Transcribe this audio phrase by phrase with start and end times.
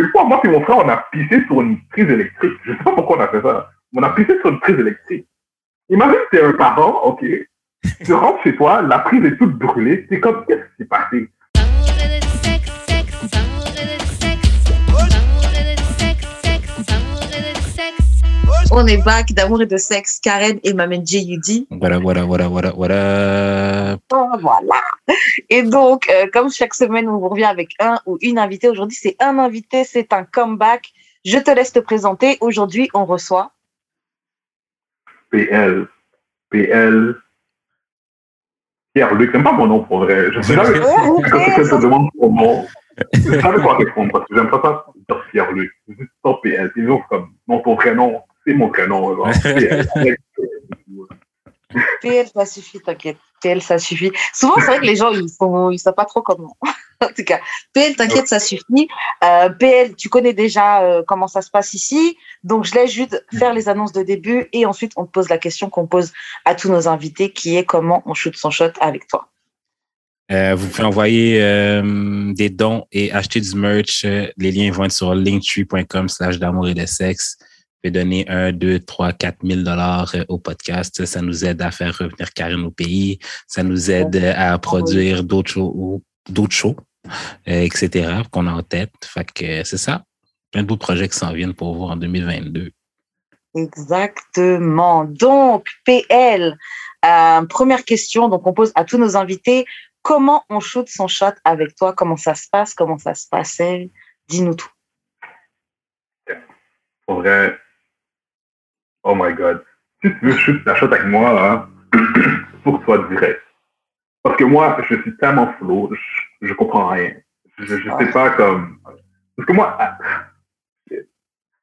[0.00, 2.58] Une moi et mon frère, on a pissé sur une prise électrique.
[2.64, 3.70] Je sais pas pourquoi on a fait ça.
[3.94, 5.26] On a pissé sur une prise électrique.
[5.90, 7.22] Imagine, t'es un parent, ok?
[8.04, 10.06] Tu rentres chez toi, la prise est toute brûlée.
[10.08, 11.28] C'est comme, qu'est-ce qui s'est passé?
[18.72, 21.66] On est back d'amour et de sexe, Karen et Maman J.U.D.
[21.70, 23.96] Voilà, voilà, voilà, voilà, voilà.
[24.12, 24.80] Oh, voilà.
[25.48, 28.68] Et donc, euh, comme chaque semaine, on vous revient avec un ou une invitée.
[28.68, 30.92] Aujourd'hui, c'est un invité, c'est un comeback.
[31.24, 32.38] Je te laisse te présenter.
[32.40, 33.50] Aujourd'hui, on reçoit.
[35.30, 35.88] PL.
[36.50, 37.16] PL.
[38.94, 40.32] Pierre-Luc, c'est pas mon nom pour vrai.
[40.32, 42.66] Je sais jamais quand quelqu'un te demande nom.
[43.14, 45.72] Je savais quoi répondre parce que j'aime pas ça dire Pierre-Luc.
[45.88, 46.70] C'est juste pas PL.
[46.72, 49.16] C'est toujours comme, non, ton prénom, c'est mon prénom.
[49.16, 49.30] Genre.
[52.00, 52.28] PL.
[52.34, 53.18] Ça suffit, t'inquiète.
[53.42, 54.10] PL, ça suffit.
[54.34, 56.56] Souvent, c'est vrai que les gens, ils sont, ils savent pas trop comment.
[57.00, 57.40] en tout cas,
[57.72, 58.88] PL, t'inquiète, ça suffit.
[59.24, 62.16] Euh, PL, tu connais déjà euh, comment ça se passe ici.
[62.44, 65.38] Donc, je laisse juste faire les annonces de début et ensuite, on te pose la
[65.38, 66.12] question qu'on pose
[66.44, 69.28] à tous nos invités qui est comment on shoot son shot avec toi.
[70.32, 74.04] Euh, vous pouvez envoyer euh, des dons et acheter du merch.
[74.04, 77.36] Les liens vont être sur linktree.com slash d'amour et de sexe.
[77.82, 81.04] Pouvez donner 1, 2, 3, 4 000 dollars au podcast.
[81.06, 83.18] Ça nous aide à faire revenir Karine au pays.
[83.46, 86.76] Ça nous aide à produire d'autres shows, d'autres shows,
[87.48, 88.22] euh, etc.
[88.30, 88.92] qu'on a en tête.
[89.02, 90.04] Fait que c'est ça.
[90.52, 92.70] Plein de beaux projets qui s'en viennent pour vous en 2022.
[93.54, 95.04] Exactement.
[95.04, 96.58] Donc, PL,
[97.04, 99.64] euh, première question donc on pose à tous nos invités.
[100.02, 101.94] Comment on shoot son shot avec toi?
[101.94, 102.74] Comment ça se passe?
[102.74, 103.90] Comment ça se passait?
[104.28, 104.70] Dis-nous tout.
[107.06, 107.58] Pour vrai,
[109.04, 109.64] oh my god.
[110.02, 111.68] Si tu veux shoot ta shot avec moi, là,
[112.64, 113.42] faut que tu sois direct.
[114.22, 115.90] Parce que moi, je suis tellement flow,
[116.40, 117.14] je, je comprends rien.
[117.58, 118.78] Je, je sais pas comme.
[119.36, 119.98] Parce que moi, à,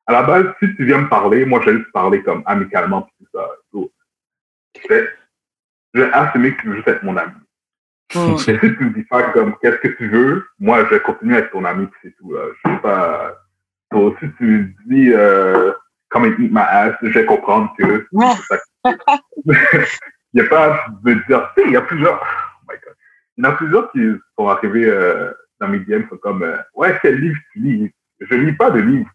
[0.07, 3.01] à la base, si tu viens me parler, moi, je vais juste parler comme amicalement,
[3.03, 3.45] puis tout ça.
[3.71, 3.91] So,
[4.81, 5.09] je vais-
[5.93, 7.33] je vais assumer que tu veux juste être mon ami.
[8.15, 8.37] Hmm.
[8.37, 11.39] Si tu me dis pas comme qu'est-ce que tu veux, moi je vais continuer à
[11.39, 12.41] être ton ami puis c'est tout là.
[12.63, 13.35] Je sais pas.
[13.91, 15.73] So, si tu me dis euh,
[16.09, 18.07] come and eat my ass, je vais comprendre que
[18.83, 18.91] il
[20.33, 21.51] y a pas de dire.
[21.55, 22.21] Tu sais, il y a plusieurs.
[22.21, 22.95] Oh my God.
[23.37, 23.99] Il y en a plusieurs qui
[24.37, 27.91] sont arrivés euh, dans mes DM sont comme euh, ouais quel livre tu lis?
[28.19, 29.09] Je lis pas de livre.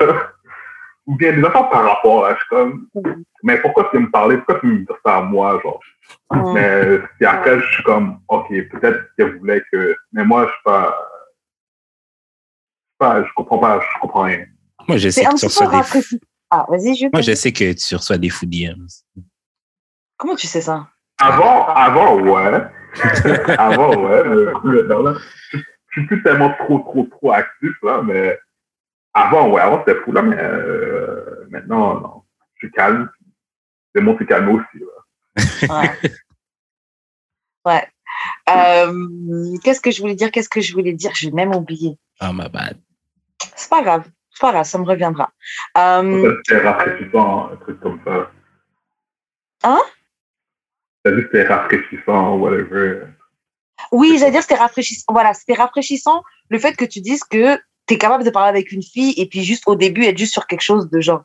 [1.06, 2.34] Ou bien des affaires par rapport là.
[2.34, 2.88] Je suis comme
[3.42, 5.80] mais pourquoi tu veux me parler Pourquoi tu me dire ça à moi genre?
[6.54, 9.96] Mais puis après, je suis comme, OK, peut-être qu'elle voulait que.
[10.12, 10.96] Mais moi, je suis pas.
[12.70, 14.44] Je suis pas, je comprends pas, je comprends rien.
[14.88, 16.20] Moi, je sais C'est un que tu reçois des, rafraîchi.
[16.50, 17.06] Ah, vas-y, je.
[17.12, 18.88] moi, je sais que tu reçois des fous DMs.
[20.16, 20.88] Comment tu sais ça?
[21.18, 22.60] Avant, avant, ouais.
[23.58, 24.22] avant, ouais.
[24.24, 25.14] Mais maintenant, là,
[25.52, 25.58] je
[25.92, 28.38] suis plus tellement trop, trop, trop actif, là, mais
[29.14, 32.22] avant, ouais, avant, c'était fou, là, mais euh, maintenant, non.
[32.54, 33.10] Je suis calme.
[33.94, 35.80] Le monde s'est calmé aussi, là.
[35.80, 36.10] Ouais.
[37.66, 37.88] ouais.
[38.48, 40.30] Euh, qu'est-ce que je voulais dire?
[40.30, 41.12] Qu'est-ce que je voulais dire?
[41.14, 41.98] J'ai même oublié.
[42.20, 42.78] Oh, my bad.
[43.56, 44.04] C'est pas grave.
[44.34, 45.30] C'est pas grave, ça me reviendra.
[45.76, 48.30] Euh, Ça, C'était rafraîchissant, un truc comme ça.
[49.64, 49.80] Hein?
[51.04, 53.02] T'as dit que c'était rafraîchissant, whatever.
[53.92, 55.12] oui, j'allais dire c'était rafraîchissant.
[55.12, 57.56] Voilà, c'était rafraîchissant le fait que tu dises que
[57.86, 60.32] tu es capable de parler avec une fille et puis juste au début être juste
[60.32, 61.22] sur quelque chose de genre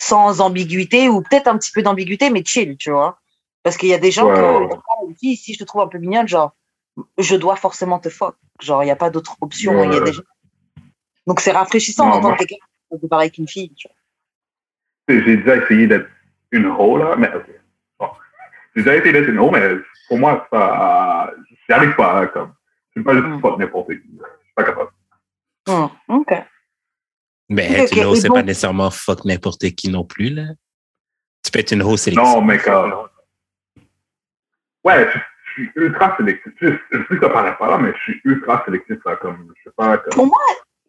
[0.00, 3.18] sans ambiguïté ou peut-être un petit peu d'ambiguïté, mais chill, tu vois.
[3.62, 4.74] Parce qu'il y a des gens Ouais, que.
[4.74, 6.54] Ah, si je te trouve un peu mignonne, genre,
[7.16, 8.36] je dois forcément te fuck.
[8.60, 9.82] Genre, il n'y a pas d'autre option.
[9.84, 10.22] Il y a des gens-
[11.26, 12.56] Donc, c'est rafraîchissant Non, d'entendre quelqu'un
[12.92, 13.72] qui peut parler avec une fille.
[15.08, 16.08] J'ai déjà essayé d'être
[16.50, 17.50] une hoe, là, mais ok.
[17.98, 18.08] Bon.
[18.74, 19.76] J'ai déjà essayé d'être une hoe, mais
[20.08, 21.32] pour moi, ça.
[21.66, 22.52] J'y arrive pas, hein, comme.
[22.94, 23.40] Je suis pas juste Mm.
[23.40, 23.94] fuck n'importe qui.
[23.94, 24.90] Je suis pas capable.
[25.66, 26.32] Hmm, ok.
[27.48, 30.30] Mais être une ok, hausse, et c'est donc- pas nécessairement fuck n'importe qui non plus,
[30.30, 30.44] là.
[31.42, 32.22] Tu peux être une hausse sélective.
[32.26, 32.92] Non, mais comme.
[34.84, 35.18] Ouais, je,
[35.52, 36.52] suis ultra sélectif.
[36.60, 39.52] Je, je sais que ça paraît pas là, mais je suis ultra sélectif, là, comme.
[39.56, 40.12] Je sais pas, comme.
[40.14, 40.38] Pour moi,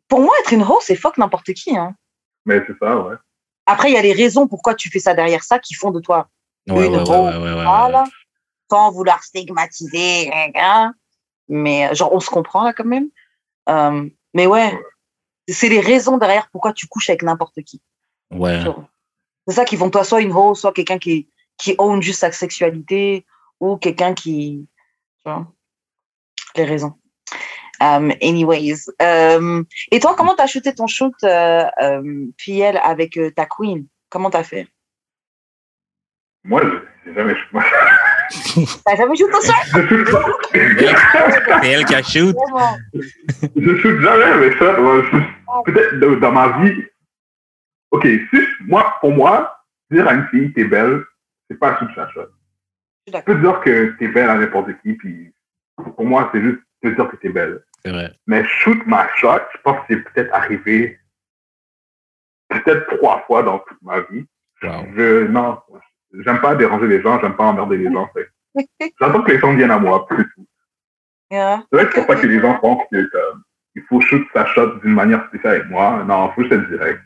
[0.08, 1.76] pour moi, être une hoe, c'est fuck n'importe qui.
[1.78, 1.96] Hein.
[2.46, 3.16] Mais c'est ça, ouais.
[3.66, 6.00] Après, il y a les raisons pourquoi tu fais ça derrière ça qui font de
[6.00, 6.30] toi
[6.70, 7.26] Ouais, une ouais, hoe.
[7.26, 7.64] ouais, ouais, ouais, ouais.
[7.64, 8.04] Voilà.
[8.70, 10.32] Sans vouloir stigmatiser.
[10.56, 10.94] hein.
[11.48, 13.10] Mais euh, genre, on se comprend là quand même.
[13.70, 14.78] Euh, mais ouais,
[15.48, 17.82] c'est les raisons derrière pourquoi tu couches avec n'importe qui.
[18.32, 18.64] Ouais.
[19.48, 22.20] C'est ça qui font de toi soit une hoe, soit quelqu'un qui, qui own juste
[22.22, 23.26] sa sexualité
[23.60, 24.68] ou quelqu'un qui.
[25.18, 25.48] Tu vois,
[26.56, 26.94] les raisons.
[27.86, 28.90] Um, anyways.
[29.02, 33.86] Euh, et toi, comment t'as shooté ton shoot, euh, euh, PL, avec euh, ta queen?
[34.10, 34.68] Comment t'as fait?
[36.44, 36.80] Moi, je-
[37.10, 37.36] j'ai jamais.
[37.52, 37.64] Moi,
[38.86, 39.54] T'as jamais shoot ton shot?
[39.74, 41.62] Je shoot pas.
[41.62, 42.36] C'est elle qui a shoot.
[43.56, 44.76] Je shoot jamais avec ça.
[44.76, 46.84] Je- Peut-être dans ma vie.
[47.92, 49.58] Ok, si moi, pour moi,
[49.92, 51.04] dire à une fille t'es belle,
[51.50, 52.22] c'est pas un shoot sa shot.
[53.08, 55.32] Je suis Tu peux dire que t'es belle à n'importe qui, puis
[55.96, 57.64] pour moi, c'est juste te dire que t'es belle.
[57.86, 58.12] C'est vrai.
[58.28, 61.00] Mais shoot ma shot, je pense que c'est peut-être arrivé
[62.50, 64.26] peut-être trois fois dans toute ma vie.
[64.64, 64.86] Wow.
[64.96, 65.60] Je, non,
[66.24, 68.08] j'aime pas déranger les gens, j'aime pas emmerder les gens.
[68.16, 68.28] que
[69.02, 70.48] J'attends que les gens viennent à moi, plus tout.
[71.32, 71.64] Yeah.
[71.72, 73.44] C'est vrai que faut pas que les gens pensent que, comme,
[73.76, 76.04] il faut shoot sa shot d'une manière spéciale avec moi.
[76.08, 77.02] Non, faut juste être direct.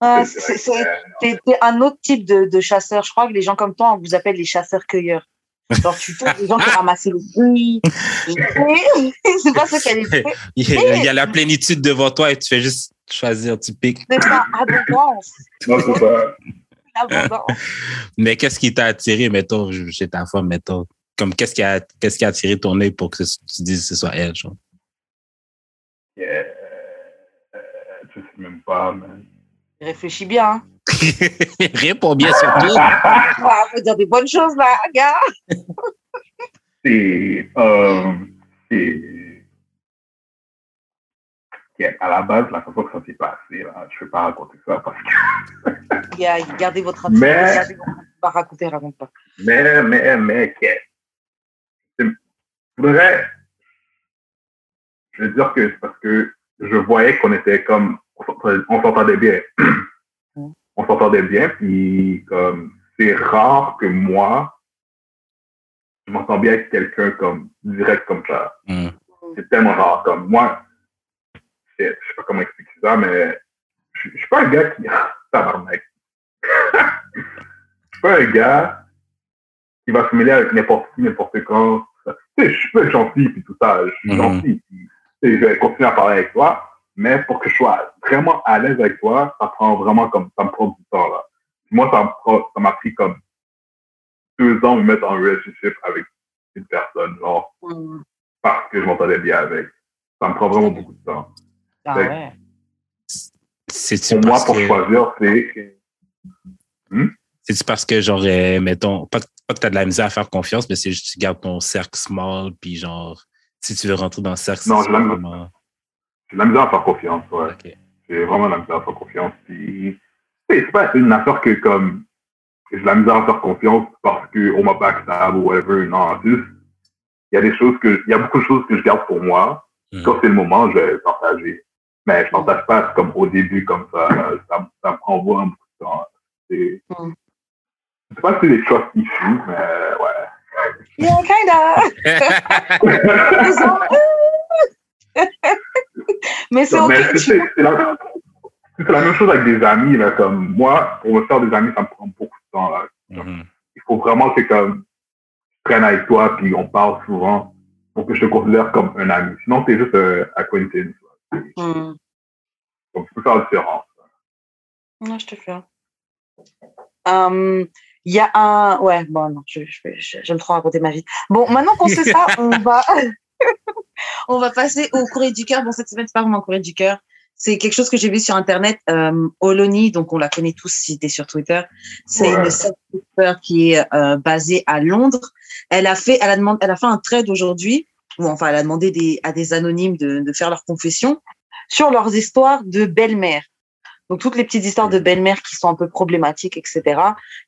[0.00, 3.02] Ah, c'est- Euh, un autre type de, de chasseur.
[3.04, 5.26] Je crois que les gens comme toi, on vous appelle les chasseurs-cueilleurs.
[5.70, 7.80] Genre, tu fais des gens qui ramassent les fruits.
[9.42, 10.24] C'est pas ça qu'elle est fait.
[10.56, 13.58] Il y, a, il y a la plénitude devant toi et tu fais juste choisir,
[13.58, 14.00] tu piques.
[14.10, 15.32] C'est pas abondance.
[15.66, 16.36] non, c'est ça.
[16.94, 17.58] Abondance.
[18.18, 20.86] Mais qu'est-ce qui t'a attiré, mettons, chez ta femme, mettons?
[21.16, 23.86] Comme qu'est-ce qui a, qu'est-ce qui a attiré ton œil pour que tu dises que
[23.86, 24.56] ce soit elle, genre?
[26.16, 26.44] Yeah.
[27.54, 27.60] Euh,
[28.14, 29.24] Je sais même pas, man.
[29.80, 30.50] Réfléchis bien.
[30.50, 30.62] Hein.
[31.74, 32.72] Réponds bien surtout.
[33.46, 35.18] Ah, faut dire des bonnes choses là, gars.
[36.84, 38.12] c'est euh,
[38.70, 39.44] c'est
[42.00, 44.78] à la base la façon que ça s'est passé là, je vais pas raconter ça
[44.80, 47.90] parce que Gars, Gardez votre Mais- Gardez votre-
[48.20, 49.10] Pas raconter, raconte pas.
[49.44, 50.54] mais mais mais
[52.78, 53.28] voudrais
[55.12, 58.24] je veux dire que c'est parce que je voyais qu'on était comme on
[58.82, 59.40] s'entendait- bien
[60.36, 60.52] Mm.
[60.76, 64.52] on s'entendait bien puis comme c'est rare que moi
[66.06, 68.88] je m'entends bien avec quelqu'un comme direct comme ça Hmm.
[69.36, 70.02] c'est tellement rare.
[70.04, 70.62] Comme moi,
[71.78, 73.38] je sais pas comment expliquer ça, mais
[73.94, 74.82] je je suis pas un gars qui.
[75.32, 75.82] Tabarnak.
[76.42, 78.86] Je suis pas un gars
[79.86, 81.86] qui va se mêler avec n'importe qui, n'importe quand.
[82.38, 84.16] Tu sais, je peux être gentil puis tout ça, je suis Mhm.
[84.16, 84.62] gentil.
[84.68, 84.88] Puis,
[85.22, 88.42] tu sais, je vais continuer à parler avec toi, mais pour que je sois vraiment
[88.44, 91.22] à l'aise avec toi, ça prend vraiment comme ça me prend du temps là.
[91.70, 93.16] Moi, ça me prend- ça m'a pris comme
[94.38, 96.04] deux ans de me mettre en relationship avec
[96.54, 98.02] une personne, genre Hmm.
[98.42, 99.66] parce que je m'entendais bien avec.
[100.20, 101.28] Ça me prend vraiment beaucoup de temps.
[101.84, 102.32] Ah ouais.
[104.10, 105.78] Pour moi, pour que, choisir, c'est.
[107.42, 110.10] c'est-tu parce que, genre, euh, mettons, pas que, pas que t'as de la misère à
[110.10, 113.20] faire confiance, mais c'est juste que tu gardes ton cercle small, puis genre,
[113.60, 115.48] si tu veux rentrer dans le cercle, Non, c'est vraiment...
[116.30, 117.48] J'ai de la misère à faire confiance, ouais.
[118.08, 119.32] J'ai vraiment de la misère à faire confiance.
[119.46, 119.98] Puis,
[120.48, 122.04] tu sais, c'est pas une affaire que, comme,
[122.70, 125.86] j'ai de la misère à faire confiance parce qu'on m'a backstab ou whatever.
[125.86, 126.44] Non, juste,
[127.32, 129.06] il y a des choses que, il y a beaucoup de choses que je garde
[129.06, 129.66] pour moi.
[129.92, 130.02] Hmm.
[130.02, 131.62] Quand c'est le moment, je vais partager.
[132.06, 134.08] Mais je partage pas comme au début, comme ça.
[134.50, 136.06] Ça, me- ça me prend vraiment beaucoup de temps.
[136.50, 137.12] C'est, Mm.
[138.10, 139.54] je sais pas si c'est des trust issues, mais
[140.02, 140.28] ouais.
[140.98, 141.76] Yeah, kinda.
[146.50, 146.92] Mais c'est ok.
[147.16, 149.96] C'est- la, même chose avec des amis.
[149.96, 152.70] Là, comme moi, pour me faire des amis, ça me prend beaucoup de temps.
[152.70, 152.86] Là.
[153.10, 153.44] Mhm.
[153.76, 154.84] Il faut vraiment que comme,
[155.50, 157.54] je traîne avec toi puis on parle souvent
[157.94, 159.36] pour que je te considère comme un ami.
[159.44, 160.94] Sinon, t'es juste un acquaintance.
[161.32, 161.38] là.
[161.56, 161.94] Hmm.
[162.94, 163.84] Donc, tu peux faire la différence.
[165.00, 165.56] Non, je te fais.
[167.06, 167.66] Hum,
[168.06, 168.78] Il y a un.
[168.80, 171.04] Ouais, bon, non, je, je, vais- je- j'aime trop raconter ma vie.
[171.30, 172.82] Bon, maintenant qu'on sait ça, on va,
[174.28, 175.62] on va passer au courrier du cœur.
[175.64, 176.98] Bon, cette semaine, c'est pas vraiment un courrier du cœur.
[177.36, 178.78] C'est quelque chose que j'ai vu sur Internet.
[178.88, 181.62] Euh, Oloni, donc on la connaît tous si tu es sur Twitter.
[182.06, 182.44] C'est Ouais.
[182.44, 185.32] une self qui est euh, basée à Londres.
[185.68, 187.86] Elle a fait, elle a demandé, elle a fait un trade aujourd'hui.
[188.18, 191.20] Ou enfin, elle a demandé des, à des anonymes de, de faire leur confession
[191.68, 193.42] sur leurs histoires de belle-mère.
[194.10, 196.82] Donc toutes les petites histoires de belle-mère qui sont un peu problématiques, etc.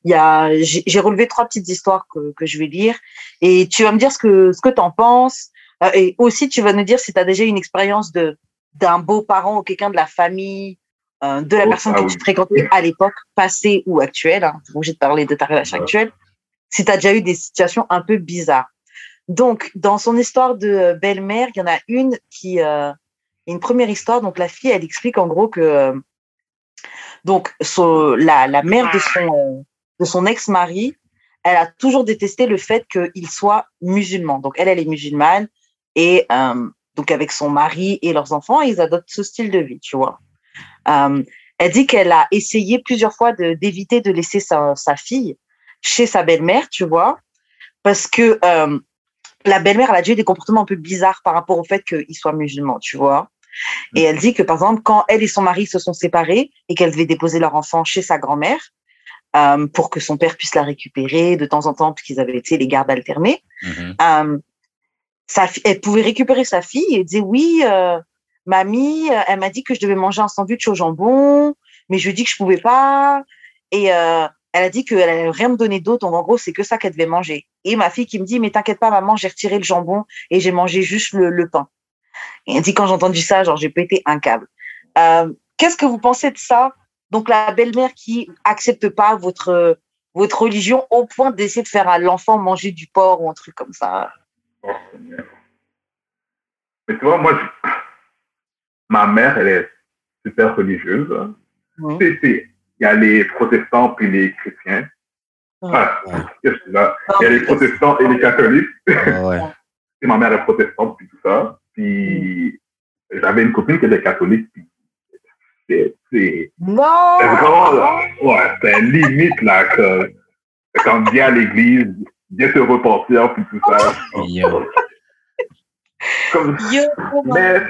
[0.03, 2.95] Il y a, j'ai relevé trois petites histoires que, que je vais lire
[3.41, 5.49] et tu vas me dire ce que ce que t'en penses
[5.93, 8.37] et aussi tu vas nous dire si tu as déjà eu une expérience de
[8.73, 10.77] d'un beau-parent ou quelqu'un de la famille
[11.23, 12.11] euh, de la Oh, personne ah que oui.
[12.11, 14.43] tu fréquentais à l'époque passée ou actuelle.
[14.43, 15.83] Hein, t'es obligé de parler de ta relation Ouais.
[15.83, 16.11] actuelle.
[16.69, 18.69] Si tu as déjà eu des situations un peu bizarres.
[19.27, 22.91] Donc dans son histoire de euh, belle-mère, il y en a une qui euh,
[23.47, 24.21] une première histoire.
[24.21, 25.93] Donc la fille, elle explique en gros que euh,
[27.25, 29.63] donc la, la mère de son euh,
[29.99, 30.95] de son ex-mari,
[31.43, 34.37] elle a toujours détesté le fait qu'il soit musulman.
[34.39, 35.47] Donc elle, elle est musulmane
[35.97, 39.79] et euh, donc avec son mari et leurs enfants, ils adoptent ce style de vie,
[39.79, 40.19] tu vois.
[40.87, 41.23] Euh,
[41.57, 45.37] elle dit qu'elle a essayé plusieurs fois d'éviter de, laisser sa, sa fille
[45.81, 47.19] chez sa belle-mère, tu vois,
[47.81, 48.79] parce que euh,
[49.45, 51.83] la belle-mère, elle a déjà eu des comportements un peu bizarres par rapport au fait
[51.83, 53.29] qu'il soit musulman, tu vois.
[53.95, 56.75] Et elle dit que, par exemple, quand elle et son mari se sont séparés et
[56.75, 58.59] qu'elle devait déposer leur enfant chez sa grand-mère,
[59.35, 62.57] euh, pour que son père puisse la récupérer de temps en temps, puisqu'ils avaient été
[62.57, 63.43] les gardes alternés.
[63.63, 63.95] Mhm.
[64.01, 64.37] Euh,
[65.27, 67.99] sa elle pouvait récupérer sa fille et disait oui, euh,
[68.45, 71.55] mamie, euh, elle m'a dit que je devais manger un sandwich au jambon,
[71.89, 73.23] mais je lui ai dit que je pouvais pas.
[73.71, 76.53] Et euh, elle a dit qu'elle allait rien me donner d'autre, donc en gros c'est
[76.53, 77.47] que ça qu'elle devait manger.
[77.63, 80.39] Et ma fille qui me dit mais t'inquiète pas maman, j'ai retiré le jambon et
[80.39, 81.67] j'ai mangé juste le, le pain.
[82.47, 84.47] Et elle dit quand j'ai entendu ça, genre j'ai pété un câble.
[84.97, 86.73] Euh, Qu'est-ce que vous pensez de ça?
[87.09, 89.79] Donc la belle-mère qui accepte pas votre
[90.13, 93.53] votre religion au point d'essayer de faire à l'enfant manger du porc ou un truc
[93.55, 94.11] comme ça.
[94.67, 95.25] Oh, Seigneur.
[96.87, 97.69] Mais tu vois, moi, je-
[98.89, 99.69] ma mère, elle est
[100.25, 101.11] super religieuse.
[101.11, 101.35] hein.
[101.99, 104.87] Tu sais, c'est- Il y a les protestants puis les chrétiens.
[105.63, 105.99] Ah?
[106.43, 106.51] Il
[107.21, 108.69] y a les protestants et les catholiques.
[108.87, 109.39] Ouais, ouais.
[110.03, 111.59] Et ma mère est protestante puis tout ça.
[111.73, 112.61] Puis
[113.09, 114.47] j'avais une copine qui était catholique.
[114.53, 114.69] Puis
[115.67, 117.17] c'est c'est- Non.
[117.19, 120.13] c'est vraiment là, ouais, c'est limite là que
[120.85, 121.95] quand tu viens à l'église,
[122.31, 123.93] viens te repentir puis tout ça.
[124.27, 124.65] Yo.
[126.31, 127.61] Comme, Yo, oh mais,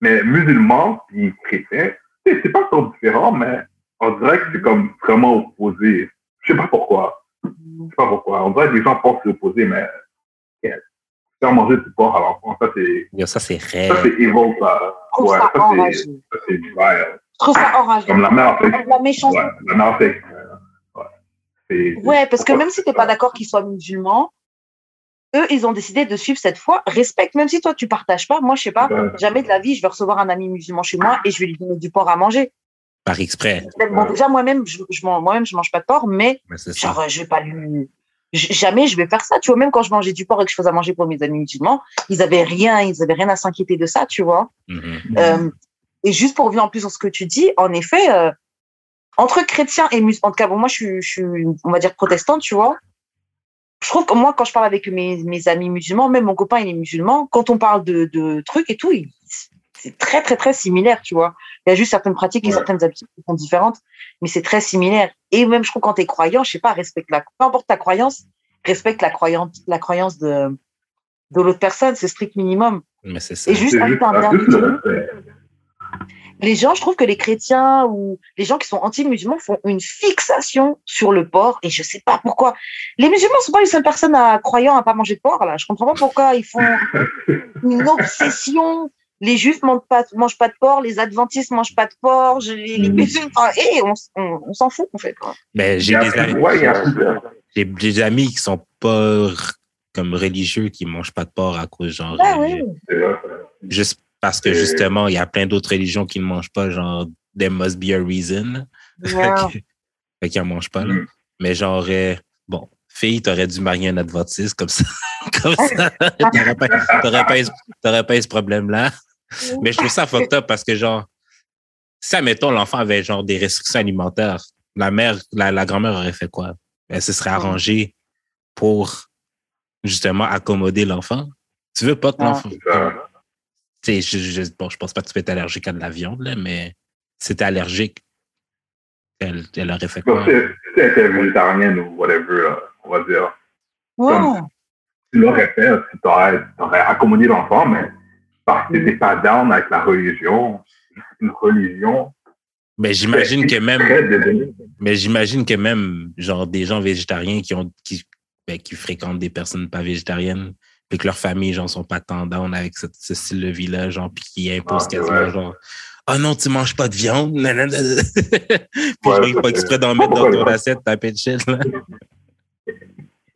[0.00, 1.92] mais musulmans puis chrétiens,
[2.24, 3.62] c'est c'est pas trop différent, mais
[4.00, 6.10] on dirait que c'est comme vraiment opposé.
[6.40, 7.22] Je sais pas pourquoi.
[7.44, 8.44] Je sais pas pourquoi.
[8.44, 9.88] On dirait que les gens pensent s'opposer, mais
[10.62, 10.76] yeah.
[11.40, 13.96] faire manger du porc à l'enfant, ça c'est Yo, ça, c'est ça réel.
[14.02, 14.80] c'est evil ça.
[14.80, 16.74] Je trouve Ouais, ça ça c'est ça c'est vile.
[16.78, 18.06] Je trouve ça enragé.
[18.06, 18.86] Comme la mère fait.
[18.86, 19.38] La méchanceté.
[19.38, 20.22] Ouais, la mère fait.
[21.70, 22.26] Ouais.
[22.26, 24.32] Parce que même si t'es pas d'accord qu'ils soient musulmans,
[25.34, 26.82] eux, ils ont décidé de suivre cette foi.
[26.86, 28.40] Respecte, même si toi tu partages pas.
[28.40, 28.88] Moi, je sais pas.
[29.18, 31.46] Jamais de la vie, je vais recevoir un ami musulman chez moi et je vais
[31.46, 32.52] lui donner du porc à manger.
[33.04, 33.64] Par exprès.
[33.92, 36.72] Bon, déjà moi-même, je, je man- moi-même, je mange pas de porc, mais Mais ça.
[36.72, 37.88] genre, je vais pas lui.
[38.32, 39.58] Jamais je vais faire ça, tu vois.
[39.58, 41.38] Même quand je mangeais du porc et que je faisais à manger pour mes amis
[41.38, 44.50] musulmans, ils avaient rien, ils avaient rien à s'inquiéter de ça, tu vois.
[44.68, 45.00] Mhm.
[45.18, 45.50] Euh,
[46.02, 48.32] et juste pour revenir en plus sur ce que tu dis, en effet, euh,
[49.16, 51.24] entre chrétiens et musulmans, en tout cas, bon, moi, je suis, je suis,
[51.64, 52.76] on va dire, protestante, tu vois.
[53.82, 56.58] Je trouve que moi, quand je parle avec mes, mes amis musulmans, même mon copain,
[56.58, 58.90] il est musulman, quand on parle de, de trucs et tout,
[59.78, 61.34] c'est très, très, très similaire, tu vois.
[61.66, 62.54] Il y a juste certaines pratiques et Ouais.
[62.54, 63.78] certaines habitudes qui sont différentes,
[64.22, 65.10] mais c'est très similaire.
[65.30, 67.66] Et même, je trouve, quand tu es croyant, je sais pas, respecte la, peu importe
[67.66, 68.24] ta croyance,
[68.64, 70.56] respecte la croyance, la croyance de,
[71.30, 72.82] de l'autre personne, c'est strict minimum.
[73.04, 73.50] Mais c'est ça.
[73.50, 74.80] Et juste un un dernier truc.
[76.40, 79.80] Les gens, je trouve que les chrétiens ou les gens qui sont anti-musulmans font une
[79.80, 82.54] fixation sur le porc et je sais pas pourquoi.
[82.98, 85.56] Les musulmans sont pas les seules personnes à croyant à pas manger de porc là.
[85.56, 86.60] Je comprends pas pourquoi ils font
[87.62, 88.90] une obsession.
[89.22, 92.52] Les juifs mangent pas, mangent pas de porc, les adventistes mangent pas de porc, je-
[92.52, 92.94] les, les Mm.
[92.96, 95.14] musulmans, et on, s- on, on s'en fout en fait.
[95.14, 95.34] quoi.
[95.54, 96.34] Ben, Il j'ai des, amis-
[97.56, 99.28] j'ai des qui sont pas
[99.94, 102.62] comme religieux, qui mangent pas de porc à cause, genre, Ah oui.
[103.62, 106.70] Juste parce que Et- justement, il y a plein d'autres religions qui ne mangent pas,
[106.70, 107.06] genre,
[107.38, 108.66] there must be a reason.
[109.02, 109.12] Ouais.
[110.22, 110.94] fait qu'ils en mangent pas, là.
[110.94, 111.06] Mm.
[111.40, 112.16] Mais genre, euh,
[112.48, 114.84] bon, fille, t'aurais dû marier un adventiste comme ça.
[115.42, 115.90] comme ça.
[116.18, 116.68] T'aurais pas,
[117.02, 117.26] t'aurais
[117.82, 118.92] pas, pas eu ce problème-là.
[119.60, 121.04] Mais je trouve ça fucked up parce que, genre,
[122.00, 124.42] si, admettons, l'enfant avait, genre, des restrictions alimentaires,
[124.76, 126.54] la mère, la, la grand-mère aurait fait quoi?
[126.88, 127.94] Elle se serait arrangée
[128.54, 129.08] pour,
[129.82, 131.28] justement, accommoder l'enfant.
[131.76, 132.48] Tu veux pas que l'enfant...
[132.50, 132.92] C'est ça.
[132.92, 135.80] Tu sais, je, je, bon, je pense pas que tu peux être allergique à de
[135.80, 136.74] la viande, là, mais
[137.18, 137.98] si t'es allergique,
[139.18, 140.24] elle, elle aurait fait quoi?
[140.24, 143.32] si elle était végétarienne ou whatever, là, on va dire.
[143.96, 144.40] Ouais.
[145.12, 147.90] Tu l'aurais fait, tu t'aurais, t'aurais accommodé l'enfant, mais
[148.44, 148.84] parce que Mm.
[148.84, 150.60] t'étais pas down avec la religion,
[151.20, 152.12] une religion
[152.78, 153.82] Mais j'imagine que même,
[154.78, 158.04] mais j'imagine que même, genre, des gens végétariens qui ont, qui,
[158.46, 160.52] ben, qui fréquentent des personnes pas végétariennes,
[160.88, 163.90] puis que leur famille, genre, sont pas tant down avec ce, ce style de vie-là,
[163.90, 165.54] genre, puis qui imposent Ah, quasiment, genre,
[166.10, 167.76] oh non, tu manges pas de viande, nanana.
[168.72, 171.58] puis Ouais, ça, c'est- exprès d'en mettre pas dans ton assiette, taper de shit, là.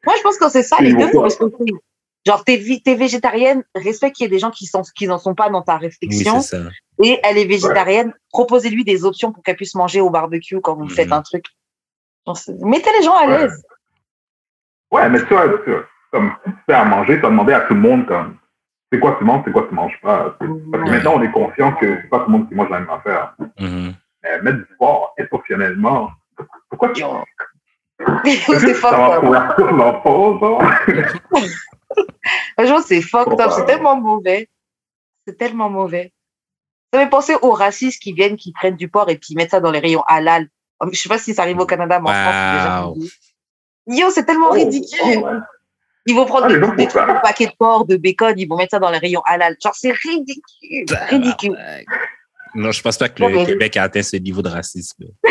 [0.07, 1.23] Moi, je pense que c'est ça, les deux, pas.
[1.23, 1.73] respecter.
[2.27, 5.35] Genre, t'es, t'es végétarienne, respecte qu'il y ait des gens qui sont, qui n'en sont
[5.35, 6.41] pas dans ta réflexion.
[6.41, 6.69] c'est ça.
[7.03, 10.85] et elle est végétarienne, proposez-lui des options pour qu'elle puisse manger au barbecue quand vous
[10.85, 10.91] Mhm.
[10.91, 11.47] faites un truc.
[12.61, 13.39] Mettez les gens à Ouais.
[13.39, 13.63] l'aise.
[14.91, 15.47] Ouais, mais vois,
[16.13, 18.37] comme si tu fais à manger, tu vas demander à tout le monde comme
[18.93, 20.37] c'est quoi tu manges, c'est quoi tu manges pas.
[20.39, 22.81] Parce que maintenant, on est conscient que c'est pas tout le monde qui mange la
[22.81, 23.35] même affaire.
[23.59, 23.95] Mhm.
[24.23, 26.11] Mais mettre du porc intentionnellement,
[26.69, 27.03] pourquoi tu
[28.25, 29.55] c'est fucked Ça va up.
[32.57, 33.51] Franchement, c'est fucked up.
[33.57, 34.49] C'est tellement mauvais.
[35.27, 36.13] C'est tellement mauvais.
[36.93, 39.51] Ça me fait penser aux racistes qui viennent, qui prennent du porc et qui mettent
[39.51, 40.49] ça dans les rayons halal.
[40.91, 42.97] Je sais pas si ça arrive au Canada, mais en France, c'est déjà Wow.
[43.87, 44.99] Yo, c'est tellement Oh, ridicule.
[45.23, 45.39] oh, ouais.
[46.07, 48.71] Ils vont prendre Ah, des, des un paquet de porc, de bacon, ils vont mettre
[48.71, 49.57] ça dans les rayons halal.
[49.63, 50.87] Genre, c'est ridicule.
[51.09, 51.57] Ridicule.
[52.55, 55.05] Non, je pense pas que le Québec a atteint ce niveau de racisme.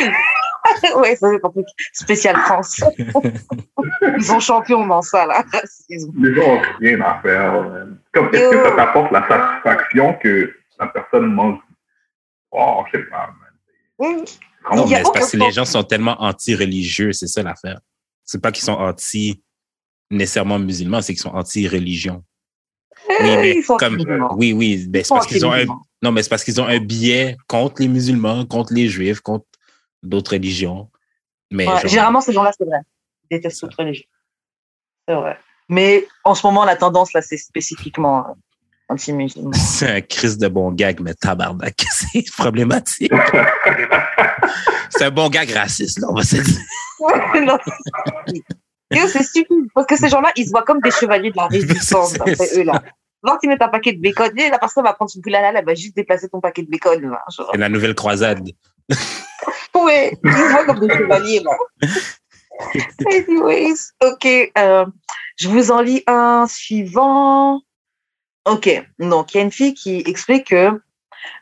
[0.81, 2.81] ça c'est un truc spécial France.
[4.17, 5.43] Ils sont champions dans ça, là.
[5.51, 6.11] racisme.
[6.21, 7.63] Les gens ont rien à faire.
[7.63, 7.99] man.
[8.13, 11.59] Comme, est-ce que ça t'apporte la satisfaction que la personne mange?
[12.51, 13.29] Oh, je sais pas,
[13.99, 14.25] man.
[14.75, 17.79] Non, mais c'est parce que les gens sont tellement anti-religieux, c'est ça l'affaire.
[18.23, 19.41] C'est pas qu'ils sont anti
[20.11, 22.23] nécessairement musulmans, c'est qu'ils sont anti-religion.
[23.07, 24.27] Oui, mais comme-.
[24.35, 25.65] Oui, oui, c'est parce qu'ils ont un,
[26.01, 29.45] non, mais c'est parce qu'ils ont un biais contre les musulmans, contre les juifs, contre
[30.03, 30.89] d'autres religions.
[31.51, 32.79] Mais Ouais, genre- Généralement, ces gens-là, c'est vrai.
[33.29, 34.05] Ils détestent toute religion.
[35.07, 35.37] C'est vrai.
[35.67, 38.31] Mais en ce moment, la tendance, là, c'est spécifiquement euh,
[38.89, 39.51] anti-musulman.
[39.53, 43.11] c'est un crise de bon gag, mais tabarnak, c'est problématique.
[44.89, 46.59] c'est un bon gag raciste, là, on va se dire.
[47.43, 47.57] Non,
[48.91, 49.67] c'est- stupide.
[49.73, 52.57] Parce que ces gens-là, ils se voient comme des chevaliers de la résistance, C'est- d'après
[52.59, 52.81] eux, là.
[53.25, 55.65] Genre, tu mets un paquet de bacon, et la personne va prendre son poulet elle
[55.65, 57.11] va juste déplacer ton paquet de bacon.
[57.29, 58.47] C'est la nouvelle croisade.
[59.75, 61.51] Ouais, ils se voient comme des chevaliers, là.
[63.05, 64.25] Anyways, ok.
[64.57, 64.85] euh,
[65.37, 67.61] je vous en lis un suivant.
[68.45, 68.69] Ok,
[68.99, 70.69] donc il y a une fille qui explique que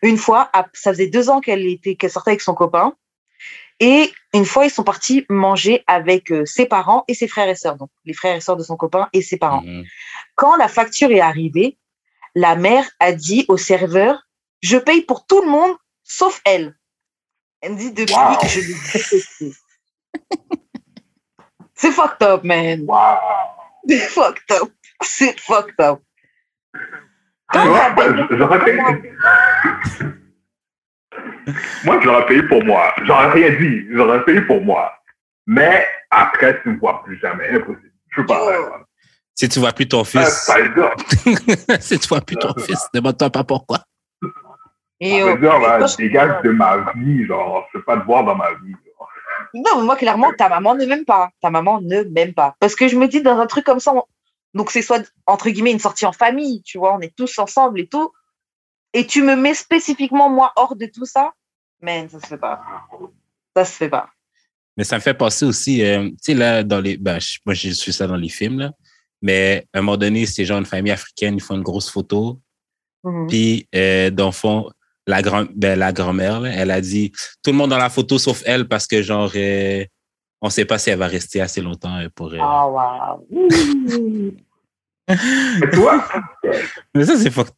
[0.04, 2.94] une fois, ça faisait deux ans qu'elle était, qu'elle sortait avec son copain,
[3.80, 7.56] et une fois ils sont partis manger avec euh, ses parents et ses frères et
[7.56, 9.62] sœurs, donc les frères et sœurs de son copain et ses parents.
[9.62, 9.84] Mhm.
[10.36, 11.78] Quand la facture est arrivée,
[12.36, 14.24] la mère a dit au serveur
[14.62, 16.76] Je paye pour tout le monde sauf elle.
[17.62, 18.38] Elle me dit Depuis, Wow.
[18.48, 19.54] je l'ai détestée.
[21.76, 22.86] C'est fucked up, man.
[22.88, 23.18] Wow.
[23.88, 24.72] C'est fucked up.
[25.02, 26.00] C'est fucked up.
[27.50, 28.28] Quand la belle-
[28.66, 29.14] payé.
[31.84, 32.94] Moi, j'aurais payé pour moi.
[33.04, 33.86] J'aurais rien dit.
[33.92, 34.92] J'aurais payé pour moi.
[35.46, 37.50] Mais après, tu ne me vois plus jamais.
[37.50, 37.92] Impossible.
[38.10, 38.86] Je peux pas.
[39.36, 40.92] Si tu vois plus ton Ah, fils, dire,
[41.80, 43.80] si tu vois plus ton fils, demande-toi pas pourquoi.
[45.00, 47.24] Et, euh, veut dire, je- dégage de ma vie.
[47.26, 48.72] Genre, je peux pas te voir dans ma vie.
[48.72, 49.10] genre.
[49.54, 51.30] Non, mais moi, clairement, ta maman ne m'aime pas.
[51.40, 52.56] Ta maman ne m'aime pas.
[52.60, 54.04] Parce que je me dis, dans un truc comme ça, on-
[54.56, 57.80] donc c'est soit, entre guillemets, une sortie en famille, tu vois, on est tous ensemble
[57.80, 58.12] et tout.
[58.98, 61.32] Et tu me mets spécifiquement, moi, hors de tout ça,
[61.82, 62.60] man, ça se fait pas.
[63.56, 64.10] Ça se fait pas.
[64.76, 66.98] Mais ça me fait penser aussi, euh, tu sais, là, dans les.
[66.98, 68.72] Ben, je- moi, j'ai su ça dans les films, là.
[69.22, 72.40] Mais à un moment donné, c'est genre une famille africaine, ils font une grosse photo.
[73.04, 73.28] Mhm.
[73.28, 74.70] Puis, euh, dans le fond,
[75.06, 77.12] la, grand, ben, la grand-mère, là, elle a dit
[77.44, 79.86] tout le monde dans la photo sauf elle parce que, genre, euh,
[80.42, 82.34] on sait pas si elle va rester assez longtemps euh, pour.
[82.34, 83.28] euh, Ah, waouh.
[85.10, 86.04] Mais tu vois,
[86.94, 87.54] Mais ça, c'est fucked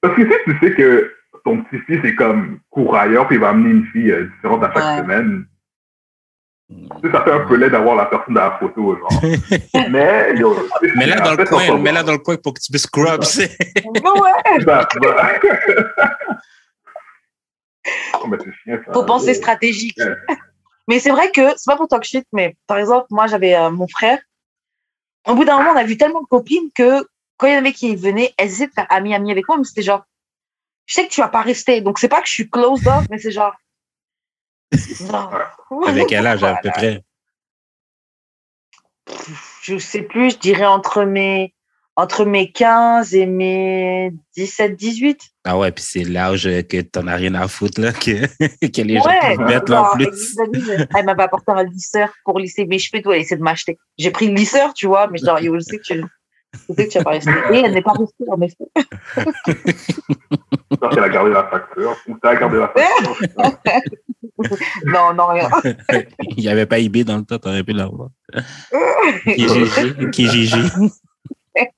[0.00, 1.12] Parce que si tu sais que
[1.44, 4.84] ton petit-fils est comme courailleur, puis il va amener une fille euh, différente à chaque
[4.84, 4.98] Ouais.
[5.02, 5.46] semaine,
[6.70, 9.22] tu sais, ça fait un peu laid d'avoir la personne dans la photo, genre.
[9.90, 10.54] mais, yo,
[10.96, 13.56] Mais là, dans le coin, là, dans le coin pour que tu puisses scrub, c'est.
[13.86, 15.32] ouais, Bah, bah.
[18.22, 18.92] Oh, mais c'est chiant, ça.
[18.92, 19.96] faut penser stratégique.
[19.98, 20.36] Ouais.
[20.88, 23.70] Mais c'est vrai que, c'est pas pour talk shit, mais par exemple, moi, j'avais euh,
[23.70, 24.18] mon frère.
[25.26, 27.02] Au bout d'un moment, on a vu tellement de copines que
[27.38, 29.64] quand il y en avait qui venaient, elles essaient de faire ami-ami avec moi, mais
[29.64, 30.04] c'était genre,
[30.86, 31.80] je sais que tu vas pas rester.
[31.80, 33.54] Donc, c'est pas que je suis closed off, mais c'est genre.
[35.00, 35.30] Non.
[35.86, 37.02] Avec quel âge, à peu près?
[39.62, 41.54] Je sais plus, je dirais entre mes,
[41.96, 45.20] entre mes 15 et mes 17, 18.
[45.44, 48.26] Ah ouais, puis c'est l'âge que t'en as rien à foutre, là, que,
[48.68, 50.36] que les gens Ouais, te mettent là en genre, plus.
[50.96, 53.78] Elle m'avait apporté un lisseur pour lisser mes cheveux, tout, elle essaie de m'acheter.
[53.96, 56.04] J'ai pris le lisseur, tu vois, mais genre, je sais que tu,
[56.54, 58.64] je sais que tu vas pas elle n'est pas restée, en effet.
[60.70, 61.96] J'espère qu'elle a gardé la facture.
[62.08, 63.16] Ou t'as gardé la facture.
[64.86, 65.48] Non, non, rien.
[66.36, 68.10] Il n'y avait pas eBay dans le temps, t'aurais pu l'avoir.
[69.24, 70.10] Kijiji.
[70.12, 70.62] Kijiji.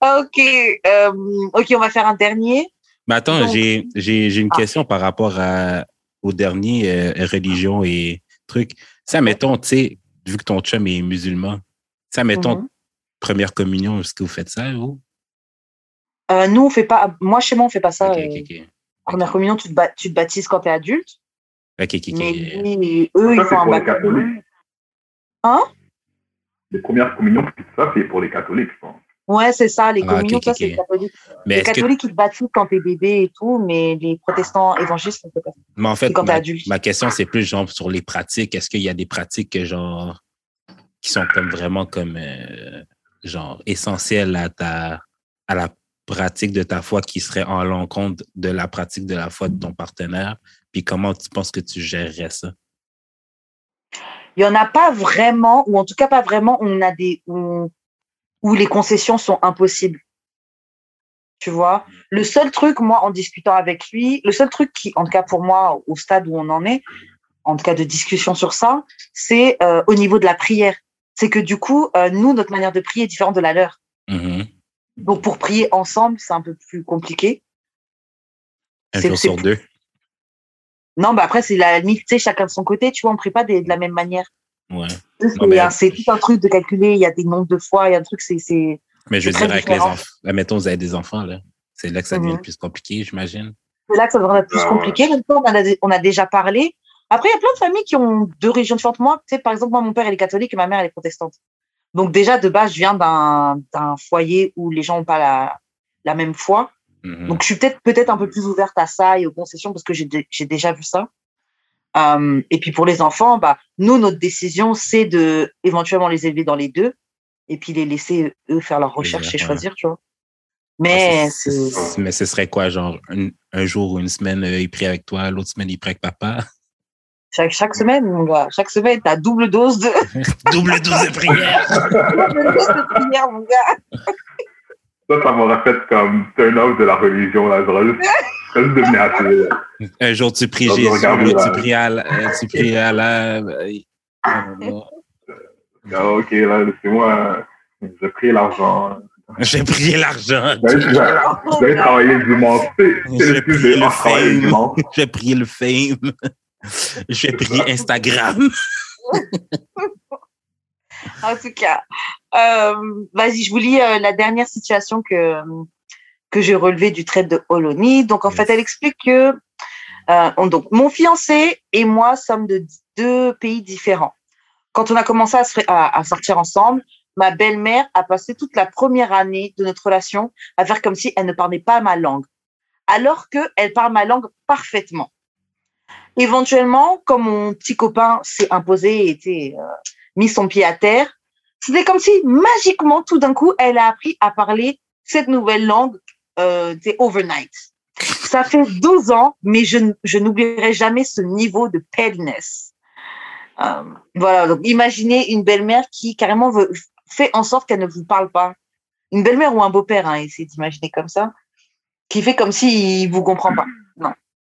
[0.00, 0.38] ok,
[0.86, 1.12] euh,
[1.52, 2.68] ok, on va faire un dernier.
[3.08, 4.56] Mais attends, j'ai, j'ai, j'ai une Ah.
[4.56, 5.84] question par rapport à,
[6.22, 8.72] au dernier euh, religion et trucs.
[9.04, 11.58] Ça, mettons, tu sais, vu que ton chum est musulman,
[12.10, 12.68] ça, mettons, Mhm.
[13.24, 15.00] Première communion, est-ce que vous faites ça, vous?
[16.30, 18.12] Euh, nous, on fait pas, moi, chez moi, on fait pas ça.
[18.12, 18.28] Euh.
[19.04, 21.08] Première communion, tu te, ba- tu te baptises quand tu es adulte.
[21.80, 22.18] Ok, ok, ok.
[22.18, 24.42] Mais lui, eux, Ça, ils font un baptême.
[25.42, 25.62] Hein?
[26.70, 27.44] Les premières communions,
[27.76, 28.96] ça, c'est pour les catholiques, je pense.
[29.26, 31.12] Ouais, c'est ça, les Ah, communions, ok, ça, c'est les catholiques.
[31.46, 34.76] Mais les que, catholiques, ils te baptisent quand t'es bébé et tout, mais les protestants
[34.76, 35.60] évangélistes, on fait pas ça.
[35.76, 36.66] mais en fait, quand t'es ma, adulte.
[36.66, 38.54] ma question, c'est plus genre sur les pratiques.
[38.54, 40.22] Est-ce qu'il y a des pratiques que, genre,
[41.00, 42.82] qui sont comme vraiment comme, euh,
[43.24, 45.00] genre, essentielles à ta,
[45.48, 45.70] à la
[46.06, 49.58] pratique de ta foi qui seraient en l'encontre de la pratique de la foi de
[49.58, 50.36] ton partenaire?
[50.72, 52.52] Puis comment tu penses que tu gérerais ça?
[54.36, 57.22] Il y en a pas vraiment, ou en tout cas pas vraiment, on a des,
[57.26, 57.70] où,
[58.42, 60.00] où les concessions sont impossibles.
[61.38, 65.04] Tu vois, le seul truc, moi, en discutant avec lui, le seul truc qui, en
[65.04, 66.82] tout cas pour moi, au stade où on en est,
[67.44, 70.76] en tout cas de discussion sur ça, c'est euh, au niveau de la prière.
[71.14, 73.80] C'est que du coup, euh, nous, notre manière de prier est différente de la leur.
[74.08, 74.46] Mhm.
[74.96, 77.42] Donc pour prier ensemble, c'est un peu plus compliqué.
[78.92, 79.58] Un C'est- jour c'est sur plus- deux.
[80.96, 83.16] Non, bah après, c'est la limite, tu sais, chacun de son côté, tu vois, on
[83.16, 84.28] prie pas des- de la même manière.
[84.70, 84.86] Ouais.
[85.20, 87.46] C'est Non, mais- un- c'est tout un truc de calculer, il y a des nombres
[87.48, 89.68] de fois, il y a un truc, c'est, c'est, Mais je veux C'est dire, avec
[89.68, 91.40] les enfants, admettons, vous avez des enfants, là.
[91.74, 93.52] C'est là que ça devient le plus compliqué, j'imagine.
[93.90, 94.68] c'est là que ça devrait être plus ouais.
[94.68, 95.08] compliqué.
[95.10, 96.74] Même temps, on, en a, on a déjà parlé.
[97.10, 98.98] Après, il y a plein de familles qui ont deux religions différentes.
[98.98, 100.86] Moi, tu sais, par exemple, moi, mon père, il est catholique et ma mère, elle
[100.86, 101.34] est protestante.
[101.92, 103.62] Donc, déjà, de base, je viens d'un,
[103.98, 105.60] foyer où les gens n'ont pas la,
[106.04, 106.72] la même foi.
[107.04, 107.28] Mhm.
[107.28, 109.84] Donc, je suis peut-être, peut-être un peu plus ouverte à ça et aux concessions parce
[109.84, 111.08] que j'ai, dé- j'ai déjà vu ça.
[111.96, 116.42] Euh, et puis, pour les enfants, bah, nous, notre décision, c'est de éventuellement les élever
[116.42, 116.94] dans les deux
[117.48, 119.44] et puis les laisser, eux, faire leurs recherches et ouais.
[119.44, 120.00] choisir, tu vois.
[120.80, 124.58] Mais Ah, c'est- mais ce serait quoi, genre, un, un jour ou une semaine, euh,
[124.58, 126.38] il prie avec toi, l'autre semaine, il prie avec papa?
[127.34, 129.88] Chaque, chaque semaine, mon gars, chaque semaine, t'as double dose de,
[130.52, 131.66] Double dose de prière!
[131.90, 134.00] double dose de prière, mon gars.
[135.10, 137.60] Ça, ça m'aurait fait comme turn off de la religion, là.
[138.54, 139.48] Devenu athée.
[140.00, 143.80] Un jour, tu pries je Jésus, tu pries à, la- euh, tu pries euh, euh,
[144.22, 144.46] Ah,
[146.06, 147.46] ok, là, laissez-moi,
[147.82, 148.98] j'ai pris l'argent.
[149.38, 150.54] J'ai prié l'argent.
[150.62, 152.66] Travailler le dimanche.
[152.78, 154.52] C'est c'est J'ai prié le fame.
[154.94, 156.12] J'ai prié le fame.
[157.08, 158.48] J'ai prié Instagram.
[161.22, 161.82] En tout cas,
[162.34, 162.74] euh,
[163.12, 165.34] vas-y, je vous lis euh, la dernière situation que,
[166.30, 168.04] que j'ai relevée du trait de Oloni.
[168.06, 168.36] Donc, en Yes.
[168.38, 169.34] fait, elle explique que
[170.10, 172.64] euh, on- donc, mon fiancé et moi sommes de
[172.96, 174.14] deux pays différents.
[174.72, 176.82] Quand on a commencé à, se, fr- à, à sortir ensemble,
[177.16, 181.12] ma belle-mère a passé toute la première année de notre relation à faire comme si
[181.16, 182.24] elle ne parlait pas ma langue,
[182.86, 185.10] alors qu'elle parle ma langue parfaitement.
[186.16, 189.62] Éventuellement, comme mon petit copain s'est imposé et était euh,
[190.16, 191.12] mis son pied à terre,
[191.60, 195.96] c'était comme si magiquement, tout d'un coup, elle a appris à parler cette nouvelle langue
[196.38, 197.52] euh, overnight.
[198.00, 202.74] Ça fait 12 ans, mais je, je n'oublierai jamais ce niveau de pettiness.
[203.60, 206.72] Euh, voilà, donc imaginez une belle-mère qui carrément veut,
[207.08, 208.54] fait en sorte qu'elle ne vous parle pas.
[209.12, 211.32] Une belle-mère ou un beau-père, hein, essayez d'imaginer comme ça,
[212.08, 213.66] qui fait comme s'il vous comprend pas.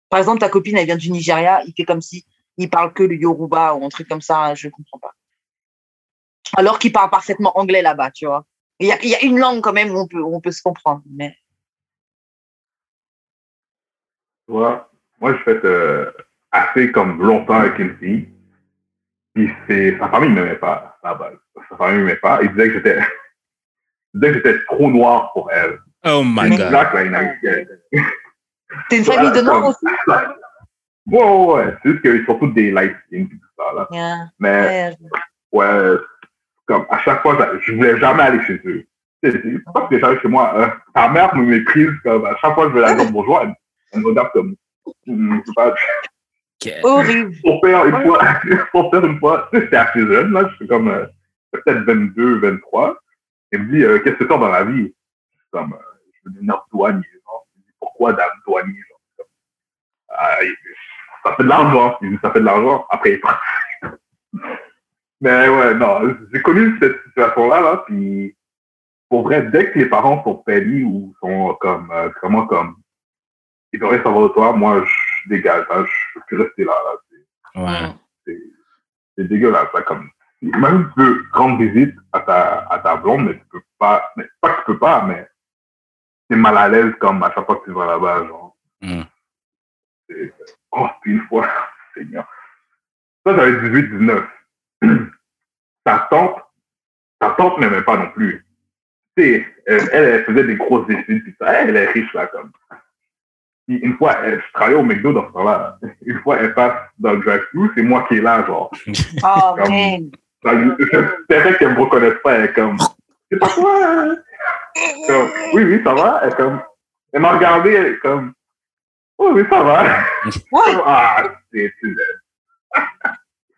[0.10, 2.26] Par exemple, ta copine, elle vient du Nigeria, il fait comme si
[2.58, 5.14] il parle que le Yoruba ou un truc comme ça, je comprends pas.
[6.58, 8.46] Alors qu'il parle parfaitement anglais là-bas, tu vois.
[8.80, 10.42] Il y a, il y a une langue quand même où on peut, où on
[10.42, 11.36] peut se comprendre, mais
[14.50, 14.90] Tu vois,
[15.22, 16.12] moi, je fais euh,
[16.52, 18.30] assez comme longtemps avec une fille.
[19.36, 21.38] Puis c'est, sa famille ne m'aimait pas, base.
[21.70, 22.40] Sa famille ne m'aimait pas.
[22.42, 23.00] Il disait que j'étais,
[24.16, 25.80] il disait que j'étais trop noir pour elle.
[26.04, 26.70] Oh my C'est God.
[26.70, 27.68] black, là, américaine.
[28.90, 29.86] T'es une famille de noirs aussi?
[31.08, 31.76] Ouais, ouais, ouais.
[31.84, 33.88] C'est juste qu'ils sont tous des light skin et tout ça, là.
[33.92, 34.16] Yeah.
[34.40, 34.96] Mais,
[35.52, 35.66] Ouais.
[35.66, 35.98] ouais,
[36.68, 38.86] comme à chaque fois, je voulais jamais aller chez eux.
[39.24, 39.34] C'est
[39.74, 40.54] pas que t'es jamais chez moi.
[40.56, 43.42] euh, ta mère me méprise, comme à chaque fois que je vais la dire bonjour,
[43.42, 43.54] elle,
[43.92, 44.56] elle me regarde comme,
[45.56, 45.74] pas,
[46.62, 47.34] Que- Horrible.
[47.44, 48.20] Son père, une fois,
[48.74, 51.06] son père, une fois, tu sais, j'étais assez jeune, là, je suis comme, euh,
[51.52, 52.98] peut-être 22, 23.
[53.52, 54.94] Il me dit, euh, qu'est-ce que tu as dans la vie?
[55.32, 55.78] Je suis comme, euh,
[56.14, 57.04] je veux devenir douanier,
[58.00, 58.74] Comme,
[60.10, 60.56] Ah, il-
[61.24, 62.00] ça fait de l'argent.
[62.22, 62.86] Ça fait de l'argent.
[62.90, 63.20] Après.
[65.22, 68.36] Mais ouais, non, j'ai connu cette situation-là, là, puis
[69.10, 72.78] pour vrai, dès que les parents sont pénis ou sont comme, euh, vraiment comme,
[73.74, 76.92] ils devraient savoir de toi, moi, je dégage, hein, je suis resté là, là.
[77.10, 77.96] C'est- Ouais.
[79.18, 80.10] c'est dégueulasse, ça, comme.
[80.42, 84.26] Même tu peux rendre visite à ta, à ta blonde, mais tu peux pas, mais
[84.40, 85.28] pas que tu peux pas, mais
[86.30, 88.56] t'es mal à l'aise comme à chaque fois que tu vas là-bas, genre.
[88.82, 89.02] Mm.
[90.10, 90.34] C'est-
[90.72, 91.48] Oh, puis une fois,
[91.96, 92.28] Seigneur.
[93.26, 94.24] Ça, j'avais 18, 19.
[95.84, 96.42] ta tante,
[97.20, 98.46] ta tante m'aimait pas non plus.
[99.18, 102.28] Tu sais, elle, elle, elle faisait des grosses études, puis ça, elle est riche, là,
[102.28, 102.52] comme.
[103.68, 105.78] Puis une fois, elle, je travaillais au McDo dans ce temps-là.
[106.06, 108.72] Une fois, elle passe dans le drive-thru, c'est moi qui est là, genre.
[109.24, 110.12] Oh, Comme- man.
[110.44, 110.52] Ça,
[111.30, 112.78] C'est vrai qu'elle me reconnaisse pas, elle est comme,
[113.30, 114.16] c'est pas toi, hein?
[115.08, 116.22] Comme, oui, oui, ça va.
[116.24, 116.62] Elle, comme,
[117.14, 118.34] elle m'a regardé, elle comme,
[119.18, 119.84] oui, oui, ça va.
[120.52, 120.62] Ouais.
[120.86, 121.72] Ah, c'est,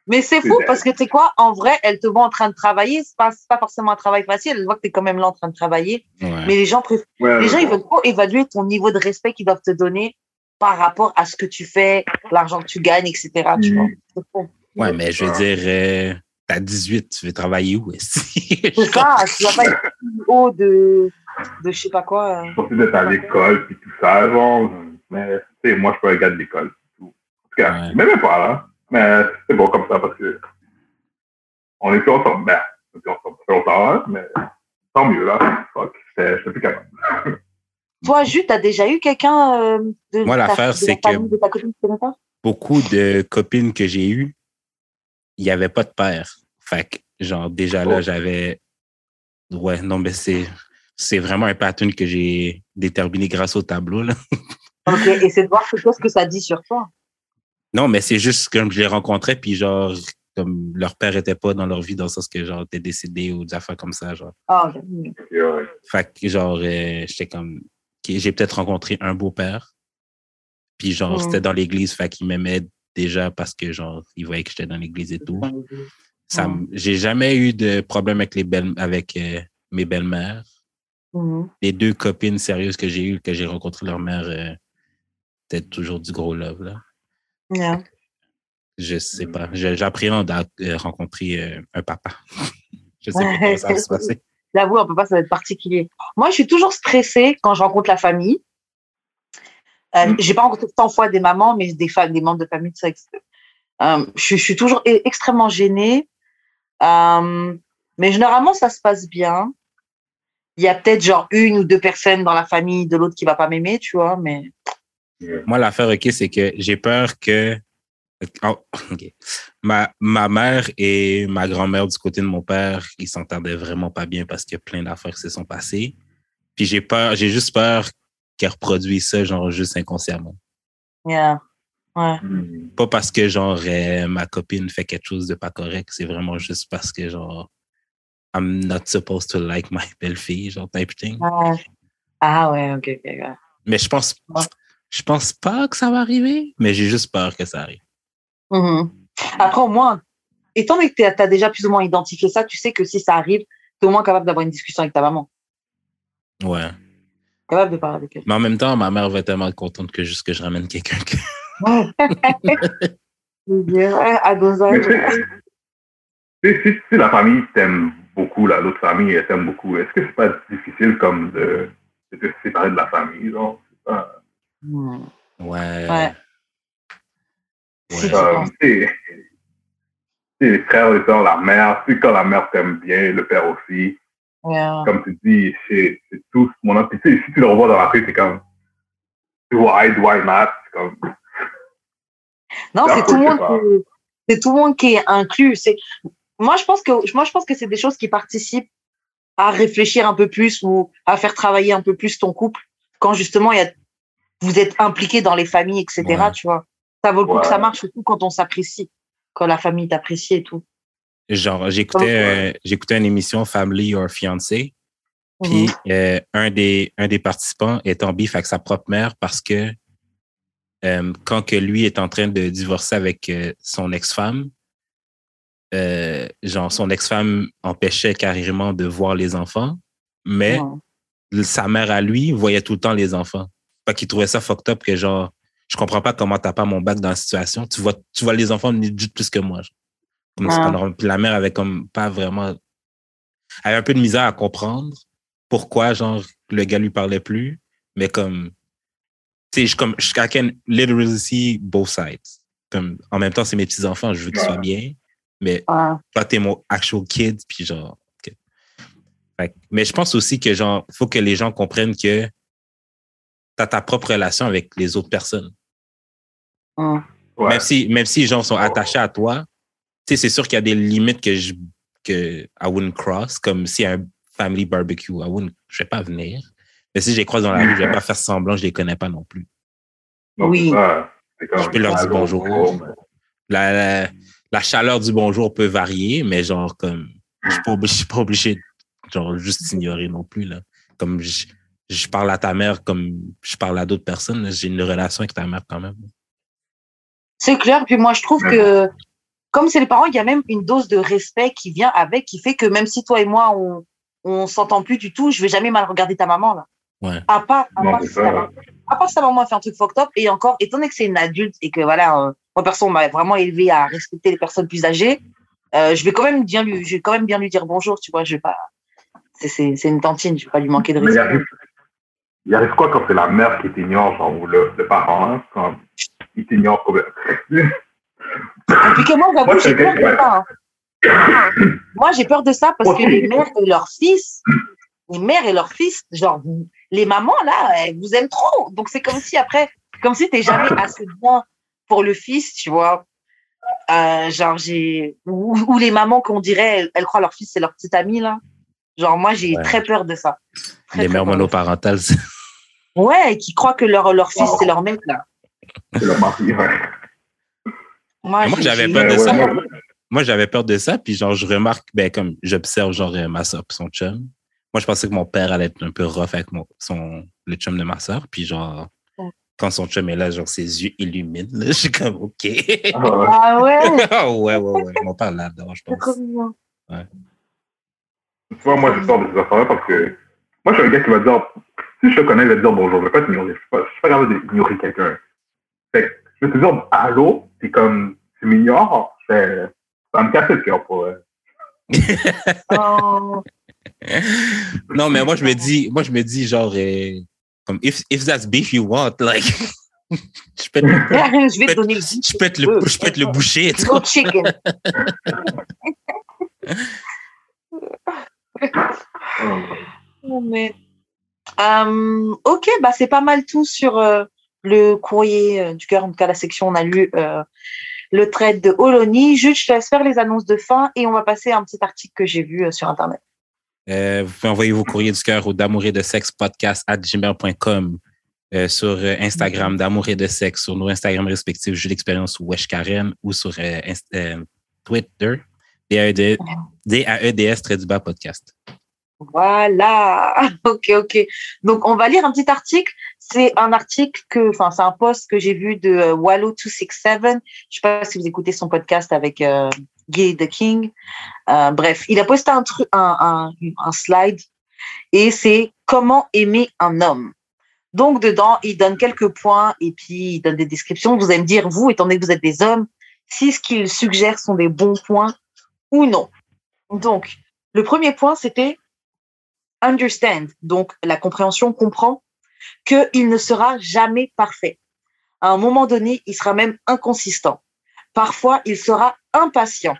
[0.07, 2.49] Mais c'est fou parce que tu sais quoi, en vrai, elle te voit en train
[2.49, 3.03] de travailler.
[3.03, 4.53] C'est pas, c'est pas forcément un travail facile.
[4.57, 6.05] Elle voit que tu es quand même là en train de travailler.
[6.21, 6.29] Ouais.
[6.47, 7.63] Mais les gens, préf- ouais, les gens, ouais.
[7.63, 10.15] ils veulent trop évaluer ton niveau de respect qu'ils doivent te donner
[10.59, 13.31] par rapport à ce que tu fais, l'argent que tu gagnes, etc.
[13.61, 13.87] Tu Mm.
[14.33, 14.45] vois.
[14.75, 16.13] Ouais, mais je veux dire, euh,
[16.53, 17.91] t'as 18, tu veux travailler où?
[17.91, 18.19] est-ce?
[18.75, 19.81] C'est ça, tu vas pas être
[20.27, 21.09] haut de.
[21.63, 22.43] de je sais pas quoi.
[22.45, 24.71] Je suis censé d'être à l'école, puis tout ça, genre.
[25.09, 26.71] Mais, tu sais, moi, je suis pas un gars de l'école.
[26.97, 27.05] tout.
[27.05, 27.95] En tout cas, Ouais.
[27.95, 28.67] même pas, là.
[28.91, 30.39] Mais c'est bon comme ça, parce que
[31.79, 32.45] on est plus ensemble.
[32.45, 32.59] Ben,
[32.93, 33.35] on est plus ensemble.
[33.39, 34.27] Ça fait longtemps, hein, mais
[34.93, 35.67] tant mieux, là.
[35.73, 36.89] Fuck, j'étais plus capable.
[38.05, 39.77] Toi, Jus, t'as déjà eu quelqu'un euh,
[40.13, 42.13] de Moi, ta- l'affaire, de c'est ta famille, que- de ta copine, tu connais pas?
[42.43, 44.35] Beaucoup de copines que j'ai eues,
[45.37, 46.35] il n'y avait pas de père.
[46.71, 48.01] Fait que, genre, déjà là, Oh.
[48.01, 48.59] j'avais.
[49.51, 50.47] Ouais, non, mais c'est.
[50.95, 54.01] C'est vraiment un pattern que j'ai déterminé grâce au tableau.
[54.03, 54.13] Là.
[54.87, 56.89] Ok, et c'est de voir ce que ça dit sur toi.
[57.71, 59.93] Non, mais c'est juste comme je les rencontrais, puis genre,
[60.35, 63.31] comme leur père était pas dans leur vie, dans le sens que genre, t'es décédé
[63.31, 64.15] ou des affaires comme ça.
[64.15, 64.33] Genre.
[64.47, 64.73] Ah,
[65.31, 65.65] ouais.
[65.91, 67.61] Fait que, genre, euh, j'étais comme.
[68.07, 69.73] J'ai peut-être rencontré un beau-père.
[70.79, 71.23] Puis, genre, Mhm.
[71.25, 74.77] c'était dans l'église, fait qu'il m'aimait déjà parce que, genre, il voyait que j'étais dans
[74.77, 75.39] l'église et tout.
[76.31, 79.41] Ça, j'ai jamais eu de problème avec les belles, avec euh,
[79.71, 80.43] mes belles-mères.
[81.13, 81.49] Mhm.
[81.61, 84.53] Les deux copines sérieuses que j'ai eues, que j'ai rencontré leur mère, euh,
[85.49, 86.75] c'était toujours du gros love, là.
[87.53, 87.83] Yeah.
[88.77, 89.49] Je sais pas.
[89.51, 92.11] Je- J'appréhende à euh, rencontrer euh, un papa.
[93.01, 94.21] je sais pas comment ça va se passer.
[94.55, 95.89] J'avoue, un papa, ça va être particulier.
[96.15, 98.39] Moi, je suis toujours stressée quand je rencontre la famille.
[99.97, 100.15] Euh, Mm.
[100.19, 102.79] J'ai pas rencontré tant de fois des mamans, mais des, des membres de famille, tout
[102.79, 102.87] ça.
[102.87, 103.05] etc.
[103.81, 106.07] Euh, je, suis- je suis toujours e- extrêmement gênée.
[106.81, 107.57] Euh,
[107.97, 109.53] mais généralement, ça se passe bien.
[110.57, 113.25] Il y a peut-être genre une ou deux personnes dans la famille de l'autre qui
[113.25, 114.51] va pas m'aimer, tu vois, mais
[115.45, 117.57] Moi, l'affaire, OK, c'est que j'ai peur que.
[118.43, 118.57] Oh,
[118.91, 119.13] OK.
[119.63, 124.05] Ma, ma mère et ma grand-mère du côté de mon père, ils s'entendaient vraiment pas
[124.05, 125.95] bien parce qu'il y a plein d'affaires qui se sont passées.
[126.55, 127.89] Puis j'ai peur, j'ai juste peur
[128.37, 130.35] qu'elles reproduisent ça, genre, juste inconsciemment.
[131.07, 131.39] yeah.
[131.95, 132.19] Ouais.
[132.21, 132.69] Hmm.
[132.75, 136.37] Pas parce que, genre, euh, ma copine fait quelque chose de pas correct, c'est vraiment
[136.37, 137.49] juste parce que, genre,
[138.33, 141.17] I'm not supposed to like my belle-fille, genre, type thing.
[141.19, 141.63] Ouais.
[142.19, 143.11] Ah ouais, ok, ok.
[143.11, 143.35] ok.
[143.65, 144.15] Mais je pense,
[144.89, 147.81] je pense pas que ça va arriver, mais j'ai juste peur que ça arrive.
[148.51, 148.91] Mhm.
[149.39, 150.01] Après, au moins,
[150.55, 152.99] étant donné que tu as déjà plus ou moins identifié ça, tu sais que si
[152.99, 153.47] ça arrive, tu
[153.83, 155.29] es au moins capable d'avoir une discussion avec ta maman.
[156.43, 156.69] Ouais.
[157.47, 158.23] Capable de parler avec elle.
[158.25, 160.67] Mais en même temps, ma mère va être tellement contente que juste que je ramène
[160.67, 161.17] quelqu'un que.
[163.47, 165.23] Ouais, à tu sais,
[166.43, 170.05] si, si, si la famille t'aime beaucoup, là, l'autre famille elle t'aime beaucoup, est-ce que
[170.05, 171.69] c'est pas difficile comme de,
[172.11, 173.61] de te séparer de la famille, genre?
[173.83, 174.17] Pas-
[174.63, 175.05] Hmm.
[175.39, 175.87] Ouais.
[175.89, 176.13] Ouais.
[177.89, 178.87] Sais,
[180.39, 183.97] les frères, les sœurs, la mère, tu quand la mère t'aime bien, le père aussi,
[184.43, 184.83] Yeah.
[184.85, 186.99] comme tu dis, c'est tous mon si
[187.33, 188.41] tu le revois dans la rue, c'est comme,
[189.51, 190.49] why, why not?
[190.65, 190.97] C'est comme,
[192.75, 193.59] Non, c'est tout le le monde séparer.
[193.59, 193.85] qui,
[194.29, 195.55] c'est tout le monde qui est inclus.
[195.55, 195.75] C'est,
[196.39, 198.69] moi, je pense que, moi, je pense que c'est des choses qui participent
[199.37, 202.61] à réfléchir un peu plus ou à faire travailler un peu plus ton couple
[202.99, 203.71] quand justement il y a,
[204.41, 206.03] vous êtes impliqué dans les familles, etc.
[206.07, 206.31] Ouais.
[206.31, 206.65] Tu vois,
[207.03, 208.89] ça vaut le coup que ça marche surtout quand on s'apprécie,
[209.33, 210.63] quand la famille t'apprécie et tout.
[211.29, 214.73] Genre, j'écoutais, euh, j'écoutais une émission Family or Fiancé,
[215.41, 215.91] puis Mhm.
[215.91, 219.71] euh, un, des, un des participants est en bif avec sa propre mère parce que
[220.83, 224.49] euh, quand que lui est en train de divorcer avec euh, son ex-femme,
[225.73, 229.77] euh, genre, son ex-femme empêchait carrément de voir les enfants,
[230.25, 230.59] mais
[231.43, 233.47] sa mère à lui voyait tout le temps les enfants.
[233.87, 235.31] Fait qu'il trouvait ça fucked up que genre,
[235.69, 237.65] je comprends pas comment t'as pas mon bac dans la situation.
[237.65, 239.61] Tu vois, tu vois les enfants juste plus que moi.
[240.37, 240.95] Comme pas normal.
[240.95, 242.53] Puis la mère avait comme pas vraiment,
[243.63, 244.95] avait un peu de misère à comprendre
[245.47, 247.61] pourquoi genre le gars lui parlait plus,
[247.95, 248.51] mais comme,
[249.53, 252.21] sais, je comme, je I can literally see both sides.
[252.69, 254.93] Comme, en même temps, c'est mes petits enfants, je veux qu'ils soient bien,
[255.41, 255.95] mais Ouais.
[256.13, 257.97] pas t'es mon actual kid, puis genre.
[259.39, 262.29] Fait mais je pense aussi que genre, faut que les gens comprennent que
[263.55, 265.51] t'as ta propre relation avec les autres personnes.
[266.77, 266.99] Ouais.
[267.39, 269.45] Même si, même si les gens sont attachés à toi,
[270.05, 271.53] tu sais, c'est sûr qu'il y a des limites que je,
[272.03, 276.50] que I wouldn't cross, comme a un family barbecue, I wouldn't, je vais pas venir.
[276.93, 278.71] Mais si je les croise dans la rue, je vais pas faire semblant, je les
[278.71, 279.47] connais pas non plus.
[280.37, 280.71] Oui.
[281.41, 282.47] Je peux leur dire bonjour.
[283.49, 284.09] La, la,
[284.51, 287.09] la chaleur du bonjour peut varier, mais genre, comme,
[287.43, 288.61] je suis pas obligé, je suis pas obligé de,
[289.11, 290.61] genre, juste ignorer non plus, là.
[290.97, 291.47] Comme, je,
[291.89, 295.33] je parle à ta mère comme je parle à d'autres personnes, j'ai une relation avec
[295.33, 295.95] ta mère quand même.
[297.37, 297.83] C'est clair.
[297.85, 298.87] Puis moi, je trouve que,
[299.49, 302.25] comme c'est les parents, il y a même une dose de respect qui vient avec,
[302.25, 303.85] qui fait que même si toi et moi, on,
[304.23, 306.67] on s'entend plus du tout, je vais jamais mal regarder ta maman, là.
[307.01, 307.19] Ouais.
[307.27, 308.49] À part, à Non, part ça.
[308.89, 310.87] à part si ta maman a fait un truc fucked up, et encore, étant donné
[310.89, 313.87] que c'est une adulte et que voilà, euh, moi, perso, on m'a vraiment élevé à
[313.87, 315.19] respecter les personnes plus âgées,
[315.73, 317.99] euh, je vais quand même bien lui, je vais quand même bien lui dire bonjour,
[317.99, 318.55] tu vois, je vais pas,
[319.33, 321.27] c'est c'est une tantine, je vais pas lui manquer de Mais il respect.
[321.27, 321.45] arrive,
[322.45, 325.43] il arrive quoi quand c'est la mère qui t'ignore, genre, ou le, le parent, hein,
[325.53, 325.75] quand
[326.35, 327.13] il t'ignore complètement.
[327.51, 330.35] Et puis que moi, j'avoue, Moi, j'ai peur de ça.
[330.37, 331.69] hein.
[331.95, 334.43] Moi, j'ai peur de ça parce que les mères et leurs fils,
[335.11, 336.41] les mères et leurs fils, genre,
[336.91, 338.69] les mamans, là, elles vous aiment trop.
[338.71, 339.69] Donc, c'est comme si après,
[340.01, 341.43] comme si t'es jamais assez bien
[341.87, 343.05] pour le fils, tu vois.
[343.89, 347.59] Euh, genre, j'ai, ou, ou les mamans qu'on dirait, elles, elles croient leur fils, c'est
[347.59, 348.39] leur petit ami, là.
[348.97, 349.63] Genre, moi, j'ai Ouais.
[349.63, 350.37] très peur de ça.
[350.87, 351.99] Très, Les très mères de monoparentales.
[351.99, 352.15] c'est-
[352.95, 355.23] Ouais, et qui croient que leur, leur fils, c'est leur mec, là.
[355.93, 356.69] C'est le mari, ouais.
[358.23, 359.33] Moi, j'avais peur de Ouais, ça.
[359.33, 359.53] ouais,
[360.09, 363.63] moi- j'avais peur de ça, puis genre, je remarque, ben, comme j'observe, genre, ma soeur
[363.71, 364.27] son chum.
[364.73, 367.55] Moi, je pensais que mon père allait être un peu rough avec mon, son, le
[367.55, 369.29] chum de ma soeur, puis genre, Ouais.
[369.59, 372.47] quand son chum est là, genre, ses yeux illuminent, là, je suis comme, OK.
[372.93, 373.79] Ah, ouais?
[374.11, 374.93] Ah ouais, ouais, ouais, ouais.
[375.03, 376.17] Mon père l'adore, je c'est trop pense.
[376.17, 376.55] mignon.
[376.89, 380.15] Tu vois, moi, j'ai peur de ces affaires-là parce que
[380.65, 381.41] moi, je suis un gars qui va dire,
[382.03, 383.53] si je te connais, il va te dire bonjour, je vais pas t'ignorer.
[383.53, 385.17] Je suis pas, je suis pas capable d'ignorer quelqu'un.
[385.95, 386.09] Fait que
[386.41, 389.67] je vais te dire allô, puis comme tu m'ignores, je
[390.13, 391.05] ça va me casser le cœur pour.
[391.05, 391.15] euh,
[392.77, 393.43] Oh.
[394.89, 397.19] non, mais moi, je me dis, moi, je me dis, genre, euh,
[397.65, 399.43] comme, if, if that's beef you want, like,
[400.11, 403.19] je peux te, je vais te donner le je peux te le, je peux te
[403.19, 404.43] le boucher, Go chicken.
[410.43, 410.75] mais...
[411.59, 414.25] Euh, ok, bah c'est pas mal tout sur euh,
[414.63, 416.03] le courrier euh, du cœur.
[416.03, 417.43] En tout cas, la section, on a lu euh,
[418.11, 419.37] le trade de Oloni.
[419.37, 421.63] Juste, je te laisse faire les annonces de fin et on va passer à un
[421.63, 423.21] petit article que j'ai vu sur Internet.
[423.89, 426.97] Euh, vous pouvez envoyer vos courriers du cœur au d'amour et de sexe podcast at
[426.97, 427.97] gmail.com
[428.53, 432.45] euh, sur euh, Instagram d'amour et de sexe, sur nos Instagram respectifs, Jules Expérience ou
[432.45, 433.53] Wesh Karen, ou sur
[434.83, 435.35] Twitter,
[435.89, 436.37] D-A-E-D-
[436.85, 438.53] D-A-E-D-S, trait du bas podcast.
[439.33, 440.49] Voilà.
[440.65, 441.17] Ok, ok.
[441.63, 442.91] Donc, on va lire un petit article.
[443.19, 447.39] C'est un article que, enfin, c'est un post que j'ai vu de euh, Wallo267.
[447.69, 449.41] Je sais pas si vous écoutez son podcast avec
[450.11, 450.91] Guy the King.
[451.49, 454.39] Euh, bref, il a posté un, un slide
[455.11, 457.33] et c'est comment aimer un homme.
[457.93, 461.17] Donc, dedans, il donne quelques points et puis il donne des descriptions.
[461.17, 462.87] Vous allez me dire, vous, étant donné que vous êtes des hommes,
[463.27, 465.35] si ce qu'il suggère sont des bons points
[465.91, 466.29] ou non.
[466.89, 467.35] Donc,
[467.73, 468.77] le premier point, c'était
[469.81, 472.23] understand, donc la compréhension comprend
[472.85, 474.77] qu'il ne sera jamais parfait.
[475.41, 477.61] À un moment donné, il sera même inconsistant.
[478.13, 479.95] Parfois, il sera impatient.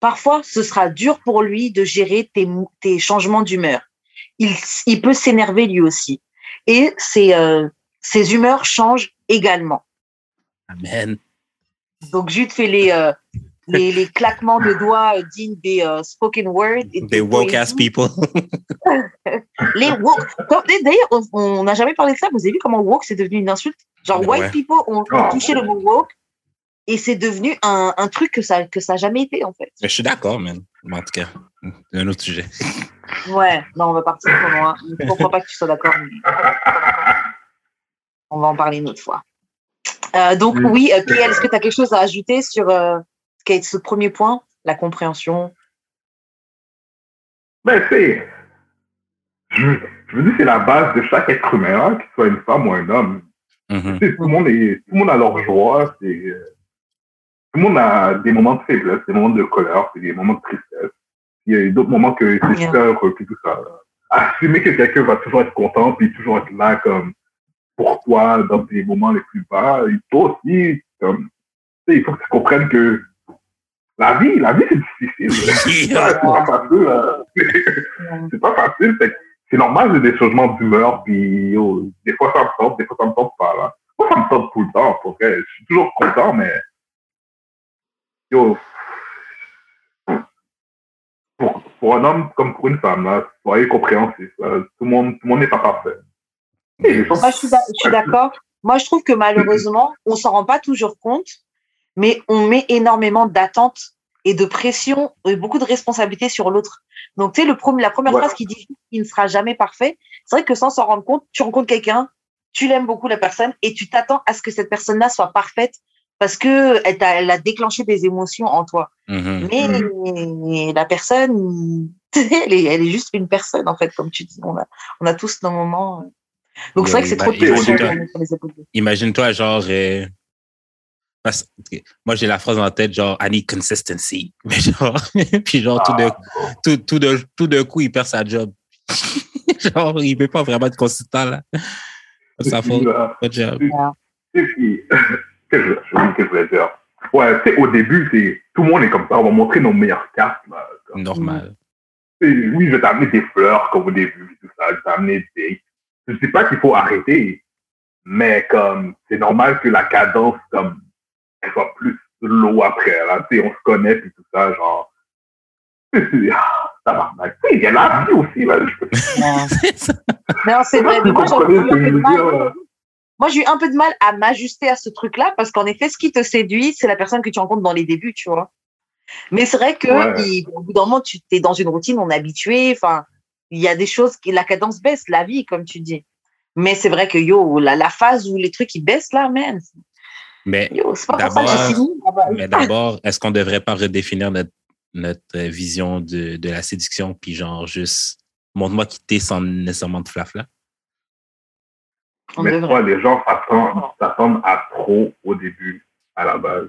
[0.00, 2.30] Parfois, ce sera dur pour lui de gérer
[2.80, 3.80] tes, changements d'humeur.
[4.38, 4.50] Il,
[4.86, 6.20] il peut s'énerver lui aussi.
[6.66, 7.68] Et ses, euh,
[8.00, 9.82] ses humeurs changent également.
[10.68, 11.16] Amen.
[12.12, 13.12] Donc, Jude fait les, euh,
[13.66, 16.84] les, les claquements de doigts euh, dignes des euh, spoken word.
[16.92, 18.08] et Des woke ass people.
[19.74, 20.26] Les woke.
[20.84, 22.28] D'ailleurs, on- n'a jamais parlé de ça.
[22.32, 23.78] Vous avez vu comment woke c'est devenu une insulte?
[24.04, 24.40] Genre, Ouais.
[24.40, 25.28] white people ont, ont Ah.
[25.32, 26.10] touché le mot woke
[26.88, 29.70] et c'est devenu un, un truc que ça que ça n'a jamais été, en fait.
[29.82, 30.58] Mais je suis d'accord, man.
[30.84, 31.26] Mais en tout cas,
[31.92, 32.46] c'est un autre sujet.
[33.28, 34.74] Ouais, non, on va partir trop loin.
[34.98, 36.32] Je ne comprends pas que tu sois d'accord, mais
[38.30, 39.22] on va en parler une autre fois.
[40.16, 40.66] Euh, donc, Mm.
[40.66, 42.98] oui, euh, est-ce que tu as quelque chose à ajouter sur euh,
[43.46, 45.52] ce premier point La compréhension?
[47.64, 48.26] Ben, c'est.
[49.50, 52.42] Je, je veux dire, c'est la base de chaque être humain, hein, qu'il soit une
[52.44, 53.22] femme ou un homme.
[53.70, 55.94] Tu sais, tout, le monde est, tout le monde a leur joie.
[56.00, 56.57] c'est, euh,
[57.52, 60.40] tout le monde a des moments de faiblesse, des moments de colère, des moments de
[60.42, 60.90] tristesse.
[61.46, 62.66] Il y a d'autres moments que c'est Yeah.
[62.66, 63.58] super heureux, puis tout ça.
[64.10, 67.12] Assumer que quelqu'un va toujours être content, puis toujours être là comme
[67.76, 69.82] pour toi dans tes moments les plus bas.
[69.88, 71.28] Et toi aussi, comme,
[71.86, 73.02] tu sais, il faut que tu comprennes que
[73.98, 74.76] la vie, la vie, c'est
[75.26, 75.30] difficile.
[75.90, 76.86] C'est pas facile.
[76.88, 78.28] hein.
[78.30, 78.98] c'est pas facile.
[79.50, 82.96] C'est normal, j'ai des changements d'humeur, puis yo, des fois ça me tente, des fois
[83.00, 83.54] ça me tente pas.
[83.56, 83.74] Là.
[83.98, 85.36] Moi, ça me tente tout le temps, pour vrai.
[85.38, 86.52] Je suis toujours content, mais
[88.30, 88.56] yo,
[91.38, 94.32] pour, pour un homme comme pour une femme, là, soyez compréhensifs.
[94.38, 94.60] là.
[94.78, 95.96] Tout le monde, tout le monde n'est pas parfait.
[96.84, 98.32] Gens- Moi, je suis d'a- je suis d'accord.
[98.62, 101.28] Moi, je trouve que malheureusement, on s'en rend pas toujours compte,
[101.96, 103.80] mais on met énormément d'attentes
[104.24, 106.82] et de pression et beaucoup de responsabilités sur l'autre.
[107.16, 108.20] Donc, tu sais, le premier, la première Ouais.
[108.20, 111.24] phrase qui dit qu'il ne sera jamais parfait, c'est vrai que sans s'en rendre compte,
[111.32, 112.08] tu rencontres quelqu'un,
[112.52, 115.74] tu l'aimes beaucoup la personne et tu t'attends à ce que cette personne-là soit parfaite
[116.18, 118.90] parce que elle, a déclenché des émotions en toi.
[119.08, 119.48] Mhm.
[119.50, 124.40] Mais la personne, elle est, elle est juste une personne, en fait, comme tu dis.
[124.42, 124.66] On a,
[125.00, 126.02] on a tous nos moments.
[126.02, 126.10] euh.
[126.74, 128.66] Donc, c'est vrai que c'est trop de.
[128.74, 130.06] Imagine-toi, genre, euh,
[131.22, 131.46] parce
[132.04, 134.32] moi, j'ai la phrase en tête, genre, I need consistency.
[134.44, 135.00] Mais genre,
[135.44, 138.52] puis genre, tout, de, Ah, tout, tout, de, tout d'un coup, il perd sa job.
[139.58, 141.42] Genre, il veut pas vraiment être consistant, là.
[142.40, 143.60] Ça fait pas de job.
[144.34, 144.82] Et puis,
[145.50, 145.64] qu'est-ce
[146.16, 146.68] que je voulais dire?
[147.12, 149.18] Ouais, tu sais, au début, c'est tout le monde est comme ça.
[149.18, 150.42] On va montrer nos meilleures cartes.
[150.50, 151.54] Là, comme- Normal.
[152.20, 154.66] Oui, je vais t'amener des fleurs comme au début, tout ça.
[154.70, 155.62] Je vais t'amener des.
[156.08, 157.44] Je dis pas qu'il faut arrêter,
[158.04, 160.80] mais comme c'est normal que la cadence, comme,
[161.42, 163.06] elle soit plus low après.
[163.06, 163.24] Là.
[163.30, 164.92] Tu sais, on se connaît puis tout ça, genre.
[165.94, 166.00] Ah.
[167.22, 168.58] Tu sais, Il y a la vie aussi, là.
[168.66, 168.88] Je peux
[169.60, 169.92] C'est ça.
[170.46, 171.00] Non, c'est vrai.
[171.02, 171.92] Moi, j'ai
[173.18, 175.88] Moi, j'ai eu un peu de mal à m'ajuster à ce truc-là parce qu'en effet,
[175.88, 178.52] ce qui te séduit, c'est la personne que tu rencontres dans les débuts, tu vois.
[179.30, 180.22] Mais c'est vrai que Ouais.
[180.22, 182.72] il- au bout d'un moment, tu es dans une routine, on est habitué.
[182.72, 183.04] Enfin,
[183.50, 186.04] il y a des choses qui la cadence baisse, la vie, comme tu dis.
[186.56, 189.60] Mais c'est vrai que yo, la, la phase où les trucs ils baissent là, man.
[190.44, 190.70] Mais,
[192.48, 194.50] D'abord- est-ce qu'on devrait pas redéfinir notre,
[194.94, 198.20] notre euh, vision de, de la séduction, puis genre juste
[198.54, 200.46] montre-moi qui t'es sans nécessairement de flafla?
[202.36, 206.68] On Mais toi, les gens s'attendent s'attendent à trop au début, à la base.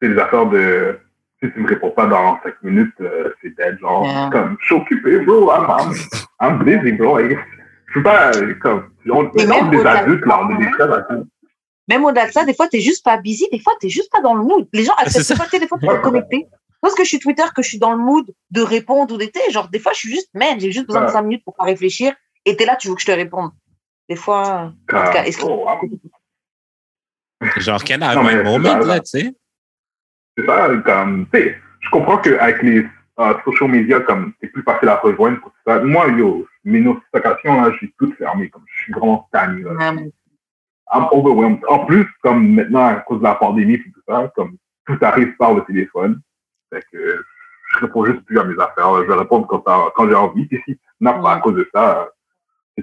[0.00, 0.98] C'est les affaires de
[1.42, 4.30] si tu me réponds pas dans 5 minutes, euh, c'est dead, genre, Yeah.
[4.32, 5.92] comme, je suis occupé, bro, I'm, I'm,
[6.40, 7.18] I'm busy, bro.
[7.20, 7.36] Je
[7.92, 11.28] suis pas, comme, on, des au-delà de adultes, là, on est ça, des très adultes.
[11.88, 14.20] Même au-delà de ça, des fois, t'es juste pas busy, des fois, t'es juste pas
[14.22, 14.66] dans le mood.
[14.72, 15.94] Les gens c'est acceptent pas, des fois, tu Ouais.
[15.96, 16.46] es connecté.
[16.80, 19.40] Parce que je suis Twitter, que je suis dans le mood de répondre ou d'été.
[19.50, 21.12] Genre, des fois, je suis juste, man, j'ai juste besoin de Ouais.
[21.12, 22.12] 5 minutes pour pas réfléchir.
[22.44, 23.50] Et t'es là, tu veux que je te réponde.
[24.08, 25.66] Des fois, Comme, tout cas, est-ce que- oh,
[27.58, 29.34] Genre, Non, my mais moment, là, tu sais?
[30.36, 32.86] c'est ça, comme, tu sais, je comprends qu'avec les
[33.18, 35.80] euh, social media, comme, c'est plus facile à rejoindre pour tout ça.
[35.80, 39.72] Moi, yo, mes notifications, là, je suis toutes fermées, comme, je suis vraiment tanné, là.
[39.72, 40.10] Ouais.
[40.94, 41.64] I'm overwhelmed.
[41.68, 45.34] En plus, comme maintenant, à cause de la pandémie et tout ça, comme tout arrive
[45.36, 46.20] par le téléphone.
[46.72, 47.22] Fait que
[47.72, 48.94] je réponds juste plus à mes affaires.
[49.02, 49.64] Je vais répondre quand,
[49.96, 50.46] quand j'ai envie.
[50.52, 52.08] Et si tu n'as pas à cause de ça,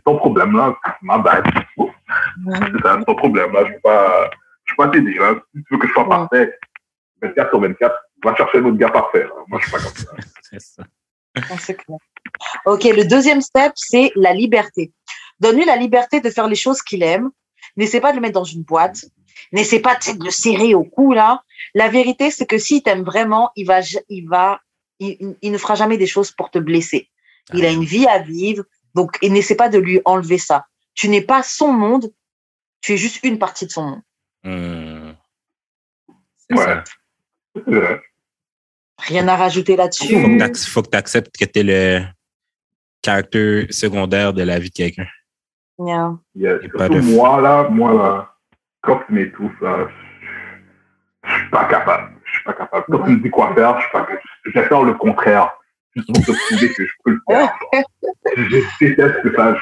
[0.02, 0.76] ton problème là.
[1.02, 1.44] Ma bad.
[1.78, 3.62] C'est ça, c'est ton problème là.
[3.64, 4.30] Je ne vais pas,
[4.66, 5.36] je vais pas t'aider là.
[5.56, 6.10] Si tu veux que je sois Ouais.
[6.10, 6.58] parfait,
[7.22, 9.24] 24 sur 24, va chercher un autre gars parfait.
[9.24, 9.30] là.
[9.48, 10.12] Moi, je suis pas comme ça.
[10.42, 10.84] C'est ça.
[11.36, 11.98] Ouais, c'est clair.
[12.66, 14.92] Ok, le deuxième step, c'est la liberté.
[15.40, 17.32] Donne-lui la liberté de faire les choses qu'il aime.
[17.76, 19.06] N'essaie pas de le mettre dans une boîte.
[19.52, 21.42] N'essaie pas de le serrer au cou, là.
[21.74, 23.80] La vérité, c'est que s'il t'aime vraiment, il va,
[24.10, 24.60] il va,
[25.00, 27.10] il, il- il ne fera jamais des choses pour te blesser.
[27.54, 28.64] Il a une vie à vivre.
[28.96, 30.68] Donc, et n'essaie pas de lui enlever ça.
[30.94, 32.12] Tu n'es pas son monde.
[32.82, 34.02] Tu es juste une partie de son monde.
[36.38, 36.84] C'est Ouais.
[37.66, 38.02] vrai.
[39.00, 40.38] Rien à rajouter là-dessus.
[40.38, 42.06] t'ac- faut que tu acceptes que tu es le
[43.02, 45.08] caractère secondaire de la vie de quelqu'un.
[45.80, 46.14] Yeah.
[46.36, 48.36] Yeah, de- moi, là, moi, là,
[48.82, 49.88] quand tu m'étouffes, là,
[51.24, 52.16] je suis pas capable.
[52.26, 52.86] Je suis pas capable.
[52.92, 54.08] Quand tu me dis quoi faire, je suis pas
[54.46, 55.52] Je vais faire le contraire.
[55.96, 57.54] Juste pour te prouver que je peux le faire.
[58.38, 59.56] Je déteste ça.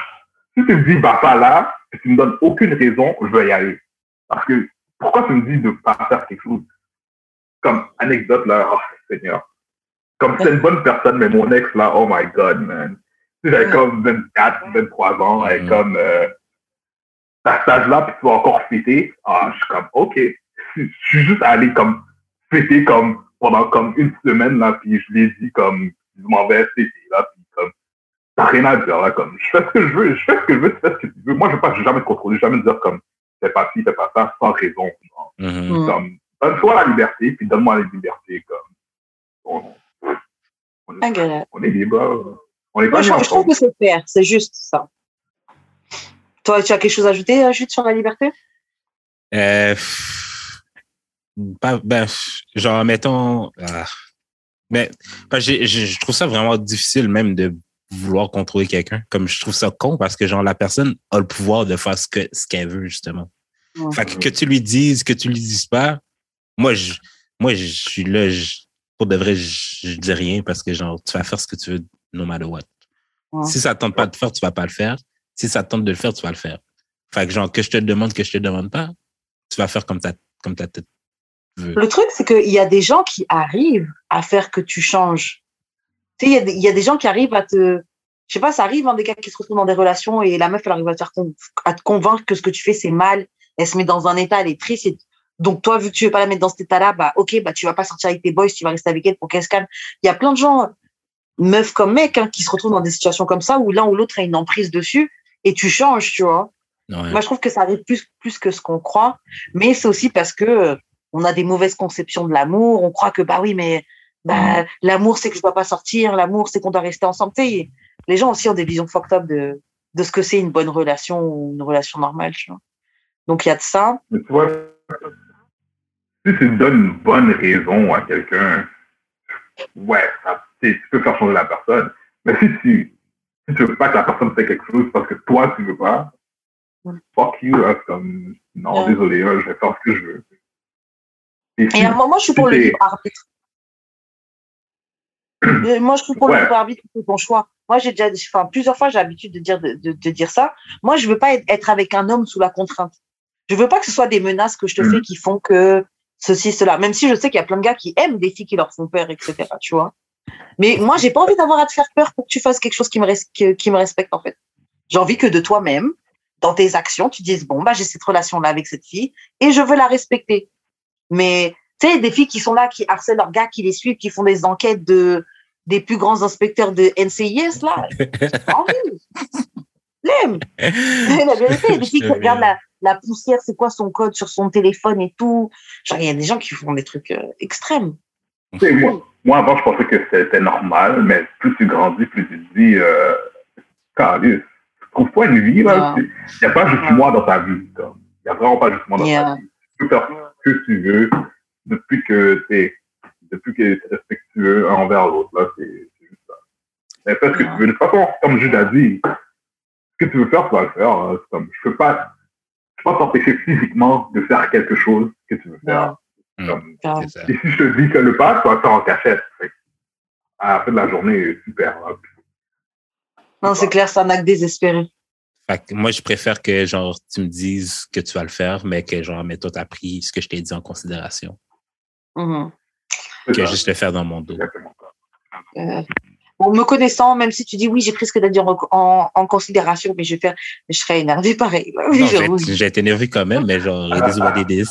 [0.56, 3.48] Si tu me dis, va pas là, et tu me donnes aucune raison, je vais
[3.48, 3.80] y aller.
[4.28, 4.68] Parce que,
[4.98, 6.62] pourquoi tu me dis de pas faire quelque chose?
[7.60, 8.78] Comme anecdote, là, oh,
[9.10, 9.42] Seigneur.
[10.18, 12.98] Comme c'est une bonne personne, mais mon ex, là, oh my God, man.
[13.44, 15.68] J'avais comme 24, 23 ans, et Mhm.
[15.68, 16.28] comme, euh,
[17.44, 19.14] à cet âge-là, puis tu vas encore fêter?
[19.24, 20.14] Ah, je suis comme, OK.
[20.16, 22.02] Je je suis juste allé comme
[22.50, 25.90] fêter comme pendant comme une semaine, là, puis je l'ai dit comme,
[26.22, 27.70] je m'en vais là, puis comme,
[28.36, 30.46] t'as rien à dire, là, comme, je fais ce que je veux, je fais ce
[30.46, 31.34] que je veux, tu fais ce que tu veux.
[31.34, 33.00] Moi, je veux pas, je vais jamais te contrôler, jamais te dire comme,
[33.40, 34.90] fais pas ci, fais pas ça, sans raison.
[35.10, 35.34] genre.
[35.38, 35.82] Mhm.
[35.82, 35.86] Mm.
[35.86, 38.58] Comme, donne-toi la liberté, puis donne-moi la liberté, comme,
[40.86, 42.38] on, est libre.
[42.74, 44.02] On est Moi, je, je trouve que c'est fair.
[44.06, 44.88] C'est juste ça.
[46.44, 48.32] Toi, tu as quelque chose à ajouter, euh, Jude, sur la liberté?
[49.34, 49.74] Euh,
[51.60, 52.06] pas, ben,
[52.54, 53.50] genre, mettons.
[53.60, 53.86] ah,
[54.72, 54.90] mais
[55.38, 57.54] j'ai- je trouve ça vraiment difficile même de
[57.90, 59.02] vouloir contrôler quelqu'un.
[59.10, 61.96] Comme je trouve ça con parce que genre la personne a le pouvoir de faire
[61.98, 63.30] ce que ce qu'elle veut justement.
[63.78, 63.94] Ouais.
[63.94, 66.00] Fait que, que tu lui dises, que tu lui dises pas,
[66.58, 66.94] moi je
[67.38, 68.60] moi je suis là, je-
[68.98, 71.56] pour de vrai, je, je dis rien parce que genre tu vas faire ce que
[71.56, 72.60] tu veux no matter what.
[73.32, 73.46] Ouais.
[73.46, 74.96] Si ça te tente pas de faire, tu vas pas le faire.
[75.34, 76.58] Si ça te tente de le faire, tu vas le faire.
[77.12, 78.90] Fait que genre que je te demande que je te demande pas,
[79.50, 80.12] tu vas faire comme ta
[80.42, 80.86] comme ta tête
[81.76, 85.42] Le truc, c'est qu'il y a des gens qui arrivent à faire que tu changes.
[86.18, 87.80] Tu sais, il y a des- il y, a des gens qui arrivent à te.
[88.28, 90.38] Je sais pas, ça arrive, hein, des gars qui se retrouvent dans des relations et
[90.38, 91.34] la meuf, elle arrive à te, faire con-
[91.66, 93.26] à te convaincre que ce que tu fais, c'est mal.
[93.58, 94.86] Elle se met dans un état, elle est triste.
[94.86, 94.96] et-
[95.38, 97.52] Donc, toi, vu que tu veux pas la mettre dans cet état-là, bah, ok, bah,
[97.52, 99.48] tu vas pas sortir avec tes boys, tu vas rester avec elle pour qu'elle se
[99.48, 99.66] calme.
[100.02, 100.68] Il y a plein de gens,
[101.38, 103.94] meufs comme mecs, hein, qui se retrouvent dans des situations comme ça où l'un ou
[103.96, 105.10] l'autre a une emprise dessus
[105.44, 106.52] et tu changes, tu vois.
[107.02, 107.10] Ouais.
[107.10, 109.18] Moi, je trouve que ça arrive plus, plus que ce qu'on croit,
[109.54, 110.76] mais c'est aussi parce que euh,
[111.12, 112.82] on a des mauvaises conceptions de l'amour.
[112.82, 113.84] On croit que, bah oui, mais
[114.24, 117.32] bah, l'amour, c'est que je dois pas sortir, l'amour, c'est qu'on doit rester ensemble.
[117.36, 117.70] Tu sais,
[118.08, 119.60] les gens aussi ont des visions fucked up de,
[119.94, 122.60] de ce que c'est une bonne relation ou une relation normale, tu vois.
[123.26, 124.00] Donc, il y a de ça.
[124.10, 124.48] Mais tu vois,
[126.26, 128.68] si tu donnes une bonne raison à quelqu'un,
[129.76, 131.90] ouais, ça, tu peux faire changer la personne.
[132.24, 132.96] Mais si tu,
[133.48, 135.76] si tu veux pas que la personne fasse quelque chose parce que toi, tu veux
[135.76, 136.12] pas,
[137.14, 140.24] fuck you, là, comme, non, désolé, je vais faire ce que je veux.
[141.58, 143.28] Et, à un moment, je suis pour le libre arbitre.
[145.80, 147.48] Moi, je suis pour le libre arbitre, c'est ton choix.
[147.68, 150.54] Moi, j'ai déjà, enfin, plusieurs fois, j'ai l'habitude de dire, de, de, dire ça.
[150.82, 152.94] Moi, je veux pas être avec un homme sous la contrainte.
[153.48, 155.02] Je veux pas que ce soit des menaces que je te fais mm.
[155.02, 155.84] qui font que
[156.18, 156.78] ceci, cela.
[156.78, 158.56] Même si je sais qu'il y a plein de gars qui aiment des filles qui
[158.56, 159.44] leur font peur, etc.
[159.60, 159.94] Tu vois.
[160.58, 162.74] Mais moi, j'ai pas envie d'avoir à te faire peur pour que tu fasses quelque
[162.74, 164.36] chose qui me, qui me respecte, en fait.
[164.88, 165.92] J'ai envie que de toi-même,
[166.40, 169.62] dans tes actions, tu dises, bon, bah, j'ai cette relation-là avec cette fille et je
[169.62, 170.50] veux la respecter.
[171.12, 173.98] Mais, tu sais, des filles qui sont là, qui harcèlent leurs gars, qui les suivent,
[173.98, 175.24] qui font des enquêtes de,
[175.66, 177.86] des plus grands inspecteurs de NCIS, là.
[180.02, 180.40] L'aime.
[180.58, 184.48] la vérité, des filles qui regardent la, la poussière, c'est quoi son code sur son
[184.48, 185.50] téléphone et tout.
[185.84, 187.94] Genre, il y a des gens qui font des trucs euh, extrêmes.
[188.60, 192.58] Moi, moi, avant, je pensais que c'était normal, mais plus tu grandis, plus tu te
[192.58, 193.14] dis, euh,
[194.22, 194.44] tu
[194.92, 195.94] trouves pas une vie, là?
[195.98, 196.08] Il
[196.40, 197.52] n'y a pas juste moi dans ta vie.
[197.52, 197.84] Il
[198.24, 199.48] n'y a vraiment pas juste moi dans ta vie.
[200.44, 201.10] Que tu veux
[201.66, 202.74] depuis que tu es,
[203.30, 205.48] depuis que es respectueux envers l'autre, là.
[205.56, 206.34] C'est juste ça.
[207.06, 207.66] Mais fais ce que tu veux.
[207.66, 210.70] De toute façon, comme Jude a dit, ce que tu veux faire, tu vas le
[210.70, 210.90] faire.
[210.90, 211.20] Hein.
[211.30, 212.12] Comme, je peux pas,
[212.76, 215.96] je peux pas t'empêcher physiquement de faire quelque chose que tu veux faire.
[216.38, 219.22] Comme, et si je te dis que le pas, tu vas le faire en cachette.
[220.38, 221.78] À la fin de la journée, super.
[223.42, 224.90] Non, c'est clair, c'est un acte désespéré.
[225.70, 229.02] Moi, je préfère que genre tu me dises que tu vas le faire, mais que
[229.02, 231.38] genre, mais toi, tu as pris ce que je t'ai dit en considération.
[232.16, 232.50] Mm-hmm.
[233.34, 234.38] Que juste le faire dans mon dos.
[235.56, 235.82] Euh,
[236.50, 239.26] me connaissant, même si tu dis oui, j'ai pris ce que tu as dit en,
[239.26, 240.34] considération, mais je vais faire,
[240.68, 241.72] je serais énervé pareil.
[242.48, 243.88] j'ai été énervé quand même, mais genre,
[244.34, 244.64] des des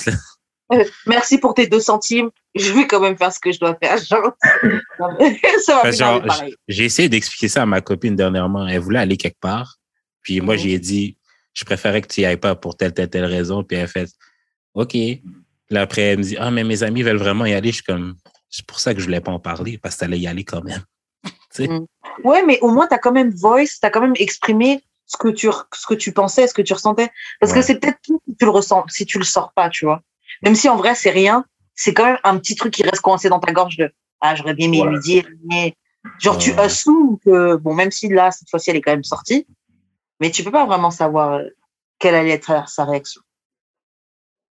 [0.73, 2.29] euh, Merci pour tes deux centimes.
[2.55, 3.97] Je vais quand même faire ce que je dois faire.
[3.97, 4.31] Genre,
[6.67, 8.67] j'ai essayé d'expliquer ça à ma copine dernièrement.
[8.67, 9.77] Elle voulait aller quelque part.
[10.21, 10.59] Puis moi, mhm.
[10.59, 11.17] j'ai dit,
[11.53, 13.63] je préférais que tu n'y ailles pas pour telle, telle, telle raison.
[13.63, 14.09] Puis elle fait,
[14.73, 14.95] OK.
[15.69, 17.69] Là, après, elle me dit, ah, mais mes amis veulent vraiment y aller.
[17.69, 18.15] Je suis comme,
[18.49, 20.43] c'est pour ça que je voulais pas en parler, parce que tu allais y aller
[20.43, 20.83] quand même.
[21.59, 21.85] Mm.
[22.23, 25.17] Ouais, mais au moins, tu as quand même voice, tu as quand même exprimé ce
[25.17, 27.09] que tu, ce que tu pensais, ce que tu ressentais.
[27.41, 29.83] Parce que c'est peut-être tout si tu le ressens, si tu le sors pas, tu
[29.83, 30.01] vois.
[30.43, 31.43] Même si en vrai, c'est rien,
[31.75, 33.91] c'est quand même un petit truc qui reste coincé dans ta gorge de
[34.21, 35.75] Ah, j'aurais bien aimé lui dire, mais
[36.19, 39.45] genre, tu assumes que, bon, même si là, cette fois-ci, elle est quand même sortie,
[40.21, 41.43] mais tu peux pas vraiment savoir euh,
[41.99, 43.21] quelle allait être sa réaction.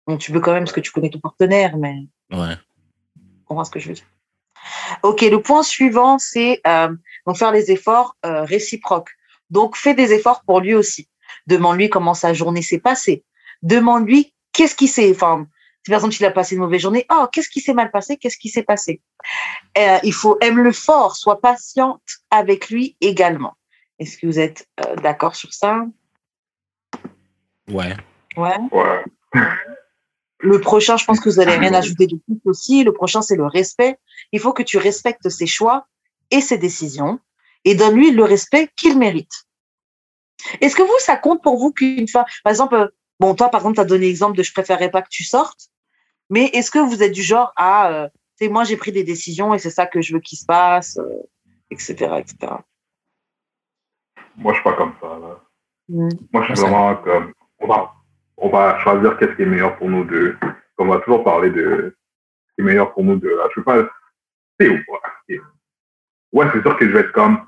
[0.06, 2.06] Donc, tu peux quand même, parce que tu connais ton partenaire, mais.
[2.30, 2.56] Ouais.
[3.16, 4.06] Tu comprends ce que je veux dire.
[5.02, 6.94] Ok, le point suivant, c'est euh,
[7.26, 9.10] donc faire les efforts euh, réciproques.
[9.50, 11.08] Donc, fais des efforts pour lui aussi.
[11.46, 13.24] Demande-lui comment sa journée s'est passée.
[13.62, 15.46] Demande-lui qu'est-ce qui s'est, enfin,
[15.84, 18.16] si par exemple il a passé une mauvaise journée, oh, qu'est-ce qui s'est mal passé,
[18.16, 19.02] qu'est-ce qui s'est passé?
[19.76, 23.54] Euh, il faut aime le fort, sois patiente avec lui également.
[23.98, 24.68] Est-ce que vous êtes
[25.02, 25.84] d'accord sur ça?
[27.68, 27.94] Ouais.
[28.36, 28.56] Ouais.
[28.72, 29.04] Ouais.
[30.38, 32.84] Le prochain, je pense que vous allez rien ajouter de plus aussi.
[32.84, 33.98] Le prochain, c'est le respect.
[34.32, 35.86] Il faut que tu respectes ses choix
[36.30, 37.18] et ses décisions
[37.64, 39.32] et donne-lui le respect qu'il mérite.
[40.60, 43.76] Est-ce que vous, ça compte pour vous qu'une fois, par exemple, bon, toi, par exemple,
[43.76, 45.70] tu as donné l'exemple de je préférerais pas que tu sortes,
[46.28, 49.04] mais est-ce que vous êtes du genre à, euh, tu sais, moi, j'ai pris des
[49.04, 50.98] décisions et c'est ça que je veux qu'il se passe,
[51.70, 52.52] etc., euh, etc.
[54.36, 55.06] Moi, je suis pas comme ça.
[55.06, 55.40] Là.
[55.88, 57.92] Moi, je suis vraiment comme, on va,
[58.36, 60.36] on va choisir qu'est-ce qui est meilleur pour nous deux.
[60.78, 61.96] On va toujours parler de
[62.48, 63.36] ce qui est meilleur pour nous deux.
[63.36, 63.48] Là.
[63.54, 63.88] Je ne pas,
[66.32, 67.38] Ouais, c'est sûr que je vais être comme,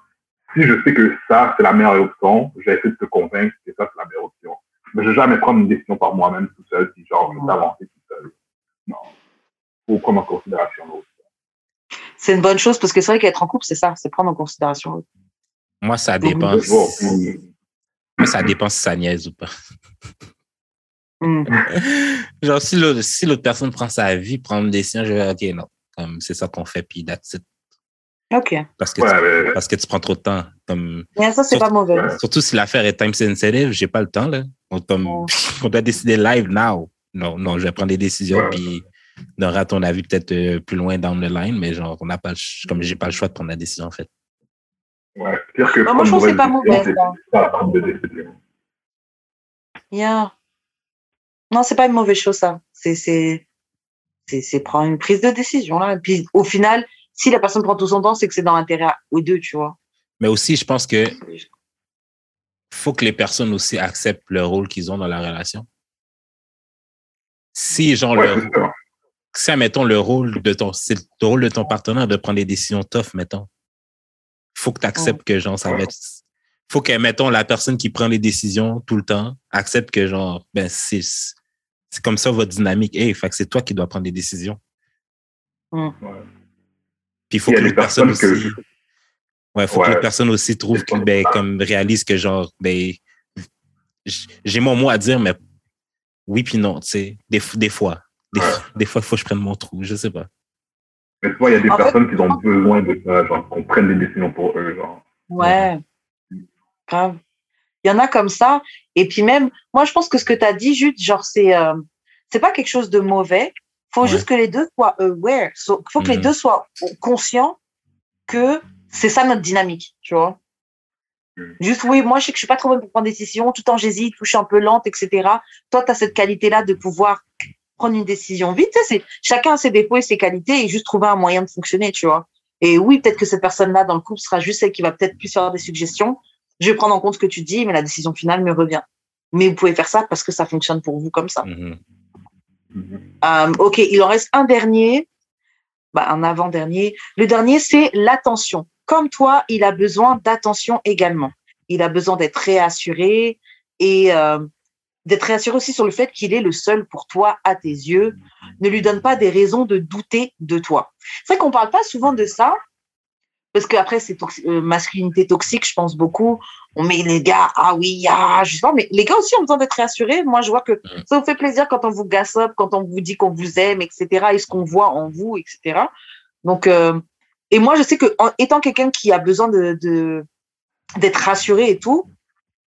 [0.54, 3.54] si je sais que ça, c'est la meilleure option, je vais essayer de te convaincre
[3.66, 4.56] que ça, c'est la meilleure option.
[4.94, 7.44] Mais je ne vais jamais prendre une décision par moi-même tout seul, si genre, je
[7.44, 8.30] vais avancer tout seul.
[8.86, 8.96] Non.
[9.88, 11.06] Il faut prendre en considération l'autre.
[12.16, 14.30] C'est une bonne chose parce que c'est vrai qu'être en couple, c'est ça, c'est prendre
[14.30, 15.08] en considération l'autre.
[15.86, 16.56] Moi, ça dépend.
[18.18, 19.50] Moi, ça dépend si ça niaise ou pas.
[21.20, 21.44] Hmm.
[22.42, 25.52] Genre, si l'autre, si l'autre personne prend sa vie, prend une décision, je vais dire,
[25.52, 25.66] OK, non.
[25.96, 27.42] Comme, c'est ça qu'on fait, puis that's it.
[28.34, 28.54] OK.
[28.76, 30.44] Parce que, tu, parce que tu prends trop de temps.
[30.66, 32.18] Comme, ça, c'est pas mauvais.
[32.18, 34.42] Surtout si l'affaire est time sensitive, j'ai pas le temps, là.
[34.70, 35.06] On, comme,
[35.62, 36.90] on doit décider live now.
[37.14, 38.82] Non, non, je vais prendre des décisions, puis
[39.38, 42.18] on aura ton avis peut-être euh, plus loin down the line, mais genre, on n'a
[42.18, 42.34] pas,
[42.68, 44.08] comme j'ai pas le choix de prendre la décision, en fait.
[45.16, 46.84] Ouais, pire que non, moi, je trouve que c'est pas mauvais.
[49.90, 50.32] Yeah.
[51.50, 52.60] Non, c'est pas une mauvaise chose, ça.
[52.72, 53.46] C'est,
[54.64, 55.94] prendre une prise de décision, là.
[55.94, 58.56] Et puis, au final, si la personne prend tout son temps, c'est que c'est dans
[58.56, 59.78] l'intérêt aux deux, tu vois.
[60.20, 61.06] Mais aussi, je pense que
[62.74, 65.66] faut que les personnes aussi acceptent le rôle qu'ils ont dans la relation.
[67.52, 68.50] Si, genre, Ouais, le,
[69.34, 72.44] si, admettons, le rôle de ton, c'est le rôle de ton partenaire de prendre des
[72.44, 73.46] décisions tough, mettons.
[74.58, 75.94] Faut que tu acceptes que, genre, ça va être,
[76.72, 80.46] faut que, mettons, la personne qui prend les décisions tout le temps accepte que, genre,
[80.54, 82.96] ben, c'est, c'est comme ça votre dynamique.
[82.96, 84.58] Hey, fait que c'est toi qui dois prendre des décisions.
[85.72, 85.90] Ouais.
[87.28, 88.48] Puis il faut Il que des l'autre personne personnes aussi.
[88.54, 88.60] que-
[89.56, 89.88] Ouais, faut que Ouais.
[89.88, 92.92] l'autre personne aussi trouve que, ben, comme réalise que genre, ben,
[94.44, 95.34] j'ai mon mot à dire, mais
[96.26, 98.02] oui puis non, tu sais, des, fois.
[98.32, 98.46] Des, Ouais.
[98.76, 100.28] des fois, il faut que je prenne mon trou, je sais pas.
[101.26, 103.26] Mais tu vois, il y a des En fait- personnes qui ont besoin de ça,
[103.26, 105.02] genre, qu'on prenne des décisions pour eux, genre.
[105.28, 105.78] Ouais,
[106.88, 107.16] grave.
[107.84, 108.62] Il y en a comme ça.
[108.94, 111.54] Et puis même, moi, je pense que ce que tu as dit, Jude, genre, c'est
[111.56, 111.74] euh,
[112.32, 113.52] c'est pas quelque chose de mauvais.
[113.94, 114.08] faut Ouais.
[114.08, 115.50] juste que les deux soient aware.
[115.90, 116.22] Faut que les Mhm.
[116.22, 116.66] deux soient
[117.00, 117.56] conscients
[118.26, 120.38] que c'est ça notre dynamique, tu vois.
[121.38, 121.56] Mhm.
[121.60, 123.52] Juste, oui, moi, je sais que je suis pas trop bonne pour prendre des décisions.
[123.52, 125.08] Tout le temps, j'hésite, je suis un peu lente, etc.
[125.70, 127.22] Toi, tu as cette qualité-là de pouvoir
[127.76, 128.76] prendre une décision vite.
[128.86, 131.92] C'est- chacun a ses défauts et ses qualités et juste trouver un moyen de fonctionner,
[131.92, 132.26] tu vois.
[132.60, 135.18] Et oui, peut-être que cette personne-là dans le couple sera juste celle qui va peut-être
[135.18, 136.18] plus faire des suggestions.
[136.60, 138.80] Je vais prendre en compte ce que tu dis, mais la décision finale me revient.
[139.32, 141.44] Mais vous pouvez faire ça parce que ça fonctionne pour vous comme ça.
[141.44, 141.78] Mhm.
[142.74, 143.00] Mhm.
[143.24, 145.08] Euh, ok, il en reste un dernier,
[145.92, 146.96] bah, un avant-dernier.
[147.16, 148.66] Le dernier, c'est l'attention.
[148.86, 151.32] Comme toi, il a besoin d'attention également.
[151.68, 153.38] Il a besoin d'être réassuré
[153.80, 154.38] et euh,
[155.06, 158.16] d'être réassuré aussi sur le fait qu'il est le seul pour toi à tes yeux.
[158.60, 160.92] Ne lui donne pas des raisons de douter de toi.
[161.24, 162.54] C'est vrai qu'on parle pas souvent de ça
[163.52, 166.38] parce qu'après, c'est toxi- euh, masculinité toxique, je pense beaucoup.
[166.74, 169.40] On met les gars, ah oui, ah, je sais pas, mais les gars aussi ont
[169.40, 170.24] besoin d'être rassurés.
[170.24, 173.00] Moi, je vois que ça vous fait plaisir quand on vous gossip, quand on vous
[173.00, 175.86] dit qu'on vous aime, etc., et ce qu'on voit en vous, etc.
[176.44, 177.00] Donc, euh,
[177.50, 179.78] et moi, je sais que en étant quelqu'un qui a besoin de
[180.98, 182.10] d'être rassuré et tout,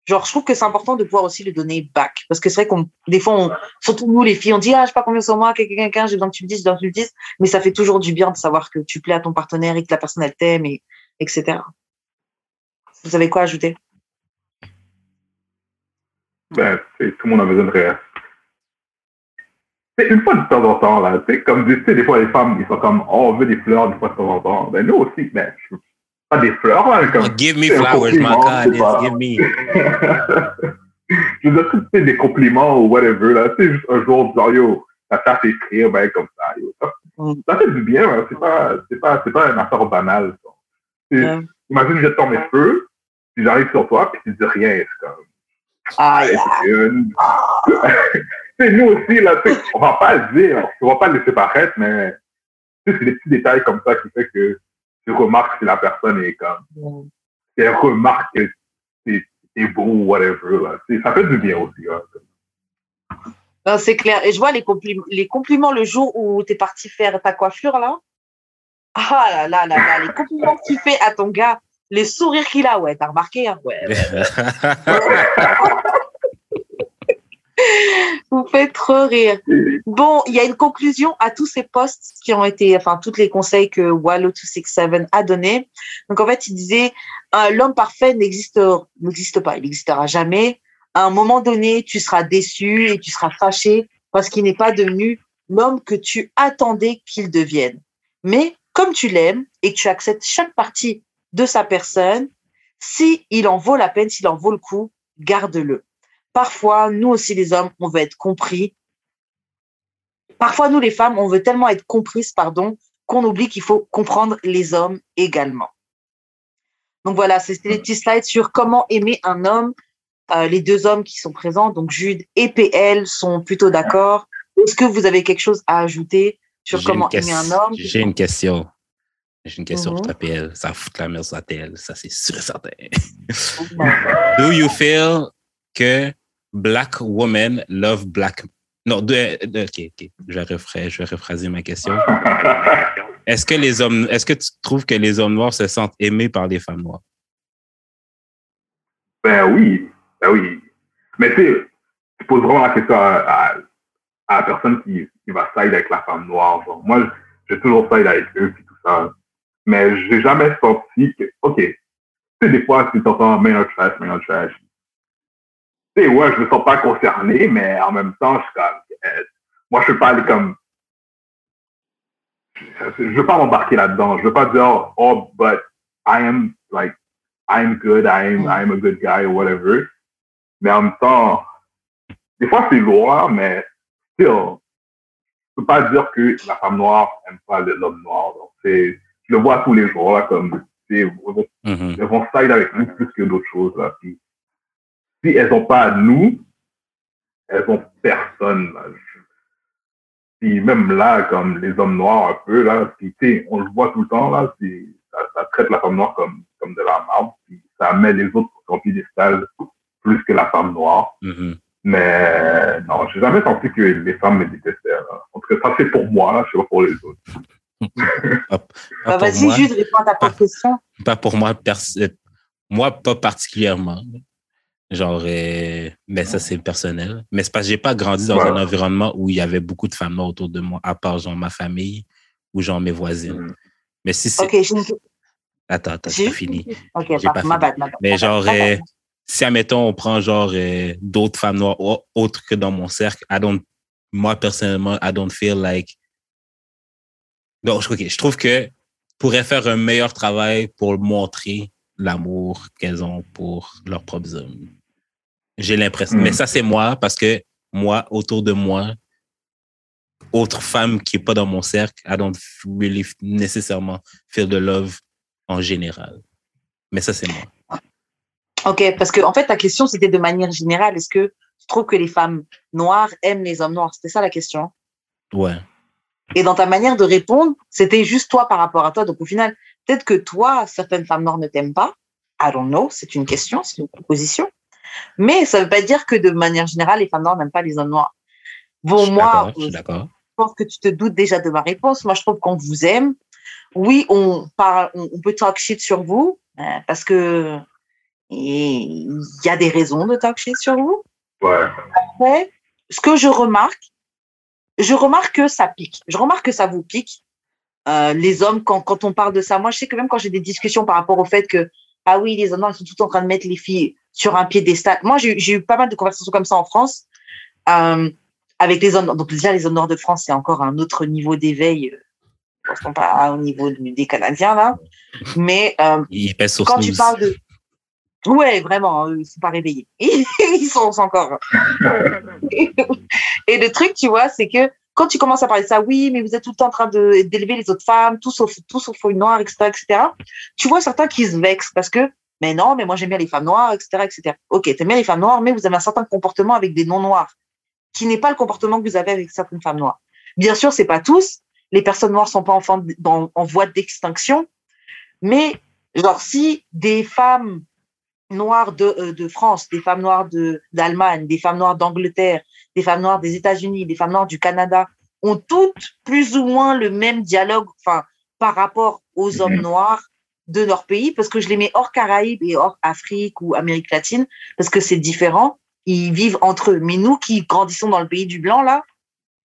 [0.06, 2.24] genre, je trouve que c'est important de pouvoir aussi le donner back.
[2.28, 3.50] Parce que c'est vrai qu'on, des fois, on,
[3.80, 6.06] surtout nous, les filles, on dit, ah, je sais pas combien sur moi, quelqu'un, quelqu'un,
[6.06, 7.12] j'ai besoin que tu me dises, j'ai besoin que tu me dises.
[7.40, 9.82] Mais ça fait toujours du bien de savoir que tu plais à ton partenaire et
[9.82, 10.82] que la personne, elle t'aime, et,
[11.20, 11.58] etc.
[13.04, 13.76] Vous avez quoi ajouter?
[16.50, 18.00] Ben, tout le monde a besoin de réagir.
[19.98, 22.18] C'est une fois de temps en temps, là, tu sais, comme tu sais, des fois
[22.18, 24.40] les femmes, ils sont comme, oh, on veut des fleurs une fois de temps en
[24.40, 24.70] temps.
[24.70, 25.76] Ben, nous aussi, ben, je
[26.28, 27.24] pas des fleurs, là, comme.
[27.26, 29.36] Oh, give me c'est un flowers, my God, c'est pas- give me.
[31.42, 34.84] je veux dire, des compliments ou whatever, là, tu sais, juste un jour, genre, yo,
[35.08, 36.72] ta tâche écrire, ben, comme ça, yo.
[36.82, 37.32] Ça, Mm.
[37.48, 40.50] ça fait du bien, hein, c'est pas, c'est pas, c'est pas une affaire banale, ça.
[41.10, 41.40] Tu sais, Ouais.
[41.70, 42.86] Imagine, je tombe mes cheveux,
[43.34, 45.24] puis j'arrive sur toi, puis tu dis rien, c'est comme,
[45.98, 47.10] Ah, c'est une-
[48.58, 51.08] Tu sais, nous aussi, là, tu sais, on va pas le dire, on va pas
[51.08, 52.14] le laisser paraître, mais
[52.86, 54.58] tu sais, c'est des petits détails comme ça qui fait que
[55.06, 57.02] tu remarques si la personne est comme, Mm.
[57.56, 58.48] si elle remarque que
[59.06, 59.24] c'est
[59.56, 60.78] c'est beau ou whatever, là.
[61.02, 62.02] Ça fait du bien aussi, hein.
[63.78, 64.22] C'est clair.
[64.24, 67.32] Et je vois les, complim- les compliments le jour où tu es parti faire ta
[67.32, 67.96] coiffure, là.
[68.94, 71.58] Ah là là là là, les compliments que tu fais à ton gars,
[71.90, 73.80] les sourires qu'il a, ouais, t'as remarqué, hein, ouais.
[78.30, 79.40] Vous faites trop rire.
[79.86, 83.16] Bon, il y a une conclusion à tous ces posts qui ont été, enfin, tous
[83.16, 85.68] les conseils que Wallo267 a donnés.
[86.08, 86.92] Donc, en fait, il disait,
[87.34, 88.60] euh, l'homme parfait n'existe,
[89.00, 90.60] n'existe pas, il n'existera jamais.
[90.94, 94.72] À un moment donné, tu seras déçu et tu seras fâché parce qu'il n'est pas
[94.72, 97.80] devenu l'homme que tu attendais qu'il devienne.
[98.24, 102.28] Mais comme tu l'aimes et que tu acceptes chaque partie de sa personne,
[102.80, 105.84] si en vaut la peine, s'il en vaut le coup, garde-le.
[106.36, 108.76] Parfois, nous aussi les hommes, on veut être compris.
[110.38, 112.76] Parfois, nous les femmes, on veut tellement être comprises, pardon,
[113.06, 115.70] qu'on oublie qu'il faut comprendre les hommes également.
[117.06, 119.72] Donc voilà, c'était les petits slides sur comment aimer un homme.
[120.30, 124.26] Euh, les deux hommes qui sont présents, donc Jude et PL, sont plutôt d'accord.
[124.62, 127.72] Est-ce que vous avez quelque chose à ajouter sur comment aimer un homme?
[127.78, 128.66] J'ai une question.
[129.46, 130.54] J'ai une question pour ta PL.
[130.54, 132.68] Ça fout la merde sur la TL, ça c'est sûr et certain.
[134.38, 135.30] Do you feel
[135.72, 136.12] que
[136.52, 138.44] black women love black
[138.86, 140.08] non, ok, ok.
[140.28, 141.98] Je vais, rephra- je vais rephraser ma question.
[143.26, 146.28] Est-ce que les hommes, est-ce que tu trouves que les hommes noirs se sentent aimés
[146.28, 147.00] par les femmes noires?
[149.24, 149.90] Ben oui,
[150.20, 150.60] ben oui.
[151.18, 151.66] Mais tu sais,
[152.20, 153.56] tu poses vraiment la question à,
[154.30, 156.64] la personne qui, qui va side avec la femme noire.
[156.84, 157.12] Moi,
[157.50, 159.10] j'ai toujours side avec eux et tout ça.
[159.66, 161.76] Mais j'ai jamais senti que, OK, tu
[162.40, 164.52] sais, des fois, tu t'entends main on trash, main on trash.
[165.96, 168.80] Tu sais, ouais, je me sens pas concerné, mais en même temps, je suis comme,
[169.06, 169.24] euh,
[169.70, 170.56] moi, je peux pas aller comme,
[172.98, 174.18] je veux pas m'embarquer là-dedans.
[174.18, 175.60] Je veux pas dire, oh, but
[176.06, 176.94] I am, like,
[177.48, 178.48] I'm good, I'm, mm.
[178.48, 179.88] I'm a good guy or whatever.
[180.60, 181.44] Mais en même temps,
[182.40, 183.64] des fois c'est loin, mais
[184.14, 184.58] still,
[185.50, 188.34] je peux pas dire que la femme noire aime pas l'homme noir.
[188.34, 191.96] Donc, c'est, je le vois tous les jours, là, comme, c'est, mm-hmm.
[191.98, 193.96] elles vont side avec nous plus que d'autres choses, là.
[194.00, 194.18] Puis,
[195.26, 196.38] si elles ont pas nous,
[197.48, 198.84] elles ont personne, là.
[200.40, 204.02] Puis même là, comme les hommes noirs un peu, là, puis, on le voit tout
[204.02, 204.54] le temps, là,
[205.10, 208.26] ça, ça, traite la femme noire comme, comme de la marbre, puis ça met les
[208.26, 209.46] autres sur son piédestal
[210.02, 211.14] plus que la femme noire.
[211.22, 211.56] Mm-hmm.
[211.84, 214.90] Mais non, j'ai jamais senti que les femmes me détestaient.
[215.32, 217.20] En tout cas, ça c'est pour moi, là, je sais pas pour les autres.
[219.06, 220.78] bah, Vas-y, juste réponds à ta question.
[221.04, 221.54] Pas pour moi,
[222.68, 224.02] moi pas particulièrement.
[224.90, 227.24] Genre, euh, mais ça c'est personnel.
[227.32, 229.88] Mais c'est parce que j'ai pas grandi dans un environnement où il y avait beaucoup
[229.88, 232.04] de femmes autour de moi, à part genre ma famille
[232.54, 233.40] ou genre mes voisines.
[233.40, 233.54] Mm.
[234.04, 234.46] Mais si c'est.
[235.68, 236.64] Attends, attends, j'ai fini.
[236.94, 237.94] Ok, pas, ma bad, ma bad.
[238.00, 238.76] Mais genre, euh,
[239.26, 241.76] si, admettons, on prend genre euh, d'autres femmes noires
[242.14, 243.60] autres que dans mon cercle, I don't,
[244.12, 245.98] moi, personnellement, I don't feel like.
[247.64, 248.70] Donc, ok, je trouve que
[249.18, 254.68] pourrait faire un meilleur travail pour montrer l'amour qu'elles ont pour leurs propres hommes.
[255.58, 256.18] J'ai l'impression.
[256.18, 256.34] Mais hmm.
[256.34, 257.42] ça, c'est moi, parce que
[257.72, 258.94] moi, autour de moi,
[260.32, 264.98] autre femme qui est pas dans mon cercle, I don't really nécessairement feel the love
[265.48, 266.20] en général.
[266.92, 267.80] Mais ça, c'est moi.
[268.64, 270.96] Ok, parce que en fait, ta question, c'était de manière générale.
[270.96, 273.94] Est-ce que tu trouves que les femmes noires aiment les hommes noirs?
[273.94, 274.70] C'était ça la question
[275.32, 275.56] Ouais.
[276.34, 279.04] Et dans ta manière de répondre, c'était juste toi par rapport à toi.
[279.04, 281.94] Donc au final, peut-être que toi, certaines femmes noires ne t'aiment pas.
[282.42, 284.50] I don't know, c'est une question, c'est une proposition.
[285.18, 287.62] Mais ça ne veut pas dire que de manière générale, les femmes noires n'aiment pas
[287.62, 288.14] les hommes noirs.
[288.84, 289.82] Bon, moi, je, je
[290.36, 292.04] pense que tu te doutes déjà de ma réponse.
[292.04, 293.14] Moi, je trouve qu'on vous aime.
[293.74, 297.58] Oui, on, parle, on, peut talk shit sur vous, euh, parce que
[298.30, 301.02] il y a des raisons de talk sur vous.
[301.42, 301.66] Ouais.
[302.14, 302.50] Après,
[302.90, 303.92] ce que je remarque,
[304.78, 306.00] je remarque que ça pique.
[306.08, 307.22] Je remarque que ça vous pique.
[307.88, 310.18] Euh, les hommes, quand, quand on parle de ça, moi, je sais que même quand
[310.18, 311.70] j'ai des discussions par rapport au fait que,
[312.04, 314.46] ah oui, les hommes, ils sont tout en train de mettre les filles sur un
[314.46, 314.98] piédestal.
[315.02, 317.04] Moi, j'ai eu pas mal de conversations comme ça en France,
[317.68, 318.10] euh,
[318.58, 319.14] avec les hommes.
[319.14, 321.90] Donc, déjà, les hommes nord de France, c'est encore un autre niveau d'éveil.
[321.92, 324.76] Euh, je pas au niveau des Canadiens, là.
[325.36, 326.02] Mais, euh,
[326.64, 327.36] quand tu parles de,
[328.24, 329.86] Ouais, vraiment, ils sont pas réveillés.
[330.00, 331.38] ils sont encore.
[332.50, 336.10] et le truc, tu vois, c'est que quand tu commences à parler de ça, oui,
[336.10, 338.80] mais vous êtes tout le temps en train d'élever les autres femmes, tout sauf, tout
[338.80, 340.00] sauf une noire, etc., etc.
[340.56, 342.10] Tu vois certains qui se vexent parce que,
[342.40, 344.36] mais non, mais moi j'aime bien les femmes noires, etc., etc.
[344.50, 347.32] Ok, t'aimes bien les femmes noires, mais vous avez un certain comportement avec des non-noirs,
[347.92, 350.00] qui n'est pas le comportement que vous avez avec certaines femmes noires.
[350.36, 351.40] Bien sûr, c'est pas tous.
[351.72, 354.46] Les personnes noires sont pas en, en voie d'extinction,
[355.22, 355.60] mais
[355.94, 357.62] genre si des femmes
[358.30, 360.28] noires de, euh, de France, des femmes noires
[360.72, 362.42] d'Allemagne, des femmes noires d'Angleterre,
[362.74, 364.86] des femmes noires des États-Unis, des femmes noires du Canada,
[365.22, 368.04] ont toutes plus ou moins le même dialogue enfin,
[368.38, 370.02] par rapport aux hommes noirs
[370.48, 373.90] de leur pays, parce que je les mets hors Caraïbes et hors Afrique ou Amérique
[373.90, 374.26] latine,
[374.56, 375.58] parce que c'est différent.
[375.86, 376.80] Ils vivent entre eux.
[376.80, 378.82] Mais nous qui grandissons dans le pays du blanc, là,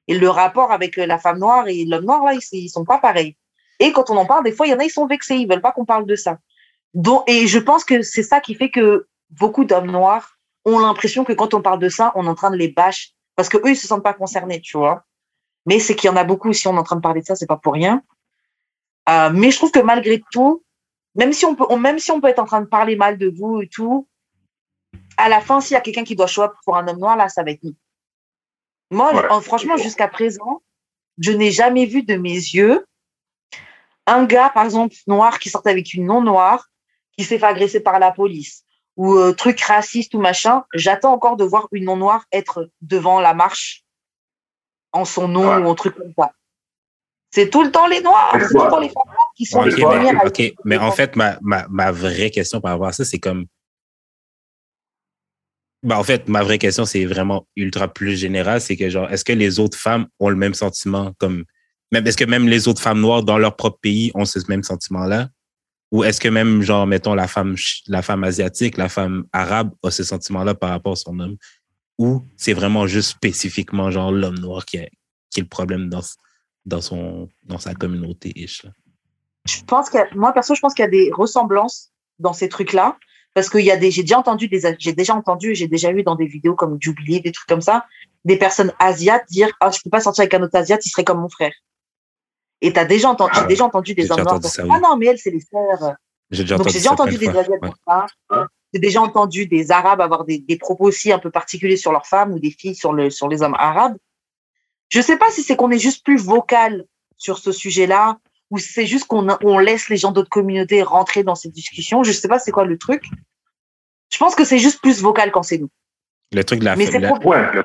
[0.08, 2.98] et le rapport avec la femme noire et l'homme noir, là, ils, ils sont pas
[2.98, 3.38] pareils.
[3.80, 5.48] Et quand on en parle, des fois, il y en a, ils sont vexés, ils
[5.48, 6.38] veulent pas qu'on parle de ça
[7.28, 11.34] et je pense que c'est ça qui fait que beaucoup d'hommes noirs ont l'impression que
[11.34, 13.72] quand on parle de ça, on est en train de les bâcher parce que eux
[13.72, 15.04] ils se sentent pas concernés, tu vois.
[15.66, 16.54] Mais c'est qu'il y en a beaucoup.
[16.54, 18.04] Si on est en train de parler de ça, c'est pas pour rien.
[19.10, 20.64] Euh, mais je trouve que malgré tout,
[21.16, 23.30] même si on peut, même si on peut être en train de parler mal de
[23.30, 24.08] vous et tout,
[25.18, 27.30] à la fin, s'il y a quelqu'un qui doit choisir pour un homme noir, là,
[27.30, 27.76] ça va être nous.
[28.92, 30.62] Moi, franchement, jusqu'à présent,
[31.18, 32.86] je n'ai jamais vu de mes yeux
[34.08, 36.68] un gars, par exemple, noir qui sortait avec une non noire
[37.18, 38.66] qui s'est fait agresser par la police
[38.98, 43.22] ou euh, truc raciste ou machin, j'attends encore de voir une non noire être devant
[43.22, 43.84] la marche
[44.92, 46.34] en son nom ou un truc comme ça.
[47.32, 49.11] C'est tout le temps les noirs, c'est tout le temps les femmes
[49.42, 50.24] qui sont les premières.
[50.26, 53.46] Ok, mais en fait, ma, ma, ma vraie question par rapport à ça, c'est comme.
[55.84, 58.62] Bah, en fait, ma vraie question, c'est vraiment ultra plus général.
[58.62, 61.46] C'est que, genre, est-ce que les autres femmes ont le même sentiment comme.
[61.92, 65.30] Est-ce que même les autres femmes noires dans leur propre pays ont ce même sentiment-là?
[65.92, 67.56] Ou est-ce que même, genre, mettons, la femme,
[67.88, 71.36] la femme asiatique, la femme arabe a ce sentiment-là par rapport à son homme?
[71.98, 74.92] Ou c'est vraiment juste spécifiquement, genre, l'homme noir qui, est
[75.32, 76.02] qui est le problème dans,
[76.66, 78.32] dans, son, dans sa communauté
[79.46, 82.98] Je pense que, moi, perso, je pense qu'il y a des ressemblances dans ces trucs-là.
[83.34, 86.04] Parce que y a des, j'ai déjà entendu des, j'ai déjà entendu, j'ai déjà vu
[86.04, 87.86] dans des vidéos comme Jubilee, des trucs comme ça,
[88.26, 91.06] des personnes asiates dire, ah, je peux pas sortir avec un autre asiate, il serait
[91.06, 91.54] comme mon frère.
[92.60, 95.08] Et t'as déjà entendu, j'ai ah, déjà entendu des hommes noirs dire, ah non, mais
[95.08, 95.96] elle, c'est les sœurs.
[96.30, 98.06] J'ai déjà Donc, entendu, j'ai déjà entendu des Asiates ça.
[98.74, 102.06] J'ai déjà entendu des Arabes avoir des, des propos aussi un peu particuliers sur leurs
[102.06, 103.98] femmes ou des filles sur, le, sur les hommes arabes.
[104.90, 106.86] Je sais pas si c'est qu'on est juste plus vocal
[107.18, 108.18] sur ce sujet-là
[108.52, 112.04] ou c'est juste qu'on on laisse les gens d'autres communautés rentrer dans ces discussions?
[112.04, 113.04] Je sais pas c'est quoi le truc?
[114.14, 115.70] Je pense que c'est juste plus vocal quand c'est nous.
[116.34, 116.38] Ouais.
[116.40, 116.86] Le truc de la, Mais
[117.26, 117.62] Ouais.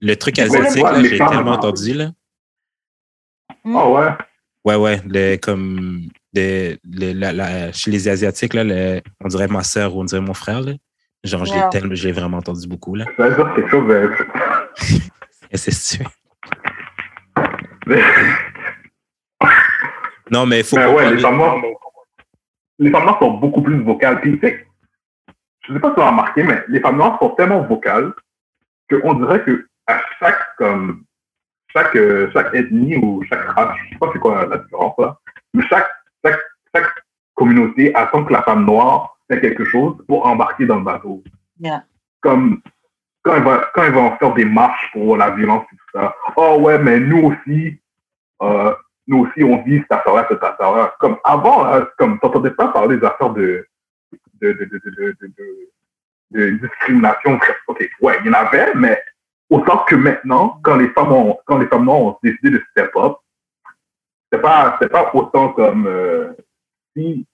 [0.00, 2.10] le truc asiatique, les j'ai tellement entendu, là.
[3.64, 4.08] Ah ouais?
[4.64, 9.46] Ouais, ouais, le, comme de, le- la- la- chez les Asiatiques, là, le- on dirait
[9.48, 10.60] ma sœur ou on dirait mon frère.
[10.60, 10.72] Là.
[11.24, 11.68] Genre, je l'ai Yeah.
[11.68, 12.94] tellement, je l'ai vraiment entendu beaucoup.
[12.96, 13.04] Là.
[13.16, 13.90] Ça veut dire quelque chose.
[13.90, 14.14] euh,
[15.52, 16.10] Et c'est sûr?
[20.30, 21.62] Non, mais il faut Mais ouais, les femmes noires,
[22.78, 24.20] les femmes noires sont beaucoup plus vocales.
[24.20, 24.66] Puis, tu sais,
[25.62, 28.12] je sais pas si tu as remarqué, mais les femmes noires sont tellement vocales
[28.90, 31.04] qu'on dirait que à chaque, comme,
[31.68, 35.18] chaque, euh, chaque ethnie ou chaque race, je sais pas c'est quoi la différence là,
[35.54, 35.88] mais chaque,
[36.24, 36.40] chaque,
[36.74, 36.90] chaque
[37.34, 41.22] communauté attend que la femme noire fait quelque chose pour embarquer dans le bateau.
[41.60, 41.84] Yeah.
[42.20, 42.60] Comme,
[43.22, 45.98] quand elle va, quand elle va en faire des marches pour la violence et tout
[45.98, 46.14] ça.
[46.36, 47.78] Oh ouais, mais nous aussi,
[48.42, 48.74] euh,
[49.06, 50.94] nous aussi, on vit cette affaire-là, cette affaire-là.
[50.98, 53.66] Comme avant, là, comme t'entendais pas parler des affaires de,
[54.40, 55.16] de, de, de,
[56.30, 57.38] de, discrimination.
[57.68, 59.00] Ok, ouais, il y en avait, mais
[59.48, 63.18] autant que maintenant, quand les femmes ont, quand les femmes ont décidé de step up,
[64.32, 66.32] c'est pas, c'est pas autant comme, euh,
[66.96, 67.26] si,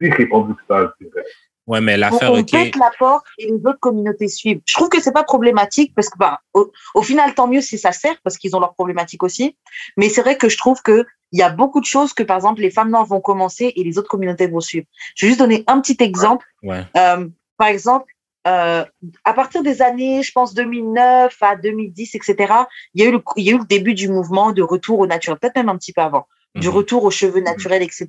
[0.00, 1.24] si répandu que ça, je dirais.
[1.68, 2.50] Ouais, mais on, l'affaire, on OK.
[2.50, 4.60] pète la porte et les autres communautés suivent.
[4.66, 7.78] Je trouve que c'est pas problématique parce que bah, au, au final tant mieux si
[7.78, 9.56] ça sert parce qu'ils ont leurs problématiques aussi.
[9.96, 12.36] Mais c'est vrai que je trouve que il y a beaucoup de choses que par
[12.36, 14.86] exemple les femmes noires vont commencer et les autres communautés vont suivre.
[15.14, 16.46] Je vais juste donner un petit exemple.
[16.62, 16.84] Ouais.
[16.96, 18.10] Euh, par exemple,
[18.46, 18.82] euh,
[19.24, 22.54] à partir des années, je pense 2009 à 2010, etc.
[22.94, 25.00] Il y a eu le, il y a eu le début du mouvement de retour
[25.00, 26.74] au naturel, peut-être même un petit peu avant, du Mhm.
[26.74, 28.06] retour aux cheveux naturels, etc.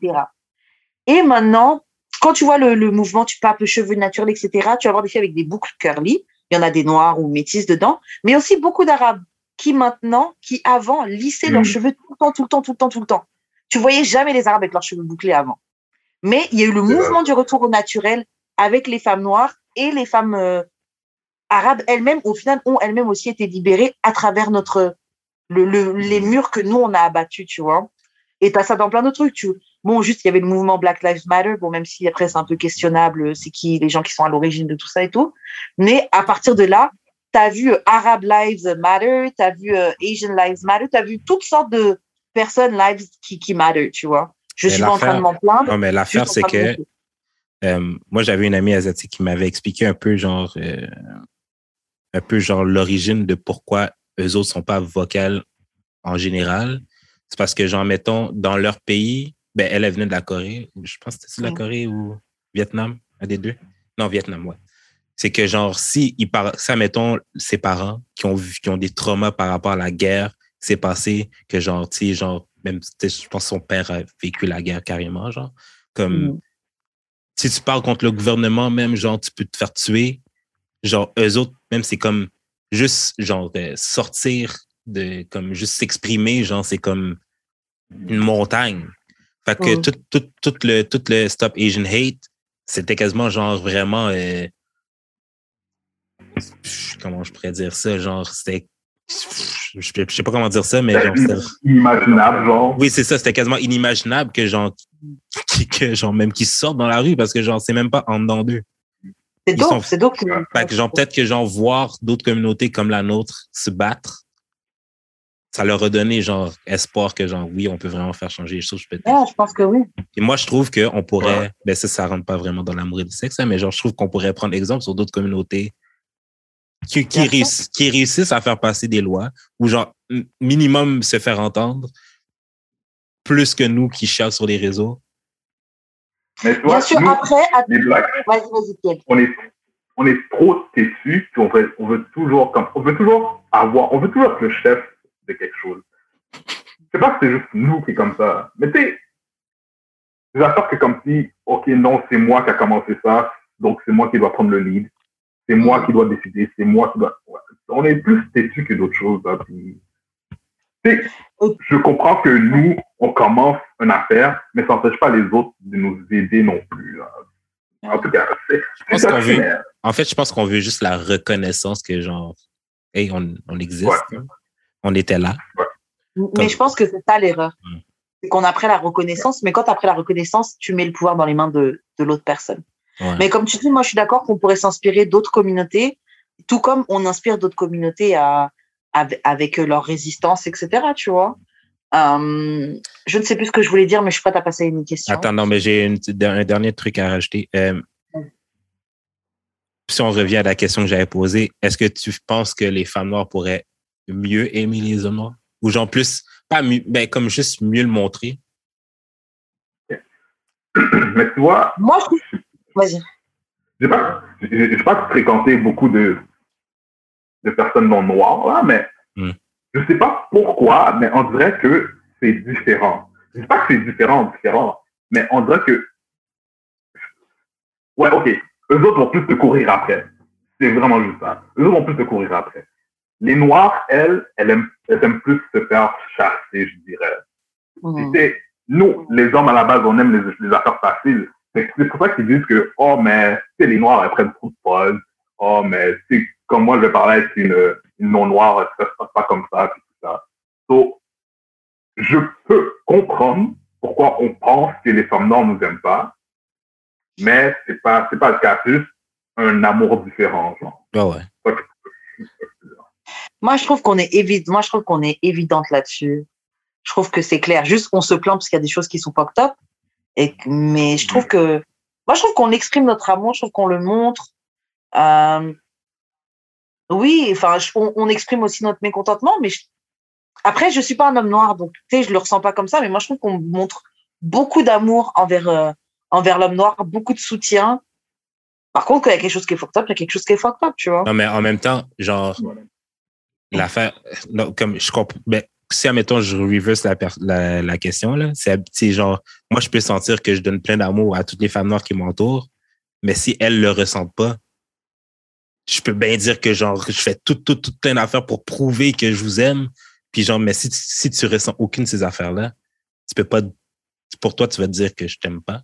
[1.08, 1.84] Et maintenant,
[2.22, 5.10] quand tu vois le, le mouvement, tu papes cheveux naturels, etc., tu vas avoir des
[5.10, 6.26] filles avec des boucles curly.
[6.52, 9.22] Il y en a des noirs ou métis dedans, mais aussi beaucoup d'arabes
[9.58, 11.66] qui maintenant, qui avant, lissaient leurs Mhm.
[11.66, 13.26] cheveux tout le temps, tout le temps, tout le temps, tout le temps.
[13.70, 15.60] Tu voyais jamais les arabes avec leurs cheveux bouclés avant.
[16.24, 18.26] Mais il y a eu le mouvement du retour au naturel
[18.58, 20.64] avec les femmes noires et les femmes euh,
[21.50, 24.96] arabes elles-mêmes, au final, ont elles-mêmes aussi été libérées à travers notre
[25.50, 27.90] le, le- les murs que nous on a abattus, tu vois.
[28.42, 29.34] Et t'as ça dans plein d'autres trucs.
[29.34, 29.50] Tu...
[29.84, 31.56] Bon, juste il y avait le mouvement Black Lives Matter.
[31.60, 34.24] Bon, même si après c'est un peu questionnable, euh, c'est qui les gens qui sont
[34.24, 35.34] à l'origine de tout ça et tout.
[35.78, 36.92] Mais à partir de là,
[37.32, 41.44] t'as vu euh, Arab Lives Matter, t'as vu euh, Asian Lives Matter, t'as vu toutes
[41.44, 42.00] sortes de
[42.34, 44.36] personnes lives qui qui matter, tu vois.
[44.56, 45.72] Je Mais suis pas en train de m'en plaindre.
[45.72, 46.76] Non, mais l'affaire, c'est que
[47.64, 50.88] euh, moi, j'avais une amie asiatique qui m'avait expliqué un peu, genre, euh,
[52.14, 55.44] un peu, genre, l'origine de pourquoi eux autres sont pas vocales
[56.04, 56.82] en général.
[57.30, 60.72] C'est parce que, genre, mettons, dans leur pays, ben, elle, elle venait de la Corée.
[60.82, 61.54] Je pense que c'était de la.
[61.54, 62.16] Corée ou
[62.54, 63.56] Vietnam, un des deux.
[63.98, 64.56] Non, Vietnam, ouais.
[65.16, 66.58] C'est que, genre, si, ils par...
[66.60, 69.92] ça, mettons, ses parents qui ont, vu, qui ont des traumas par rapport à la
[69.92, 70.30] guerre
[70.62, 74.00] qui s'est passé, que, genre, tu sais, genre, même, je pense que son père a
[74.22, 75.54] vécu la guerre carrément, genre,
[75.94, 76.40] comme, Mm.
[77.36, 80.22] si tu parles contre le gouvernement, même, genre, tu peux te faire tuer.
[80.84, 82.30] Genre, eux autres, même, c'est comme
[82.72, 87.18] juste, genre, de sortir de, comme, juste s'exprimer, genre, c'est comme
[88.08, 88.88] une montagne.
[89.50, 89.82] Fait que Mm.
[89.82, 92.20] tout, tout, tout, le, tout le Stop Asian Hate,
[92.66, 94.46] c'était quasiment, genre, vraiment, euh,
[97.02, 98.68] comment je pourrais dire ça, genre, c'était,
[99.10, 99.16] je
[99.82, 101.16] sais je sais pas comment dire ça, mais genre,
[101.64, 102.76] Inimaginable, genre.
[102.80, 103.18] oui, c'est ça.
[103.18, 104.76] C'était quasiment inimaginable que genre,
[105.48, 108.04] qui, que genre même qu'ils sortent dans la rue parce que genre c'est même pas
[108.08, 108.62] en dedans d'eux.
[109.48, 113.02] C'est sont- c'est que- Fait que genre peut-être que genre voir d'autres communautés comme la
[113.02, 114.24] nôtre se battre,
[115.52, 118.62] ça leur a donné genre espoir que genre oui, on peut vraiment faire changer les
[118.62, 118.86] choses.
[118.90, 119.06] peut-être.
[119.08, 119.80] Ouais, je pense que oui.
[120.16, 121.52] Et moi je trouve qu'on pourrait, Ouais.
[121.66, 123.80] ben ça, ça rentre pas vraiment dans l'amour et le sexe, hein, mais genre je
[123.80, 125.74] trouve qu'on pourrait prendre exemple sur d'autres communautés
[126.88, 129.30] qui, qui, réuss- qui réussissent à faire passer des lois
[129.60, 129.94] ou genre
[130.40, 131.90] minimum se faire entendre
[133.24, 135.02] plus que nous qui cherchent sur les réseaux.
[136.44, 139.30] Mais tu vois, Bien sûr, nous, après, att- les Blacks, vas-y, vas-y, on est,
[139.98, 143.92] on est trop têtus, puis on veut, on veut toujours, comme, on veut toujours avoir,
[143.94, 144.80] on veut toujours être le chef
[145.30, 145.82] de quelque chose.
[146.34, 149.00] Je sais pas si c'est juste nous qui est comme ça, mais tu sais,
[150.34, 153.92] des affaires que comme si, ok, non, c'est moi qui a commencé ça, donc c'est
[153.92, 154.90] moi qui dois prendre le lead,
[155.48, 157.40] c'est moi qui dois décider, c'est moi qui dois, ouais.
[157.70, 159.82] on est plus têtus que d'autres choses, là, puis,
[160.86, 165.78] je comprends que nous, on commence une affaire, mais ça n'empêche pas les autres de
[165.78, 167.12] nous aider non plus, là.
[167.82, 168.62] En tout cas, c'est,
[169.84, 172.36] En fait, je pense qu'on veut juste la reconnaissance que genre,
[172.94, 173.90] hey, on, on existe.
[173.90, 174.18] Ouais.
[174.18, 174.26] hein.
[174.84, 175.36] On était là.
[176.38, 177.54] Mais je pense que c'est ça l'erreur.
[178.22, 180.86] C'est qu'on a pris la reconnaissance, mais quand tu as pris la reconnaissance, tu mets
[180.86, 182.64] le pouvoir dans les mains de, de l'autre personne.
[183.18, 185.98] Mais comme tu dis, moi, je suis d'accord qu'on pourrait s'inspirer d'autres communautés,
[186.48, 188.52] tout comme on inspire d'autres communautés à,
[189.24, 190.70] avec leur résistance, etc.
[190.96, 191.38] Tu vois.
[191.96, 192.76] Euh,
[193.08, 194.66] je ne sais plus ce que je voulais dire, mais je suis prête à passer
[194.66, 195.14] à une question.
[195.14, 195.86] Attends, non, mais j'ai
[196.22, 197.50] un dernier truc à rajouter.
[197.56, 197.82] Euh,
[199.90, 202.86] si on revient à la question que j'avais posée, est-ce que tu penses que les
[202.86, 203.66] femmes noires pourraient
[204.14, 205.36] mieux aimer les hommes noirs?
[205.62, 208.40] Ou genre plus, pas mieux, ben, comme juste mieux le montrer?
[211.16, 211.74] Mais tu vois.
[211.78, 211.98] Moi,
[212.76, 213.02] vas-y.
[213.80, 214.24] Je n'ai pas,
[214.84, 216.18] pas fréquenté beaucoup de,
[217.44, 219.32] de personnes non noires, là, mais hmm.
[219.74, 221.90] je ne sais pas pourquoi, mais on dirait que
[222.22, 223.10] c'est différent.
[223.34, 224.82] Je ne sais pas que c'est différent, différent,
[225.12, 225.88] mais on dirait que.
[227.96, 228.28] Ouais, ok.
[228.72, 230.06] Eux autres vont plus te courir après.
[230.60, 231.44] C'est vraiment juste ça.
[231.58, 232.68] Eux autres vont plus te courir après.
[233.22, 237.18] Les Noirs, elles, elles aiment, elles aiment plus se faire chasser, je dirais.
[237.82, 238.12] Hmm.
[238.68, 241.30] Nous, les hommes, à la base, on aime les, les affaires faciles.
[241.56, 245.00] C'est pour ça qu'ils disent que, oh, mais, les Noirs, elles prennent trop de pause.
[245.40, 249.10] Oh, mais, c'est comme moi, je vais parler avec une, une non-noire, ça se passe
[249.14, 250.24] pas comme ça, tout ça.
[250.68, 250.96] Donc,
[251.98, 256.16] je peux comprendre pourquoi on pense que les femmes noires nous aiment pas,
[257.22, 258.60] mais c'est pas, c'est pas le cas.
[258.66, 258.90] C'est juste
[259.38, 260.86] un amour différent, genre.
[260.96, 261.22] Ah ouais.
[263.42, 266.26] Moi, je trouve qu'on est évident, moi, je trouve qu'on est évidente là-dessus.
[266.84, 267.66] Je trouve que c'est clair.
[267.66, 269.54] Juste, on se plaint parce qu'il y a des choses qui sont pas top.
[270.16, 271.62] Et, mais je trouve que,
[272.08, 274.28] moi, je trouve qu'on exprime notre amour, je trouve qu'on le montre.
[274.96, 275.54] Euh,
[276.90, 279.50] oui, enfin, on, exprime aussi notre mécontentement, mais
[280.44, 282.68] après, je suis pas un homme noir, donc tu sais, je le ressens pas comme
[282.68, 283.84] ça, mais moi, je trouve qu'on montre
[284.22, 285.72] beaucoup d'amour envers, euh,
[286.10, 287.82] envers l'homme noir, beaucoup de soutien.
[288.74, 289.96] Par contre, quand il y a quelque chose qui est fucked up, il y a
[289.96, 291.04] quelque chose qui est fucked up, tu vois.
[291.04, 292.40] Non, mais en même temps, genre,
[293.52, 294.00] l'affaire,
[294.56, 299.22] comme je comprends, ben, si, admettons, je reverse la, la, question, là, c'est genre,
[299.52, 301.94] moi, je peux sentir que je donne plein d'amour à toutes les femmes noires qui
[301.94, 302.48] m'entourent,
[303.04, 304.38] mais si elles le ressentent pas,
[305.70, 308.92] je peux bien dire que genre je fais tout, tout, tout plein d'affaires pour prouver
[308.92, 309.70] que je vous aime.
[310.12, 312.54] Puis genre, mais si, si tu ressens aucune de ces affaires-là,
[313.08, 313.42] tu peux pas.
[314.20, 315.62] Pour toi, tu vas te dire que je t'aime pas.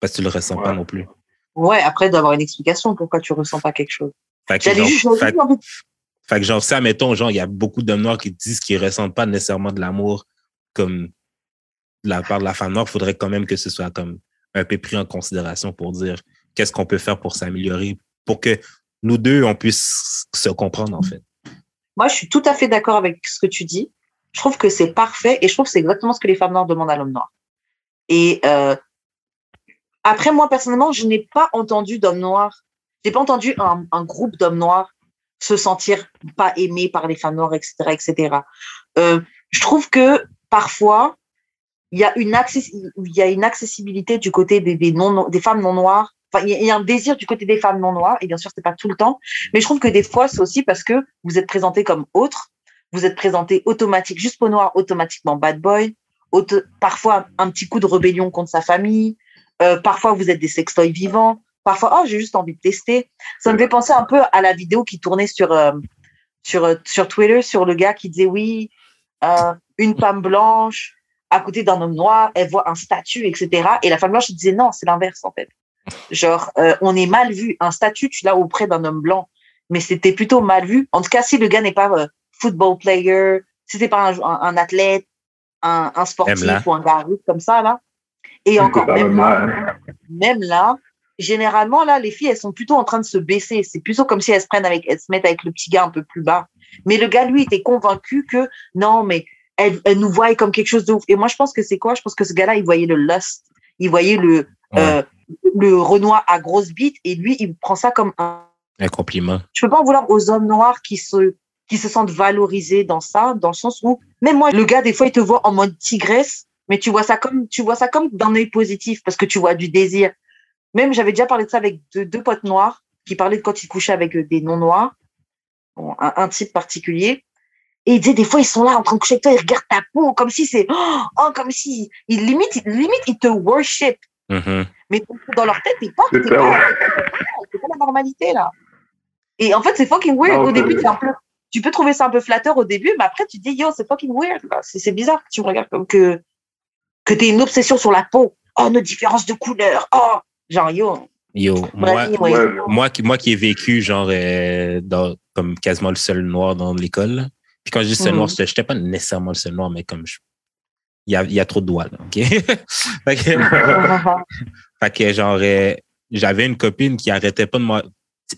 [0.00, 1.06] Parce que tu le ressens pas non plus.
[1.54, 4.10] Ouais, après d'avoir une explication pourquoi tu ressens pas quelque chose.
[4.48, 5.34] Fait que, genre, fait,
[6.36, 9.14] que genre, ça, mettons, genre, il y a beaucoup d'hommes noirs qui disent qu'ils ressentent
[9.14, 10.26] pas nécessairement de l'amour
[10.74, 11.08] comme
[12.04, 12.84] de la part de la femme noire.
[12.86, 14.18] Il faudrait quand même que ce soit comme
[14.54, 16.20] un peu pris en considération pour dire
[16.54, 18.58] qu'est-ce qu'on peut faire pour s'améliorer, pour que
[19.02, 21.22] nous deux, on puisse se comprendre, en fait.
[21.96, 23.90] Moi, je suis tout à fait d'accord avec ce que tu dis.
[24.32, 26.52] Je trouve que c'est parfait et je trouve que c'est exactement ce que les femmes
[26.52, 27.32] noires demandent à l'homme noir.
[28.08, 28.76] Et euh,
[30.04, 32.64] après, moi, personnellement, je n'ai pas entendu d'hommes noirs,
[33.04, 34.94] j'ai pas entendu un, groupe d'hommes noirs
[35.38, 38.36] se sentir pas aimés par les femmes noires, etc., etc.
[38.98, 39.20] Euh,
[39.50, 41.16] je trouve que parfois,
[41.92, 45.40] il y a une, il y a une accessibilité du côté des, des, non, des
[45.40, 46.14] femmes non noires.
[46.32, 48.50] Enfin, il y a un désir du côté des femmes non noires, et bien sûr,
[48.54, 49.18] c'est pas tout le temps,
[49.54, 52.50] mais je trouve que des fois, c'est aussi parce que vous êtes présenté comme autre,
[52.92, 55.96] vous êtes présenté automatique, juste pour noir, automatiquement bad boy,
[56.80, 59.16] parfois un petit coup de rébellion contre sa famille,
[59.62, 63.10] euh, parfois vous êtes des sextoys vivants, parfois, oh, j'ai juste envie de tester.
[63.40, 65.72] Ça me fait penser un peu à la vidéo qui tournait sur, euh,
[66.42, 68.70] sur, euh, sur Twitter, sur le gars qui disait oui,
[69.76, 70.94] une femme blanche
[71.28, 73.68] à côté d'un homme noir, elle voit un statut, etc.
[73.82, 75.50] Et la femme blanche disait non, c'est l'inverse en fait.
[76.10, 77.58] Genre, euh, on est mal vu.
[77.60, 79.28] Un statut, tu l'as auprès d'un homme blanc,
[79.68, 80.88] mais c'était plutôt mal vu.
[80.92, 84.56] En tout cas, si le gars n'est pas euh, football player, si c'est pas un,
[84.56, 85.06] athlète,
[85.60, 87.80] un, sportif ou un gars comme ça, là.
[88.46, 89.76] Et encore, même là,
[90.08, 90.76] même là,
[91.18, 93.62] généralement, là, les filles, elles sont plutôt en train de se baisser.
[93.62, 95.84] C'est plutôt comme si elles se prennent avec, elles se mettent avec le petit gars
[95.84, 96.48] un peu plus bas.
[96.86, 100.68] Mais le gars, lui, était convaincu que non, mais elle, elle nous voit comme quelque
[100.68, 101.04] chose de ouf.
[101.08, 101.94] Et moi, je pense que c'est quoi?
[101.94, 103.44] Je pense que ce gars-là, il voyait le lust.
[103.78, 104.46] Il voyait le,
[104.76, 105.02] euh,
[105.54, 108.44] le Renoir à grosse bite et lui, il prend ça comme un,
[108.80, 109.40] un compliment.
[109.52, 111.34] Je peux pas en vouloir aux hommes noirs qui se,
[111.68, 114.92] qui se sentent valorisés dans ça, dans le sens où, même moi, le gars, des
[114.92, 117.88] fois, il te voit en mode tigresse, mais tu vois ça comme, tu vois ça
[117.88, 120.12] comme d'un œil positif parce que tu vois du désir.
[120.74, 123.68] Même, j'avais déjà parlé de ça avec deux, potes noirs qui parlaient de quand ils
[123.68, 124.94] couchaient avec des non-noirs,
[125.98, 127.24] un, type particulier.
[127.86, 129.38] Et il disait, des fois, ils sont là en train de coucher avec toi, ils
[129.38, 133.96] regardent ta peau, comme si c'est, oh, comme si, ils, limite, limite, ils te worship.
[134.28, 134.66] Mm-hmm.
[134.90, 135.02] Mais
[135.36, 138.50] dans leur tête, ils pensent que c'est pas, pas, la normalité, là.
[139.38, 140.44] Et en fait, c'est fucking weird.
[140.44, 141.06] au début, un peu,
[141.50, 143.70] tu peux trouver ça un peu flatteur au début, mais après, tu te dis, yo,
[143.74, 144.42] c'est fucking weird.
[144.62, 146.20] C'est bizarre que tu regardes comme que,
[147.04, 148.36] que tu une obsession sur la peau.
[148.58, 149.88] Oh, nos différences de couleur.
[149.94, 150.18] Oh,
[150.48, 151.08] genre, yo.
[151.34, 152.08] Yo, moi,
[152.66, 156.74] moi, qui, moi qui ai vécu, genre, euh, dans, comme quasiment le seul noir dans
[156.74, 157.28] l'école.
[157.62, 158.16] Puis quand je dis seul mm.
[158.16, 160.18] noir, je n'étais pas nécessairement le seul noir, mais comme je,
[161.06, 162.14] il y a, y a trop de doigts, là, OK?
[163.04, 163.38] fait, que,
[164.82, 165.74] fait que, genre, euh,
[166.10, 167.82] j'avais une copine qui arrêtait pas de moi.
[167.82, 168.36] Tu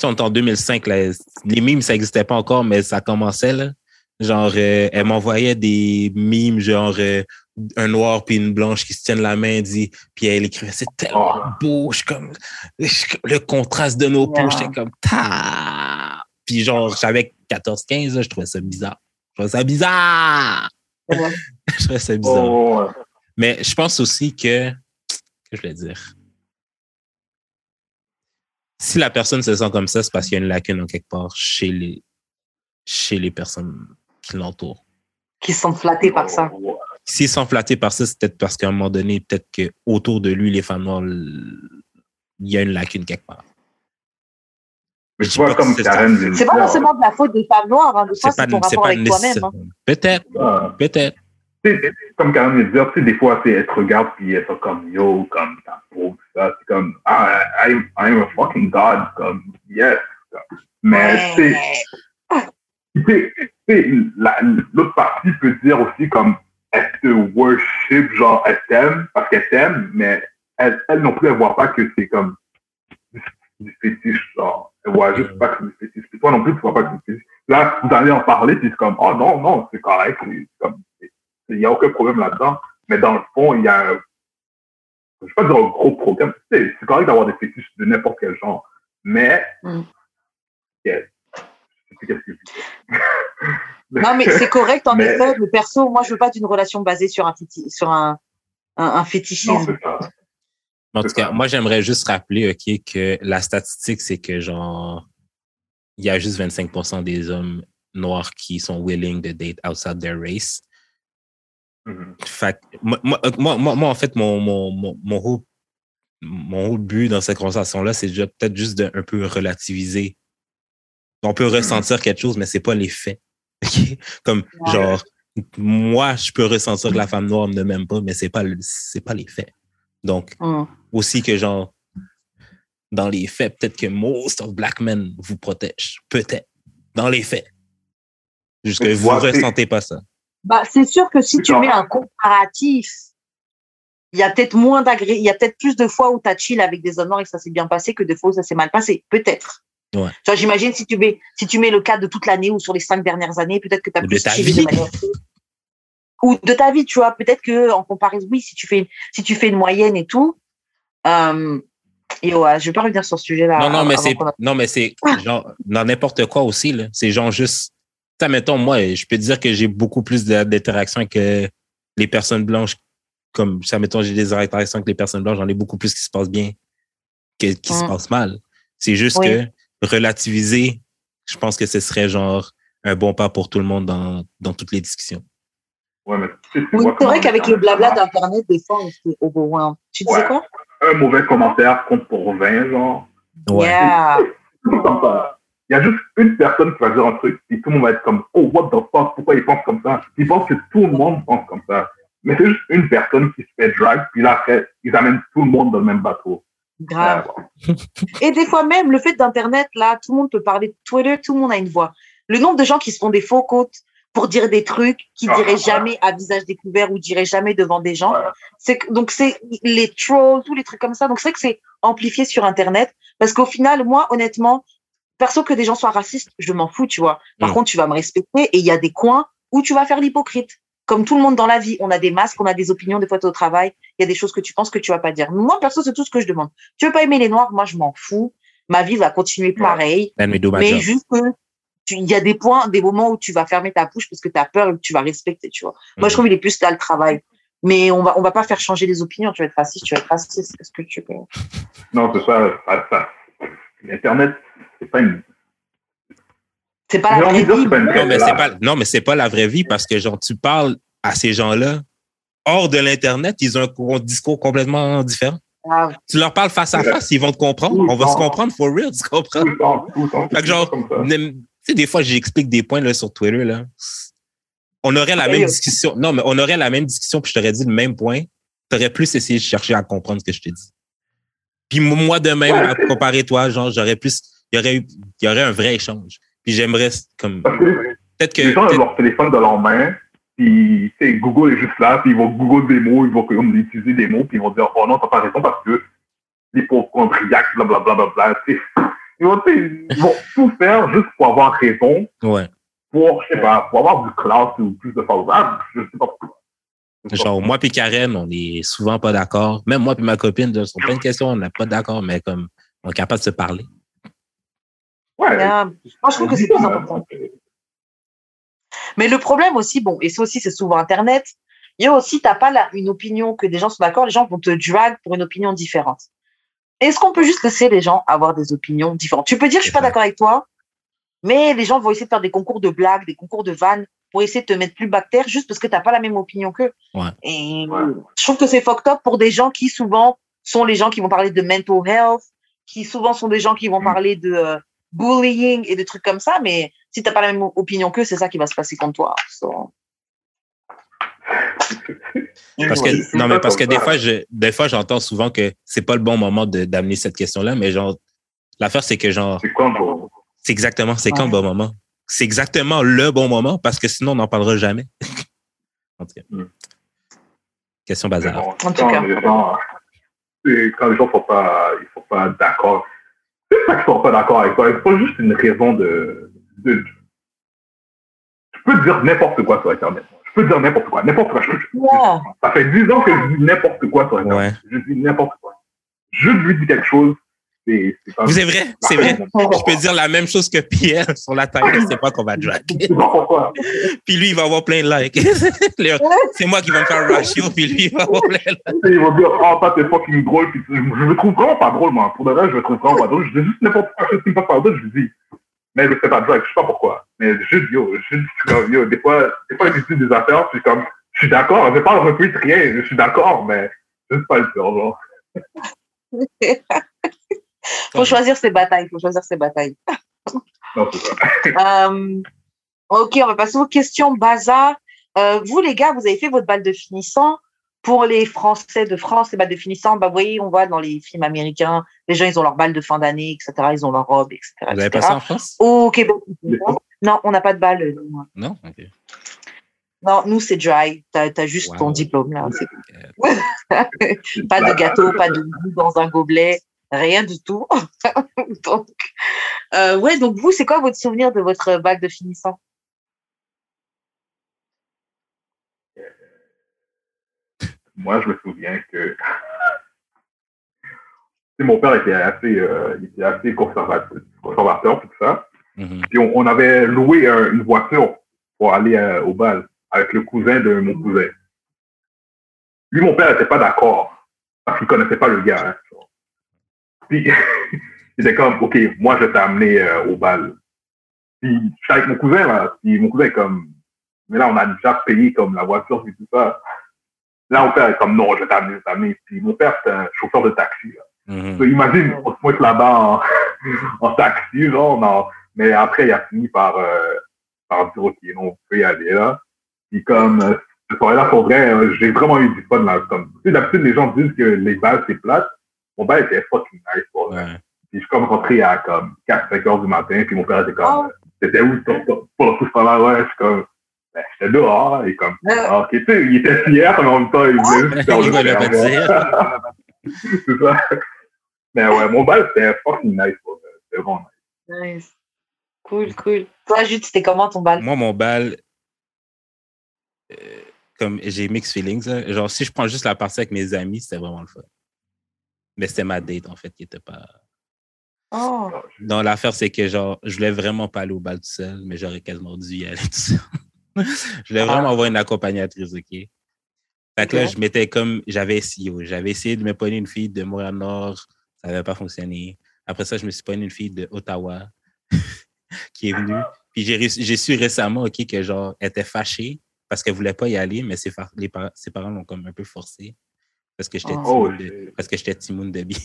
[0.00, 1.10] sais, on est en 2005, là,
[1.44, 3.70] les mimes, ça n'existait pas encore, mais ça commençait, là.
[4.18, 7.22] Genre, euh, elle m'envoyait des mimes, genre, euh,
[7.76, 10.86] un noir puis une blanche qui se tiennent la main, dit, puis elle écrivait, c'est
[10.96, 11.48] tellement Oh.
[11.60, 12.32] beau, je suis comme,
[12.78, 14.48] je le contraste de nos peaux, Yeah.
[14.50, 16.24] j'étais comme, ta.
[16.44, 19.00] Puis genre, j'avais 14, 15, là, je trouvais ça bizarre.
[19.30, 20.68] Je trouvais ça bizarre.
[21.08, 21.34] Ouais.
[21.78, 22.44] je trouvais ça bizarre.
[22.46, 22.88] Oh.
[23.36, 24.76] Mais je pense aussi que, que
[25.52, 26.14] je voulais dire,
[28.80, 30.86] si la personne se sent comme ça, c'est parce qu'il y a une lacune en
[30.86, 32.02] quelque part chez les,
[32.84, 33.88] chez les personnes
[34.22, 34.84] qui l'entourent.
[35.40, 36.50] Qui sont flattés par ça.
[37.08, 40.20] S'ils sont flattés par ça, c'est peut-être parce qu'à un moment donné, peut-être que autour
[40.20, 41.70] de lui, les femmes noires, il
[42.40, 43.44] y a une lacune quelque part.
[45.18, 46.20] Mais Je tu vois, comme c'est Karen ça.
[46.20, 48.06] vient de C'est pas forcément de la faute des femmes noires, hein.
[48.12, 49.22] des fois C'est ton c'est rapport pas avec toi-même.
[49.28, 49.44] nécessaire.
[49.44, 49.52] hein.
[49.86, 51.16] Peut-être, euh, peut-être.
[51.64, 54.32] tu sais, comme Karen vient de dire, tu sais, des fois, elle te regarde puis
[54.34, 56.54] elle fait comme yo, comme ta tout ça.
[56.58, 59.96] C'est comme, ah, I, I am a fucking god, comme, yes.
[60.82, 63.32] Mais, tu
[63.68, 63.88] sais,
[64.72, 66.36] l'autre partie peut dire aussi comme,
[66.76, 69.08] elle te worship, genre, elle t'aime?
[69.14, 70.22] Parce qu'elle t'aime, mais
[70.58, 72.36] elle, elle non plus, elle voit pas que c'est comme
[73.60, 74.72] du, fétiche, genre.
[74.84, 76.10] Elle voit juste pas que c'est du fétiche.
[76.10, 77.26] Puis toi non plus, tu vois pas que c'est du fétiche.
[77.48, 80.82] Là, vous allez en parler, puis c'est comme, oh non, non, c'est correct, c'est comme,
[81.48, 82.60] il n'y a aucun problème là-dedans.
[82.88, 84.00] Mais dans le fond, il y a, un-
[85.22, 86.32] je vais pas dire un gros problème.
[86.52, 88.68] Tu sais, C'est correct d'avoir des fétiches de n'importe quel genre.
[89.04, 89.82] Mais, Mm.
[90.84, 91.40] yeah, je
[91.88, 92.62] sais plus qu'est-ce que je dis.
[93.90, 95.36] Non, mais c'est correct en Mais- effet.
[95.38, 98.18] Mais perso, moi, je veux pas d'une relation basée sur un, féti- sur un,
[98.76, 99.78] un, fétichisme.
[100.94, 105.08] En tout cas, moi, j'aimerais juste rappeler, OK, que la statistique, c'est que, genre,
[105.98, 107.64] il y a juste 25% des hommes
[107.94, 110.60] noirs qui sont willing to date outside their race.
[111.86, 112.16] Mhm.
[112.24, 112.98] Fait que moi,
[113.38, 115.40] moi, moi, en fait, mon, mon, mon, mon, whole,
[116.22, 120.16] mon whole but dans cette conversation-là, c'est déjà peut-être juste de un peu relativiser.
[121.22, 123.20] On peut ressentir quelque chose, mais c'est pas les faits.
[124.24, 124.72] Comme, Ouais.
[124.72, 125.02] genre,
[125.58, 128.58] moi, je peux ressentir que la femme noire ne m'aime pas, mais c'est pas, le-
[129.04, 129.50] pas les faits.
[130.02, 130.66] Donc, Hum.
[130.92, 131.72] aussi que genre
[132.92, 135.98] dans les faits, peut-être que most of black men vous protègent.
[136.08, 136.46] Peut-être.
[136.94, 137.46] Dans les faits.
[138.64, 140.00] Juste que Mais vous c'est- ressentez pas ça.
[140.44, 142.88] Bah, c'est sûr que si tu mets un comparatif,
[144.12, 146.30] il y a peut-être moins d'agré, il y a peut-être plus de fois où tu
[146.30, 148.30] as chill avec des hommes noirs et que ça s'est bien passé que de fois
[148.30, 149.04] où ça s'est mal passé.
[149.10, 149.64] Peut-être.
[149.96, 150.10] Ouais.
[150.10, 152.58] Tu vois, j'imagine si tu mets, si tu mets le cas de toute l'année ou
[152.58, 154.52] sur les cinq dernières années, peut-être que tu as Ou de plus ta vie.
[154.54, 154.88] de manière.
[156.22, 157.12] Ou de ta vie, tu vois.
[157.12, 160.38] Peut-être que, en comparaison, oui, si tu fais, si tu fais une moyenne et tout,
[161.06, 161.60] euh,
[162.22, 163.58] et ouais, je vais pas revenir sur ce sujet-là.
[163.60, 166.86] non, non, mais c'est, a- non, mais c'est genre, dans n'importe quoi aussi, là.
[166.92, 167.72] C'est genre juste,
[168.20, 171.46] ça, mettons, moi, je peux te dire que j'ai beaucoup plus d'interactions euh,
[171.96, 172.76] les personnes blanches.
[173.32, 176.00] Comme, ça, mettons, j'ai des interactions avec les personnes blanches, j'en ai beaucoup plus qui
[176.02, 176.52] se passent bien
[177.38, 177.88] que qui se Mm.
[177.88, 178.38] passent mal.
[178.78, 179.26] C'est juste Oui.
[179.26, 179.44] que
[179.82, 180.80] relativiser,
[181.26, 182.50] je pense que ce serait genre
[182.84, 185.22] un bon pas pour tout le monde dans, dans toutes les discussions.
[186.06, 188.78] Ouais, mais tu sais, tu Oui, c'est vrai qu'avec les le blabla d'Internet, des fois,
[188.80, 189.74] on se overwhelmed.
[189.92, 190.26] Tu disais Ouais.
[190.26, 190.44] quoi?
[190.82, 193.08] Un mauvais commentaire compte pour 20, genre.
[193.50, 193.66] Ouais.
[193.66, 194.18] Yeah.
[195.68, 197.84] Il y a juste une personne qui va dire un truc, puis tout le monde
[197.84, 200.00] va être comme, oh, what the fuck, pourquoi il pense comme ça?
[200.16, 201.90] Ils pensent que tout le monde pense comme ça.
[202.22, 205.42] Mais c'est juste une personne qui se fait drag, puis là, après, ils amènent tout
[205.44, 206.44] le monde dans le même bateau.
[206.80, 207.28] Grave.
[208.20, 211.18] Et des fois même, le fait d'Internet, là, tout le monde peut parler de Twitter,
[211.22, 211.92] tout le monde a une voix.
[212.28, 213.74] Le nombre de gens qui se font des faux comptes
[214.12, 215.58] pour dire des trucs qu'ils Ah, diraient ouais.
[215.58, 218.12] jamais à visage découvert ou diraient jamais devant des gens.
[218.12, 218.20] Ouais.
[218.58, 221.06] C'est donc c'est les trolls, tous les trucs comme ça.
[221.08, 224.64] Donc c'est vrai que c'est amplifié sur Internet parce qu'au final, moi, honnêtement,
[225.18, 227.20] perso que des gens soient racistes, je m'en fous, tu vois.
[227.38, 227.52] Par Mm.
[227.54, 230.00] contre, tu vas me respecter et il y a des coins où tu vas faire
[230.00, 230.50] l'hypocrite.
[230.86, 232.98] Comme tout le monde dans la vie, on a des masques, on a des opinions,
[233.00, 234.92] des fois t'es au travail, il y a des choses que tu penses que tu
[234.92, 235.30] vas pas dire.
[235.32, 236.48] Moi, perso, c'est tout ce que je demande.
[236.78, 238.32] Tu veux pas aimer les noirs, moi je m'en fous.
[238.68, 240.12] Ma vie va continuer pareil.
[240.16, 240.26] My
[240.60, 241.18] mais juste que
[241.84, 244.20] tu- il y a des points, des moments où tu vas fermer ta bouche parce
[244.20, 245.74] que tu as peur et que tu vas respecter, tu vois.
[245.98, 247.20] Moi, je trouve qu'il est plus là le travail.
[247.62, 249.32] Mais on va, on va pas faire changer les opinions.
[249.32, 250.54] Tu vas être raciste, tu vas être raciste.
[250.60, 251.14] Est-ce que tu peux?
[251.92, 253.08] non, c'est ça.
[253.82, 254.30] L'Internet,
[254.78, 255.22] c'est pas une.
[256.90, 257.46] C'est pas la vraie vie.
[257.46, 260.36] Non, mais c'est pas, non, mais c'est pas la vraie vie parce que genre, tu
[260.36, 261.80] parles à ces gens-là
[262.44, 265.38] hors de l'Internet, ils ont un co- discours complètement différent.
[266.08, 267.74] Tu leur parles face à face, ils vont te comprendre.
[267.76, 269.40] Tout On va se comprendre for real, tu comprends?
[269.42, 270.28] Tout le temps, tout le temps.
[270.28, 270.70] Fait que genre,
[271.08, 273.42] Tu sais, des fois, j'explique des points là, sur Twitter.
[273.44, 273.64] Là.
[274.84, 275.96] On aurait la Oui, même discussion.
[275.96, 278.20] Non, mais on aurait la même discussion, puis je t'aurais dit le même point.
[278.70, 280.70] Tu aurais plus essayé de chercher à comprendre ce que je te dis.
[281.68, 282.68] Puis moi, de même, Ouais.
[282.68, 284.20] à comparer toi, genre, j'aurais plus.
[284.52, 284.86] Il y aurait eu,
[285.20, 286.18] il y aurait un vrai échange.
[286.46, 287.42] Puis j'aimerais, comme.
[287.42, 288.42] Parce que Peut-être que.
[288.42, 289.94] les gens ont leur téléphone dans leurs mains,
[290.36, 293.94] Puis, Google est juste là, puis ils vont Google des mots, ils vont comme utiliser
[293.94, 295.82] des mots, puis ils vont dire, oh non, t'as pas raison parce que
[296.54, 302.08] l'hypochondriaque, blablabla, bla, bla, bla, ils, vont, ils vont tout faire juste pour avoir raison.
[302.22, 302.48] Ouais.
[302.90, 305.58] Pour, je sais pas, pour avoir du classe ou plus de followers.
[305.74, 306.40] Je sais pas pourquoi.
[307.12, 309.62] Genre, moi puis Karen, on est souvent pas d'accord.
[309.66, 312.48] Même moi puis ma copine, sur plein de questions, on n'est pas d'accord, mais comme,
[312.82, 313.64] on est capable de se parler.
[315.18, 315.36] Ouais.
[315.36, 317.06] Moi, je trouve que c'est plus important.
[318.96, 321.24] Mais le problème aussi, bon, et ça aussi, c'est souvent Internet,
[321.78, 324.06] il y a aussi, tu n'as pas là, une opinion que des gens sont d'accord,
[324.06, 326.00] les gens vont te drag pour une opinion différente.
[326.80, 329.26] Est-ce qu'on peut juste laisser les gens avoir des opinions différentes?
[329.26, 330.46] Tu peux dire, je suis pas d'accord avec toi,
[331.22, 333.86] mais les gens vont essayer de faire des concours de blagues, des concours de vannes
[334.12, 336.16] pour essayer de te mettre plus bactère juste parce que tu n'as pas la même
[336.16, 336.72] opinion qu'eux.
[336.94, 337.10] Ouais.
[337.22, 337.66] Et
[338.18, 341.00] je trouve que c'est fucked up pour des gens qui souvent sont les gens qui
[341.00, 342.22] vont parler de mental health,
[342.66, 343.84] qui souvent sont des gens qui vont Mm.
[343.84, 344.58] parler de euh,
[344.96, 348.16] bullying et de trucs comme ça, mais si t'as pas la même opinion qu'eux, c'est
[348.16, 349.14] ça qui va se passer contre toi.
[349.28, 349.72] So,
[352.68, 355.82] Parce que, non, mais parce que des fois, je, des fois, j'entends souvent que c'est
[355.82, 357.96] pas le bon moment de- d'amener cette question-là, mais genre,
[358.60, 359.74] l'affaire, c'est que genre, C'est quand
[360.42, 361.30] c'est exactement, c'est quand le Ouais.
[361.32, 361.72] bon moment?
[362.06, 364.84] C'est exactement le bon moment parce que sinon, on n'en parlera jamais.
[365.98, 366.22] en tout cas.
[366.30, 366.44] Mm.
[367.84, 368.34] Question bazar.
[368.34, 369.00] bon, En tout quand cas.
[369.02, 369.56] les gens,
[370.44, 372.86] c'est- quand les gens sont pas, ils sont pas d'accord,
[373.50, 376.84] c'est pas qu'ils sont pas d'accord avec toi, c'est pas juste une raison de, de,
[378.54, 380.04] je peux dire n'importe quoi sur Internet.
[380.24, 381.40] Je peux dire n'importe quoi, n'importe quoi.
[381.42, 381.78] Je- je-
[382.42, 384.52] ça fait 10 ans que je dis n'importe quoi sur Internet.
[384.52, 384.58] Ouais.
[384.70, 385.54] Je dis n'importe quoi.
[386.12, 387.14] Je lui dis quelque chose,
[387.66, 389.16] c'est, c'est pas Vous c'est vrai, c'est vrai.
[389.18, 392.36] Je peux dire la même chose que Pierre sur la timeline, c'est pas qu'on va
[392.36, 392.62] drag.
[392.68, 393.52] Je sais pas pourquoi.
[394.04, 395.18] Puis lui, il va avoir plein de likes.
[396.32, 398.76] C'est moi qui vais me faire ratio, puis lui, il va avoir plein de likes.
[398.84, 400.50] Ils vont dire, oh, toi, t'es fucking drôle.
[400.52, 402.12] Puis, je je me trouve vraiment pas drôle, moi.
[402.16, 403.26] Pour de vrai, je me trouve vraiment pas drôle.
[403.34, 405.10] Je dis juste n'importe quoi, qui me passe par là, je le dis.
[405.74, 407.04] Mais je fais pas de drag, je sais pas pourquoi.
[407.18, 410.48] Mais je dis, yo, je dis, comme, yo, des fois, des fois, disent des affaires,
[410.50, 413.70] puis comme, je suis d'accord, je vais pas retweet rien, je suis d'accord, mais
[414.10, 414.98] juste pas le faire, genre.
[417.92, 419.76] faut choisir ses batailles, faut choisir ses batailles.
[420.76, 420.88] Non.
[421.58, 422.22] Euh,
[422.90, 424.74] ok, on va passer aux questions bazar.
[425.16, 427.38] Euh, vous, les gars, vous avez fait votre balle de finissant.
[427.80, 430.80] Pour les Français de France, les balles de finissant, bah, vous voyez, on voit dans
[430.80, 433.68] les films américains, les gens, ils ont leur balle de fin d'année, etc.
[433.72, 434.52] Ils ont leur robe, etc.
[434.60, 434.90] Vous avez etc.
[434.98, 435.54] pas ça en France?
[435.60, 436.16] Au Québec,
[437.02, 437.94] non, on n'a pas de balle.
[437.94, 438.26] nous.
[438.34, 438.56] Non?
[438.64, 438.84] Ok.
[440.02, 441.04] Non, nous, c'est dry.
[441.12, 441.78] Tu as, juste Wow.
[441.78, 442.48] ton diplôme, là.
[442.50, 443.34] Euh,
[444.48, 446.60] pas de gâteau, pas de goût dans un gobelet,
[446.90, 447.66] rien du tout.
[448.64, 448.88] donc,
[449.74, 452.60] euh, ouais, donc vous, c'est quoi votre souvenir de votre balle de finissant?
[457.96, 459.16] Moi, je me souviens que
[461.60, 465.48] mon père était assez, euh, il était assez conservateur, conservateur tout ça.
[465.76, 466.02] mhm.
[466.10, 468.16] Puis on, on avait loué une voiture
[468.58, 471.28] pour aller euh, au bal avec le cousin de mon cousin.
[472.90, 474.12] Lui, mon père n'était pas d'accord
[474.64, 475.68] parce qu'il connaissait pas le gars.
[475.68, 475.76] hein.
[477.08, 477.28] Puis
[478.18, 480.54] il était comme, OK, moi, je vais t'amener euh, au bal.
[481.40, 482.76] Puis je suis avec mon cousin, là.
[482.82, 483.68] Puis mon cousin est comme,
[484.28, 486.60] mais là, on a déjà payé comme la voiture et tout ça.
[487.50, 489.16] Là, mon père est comme, non, je vais t'amener, je t'amener.
[489.24, 490.88] Puis mon père, c'est un chauffeur de taxi.
[490.88, 491.34] Là.
[491.34, 491.58] Mhm.
[491.58, 493.20] So, imagine, on se pointe là-bas en,
[494.00, 495.26] en taxi, genre, non.
[495.54, 497.14] mais après, il a fini par, euh,
[497.68, 499.40] par dire, OK, non, on peut y aller, là.
[499.90, 500.54] Puis comme, euh,
[500.90, 503.00] ce soir-là, pour vrai, euh, j'ai vraiment eu du fun, là.
[503.08, 505.48] Comme, tu sais, d'habitude, les gens disent que les balles, c'est plate.
[505.98, 507.30] Mon bal était fucking nice, pour.
[507.30, 507.56] Ouais.
[507.90, 510.72] Puis je suis comme rentré à comme 4-5 heures du matin, puis mon père était
[510.74, 511.04] comme, Oh.
[511.04, 513.64] euh, c'était où ton- ton- pour tout ce temps-là, ouais, je suis comme,
[514.14, 515.54] ben, j'étais dehors, et comme, Ouais.
[515.58, 518.20] ah, ok, tu sais, il était fier, mais en même temps, il voulait juste faire
[518.20, 519.60] le faire,
[520.46, 520.76] c'est ça.
[521.74, 523.60] Mais ouais, mon bal, c'était fucking nice, pour.
[523.90, 524.26] C'était vraiment
[524.68, 524.94] nice.
[524.96, 525.12] Nice.
[525.82, 526.46] Cool, cool.
[526.66, 527.80] Toi, Jude, c'était comment ton bal?
[527.82, 528.56] Moi, mon bal,
[530.32, 530.36] euh,
[530.98, 532.26] comme j'ai mixed feelings, là.
[532.32, 534.62] genre si je prends juste la partie avec mes amis, c'était vraiment le fun.
[535.76, 537.26] Mais c'était ma date, en fait, qui était pas.
[538.32, 538.70] Oh.
[538.98, 541.80] Je- Non, l'affaire, c'est que genre, je voulais vraiment pas aller au bal tout seul,
[541.84, 543.38] mais j'aurais quasiment dû y aller tout seul.
[543.96, 544.92] je voulais vraiment Ah.
[544.92, 546.28] avoir une accompagnatrice, OK?
[547.18, 550.28] Fait que là, je m'étais comme, j'avais essayé, j'avais essayé de me pogner une fille
[550.28, 551.26] de Montréal-Nord,
[551.62, 552.58] ça n'avait pas fonctionné.
[552.86, 554.68] Après ça, je me suis pogné une fille de Ottawa
[555.94, 556.34] qui est venue.
[556.72, 560.56] Puis j'ai su récemment, OK, que genre, elle était fâchée parce qu'elle voulait pas y
[560.58, 561.10] aller, mais ses,
[561.74, 563.16] ses parents l'ont comme un peu forcé
[563.76, 564.22] parce que j'étais Oh.
[564.24, 564.96] Oh, timoun de, shit.
[564.96, 565.98] parce que j'étais timoun de bien.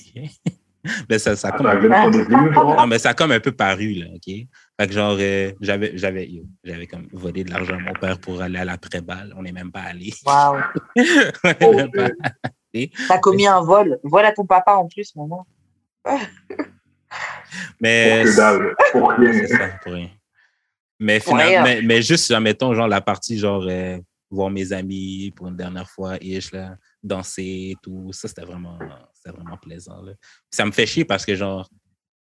[1.09, 2.75] mais ça, ça a comme genre?
[2.77, 4.25] non, mais ça a comme un peu paru, là, OK?
[4.25, 8.19] Fait que genre, euh, j'avais, j'avais, yo, j'avais comme volé de l'argent à mon père
[8.19, 9.33] pour aller à l'après-balle.
[9.37, 10.11] On n'est même pas allé.
[10.95, 11.31] N'est
[11.61, 12.09] Oh, même pas
[12.73, 12.93] shit.
[13.07, 13.99] T'as commis un vol.
[14.03, 15.45] Vol à ton papa en plus, maman.
[17.79, 19.33] Mais Pour que dalle, pour rien.
[19.33, 20.09] c'est ça, pour rien.
[20.99, 21.63] Mais, finalement, rien.
[21.63, 23.97] mais, mais juste, admettons, genre, la partie, genre, euh,
[24.29, 28.11] voir mes amis pour une dernière fois et je là, danser, tout.
[28.11, 28.77] Ça, c'était vraiment,
[29.25, 30.01] vraiment plaisant.
[30.01, 30.13] Là.
[30.49, 31.69] Ça me fait chier parce que, genre,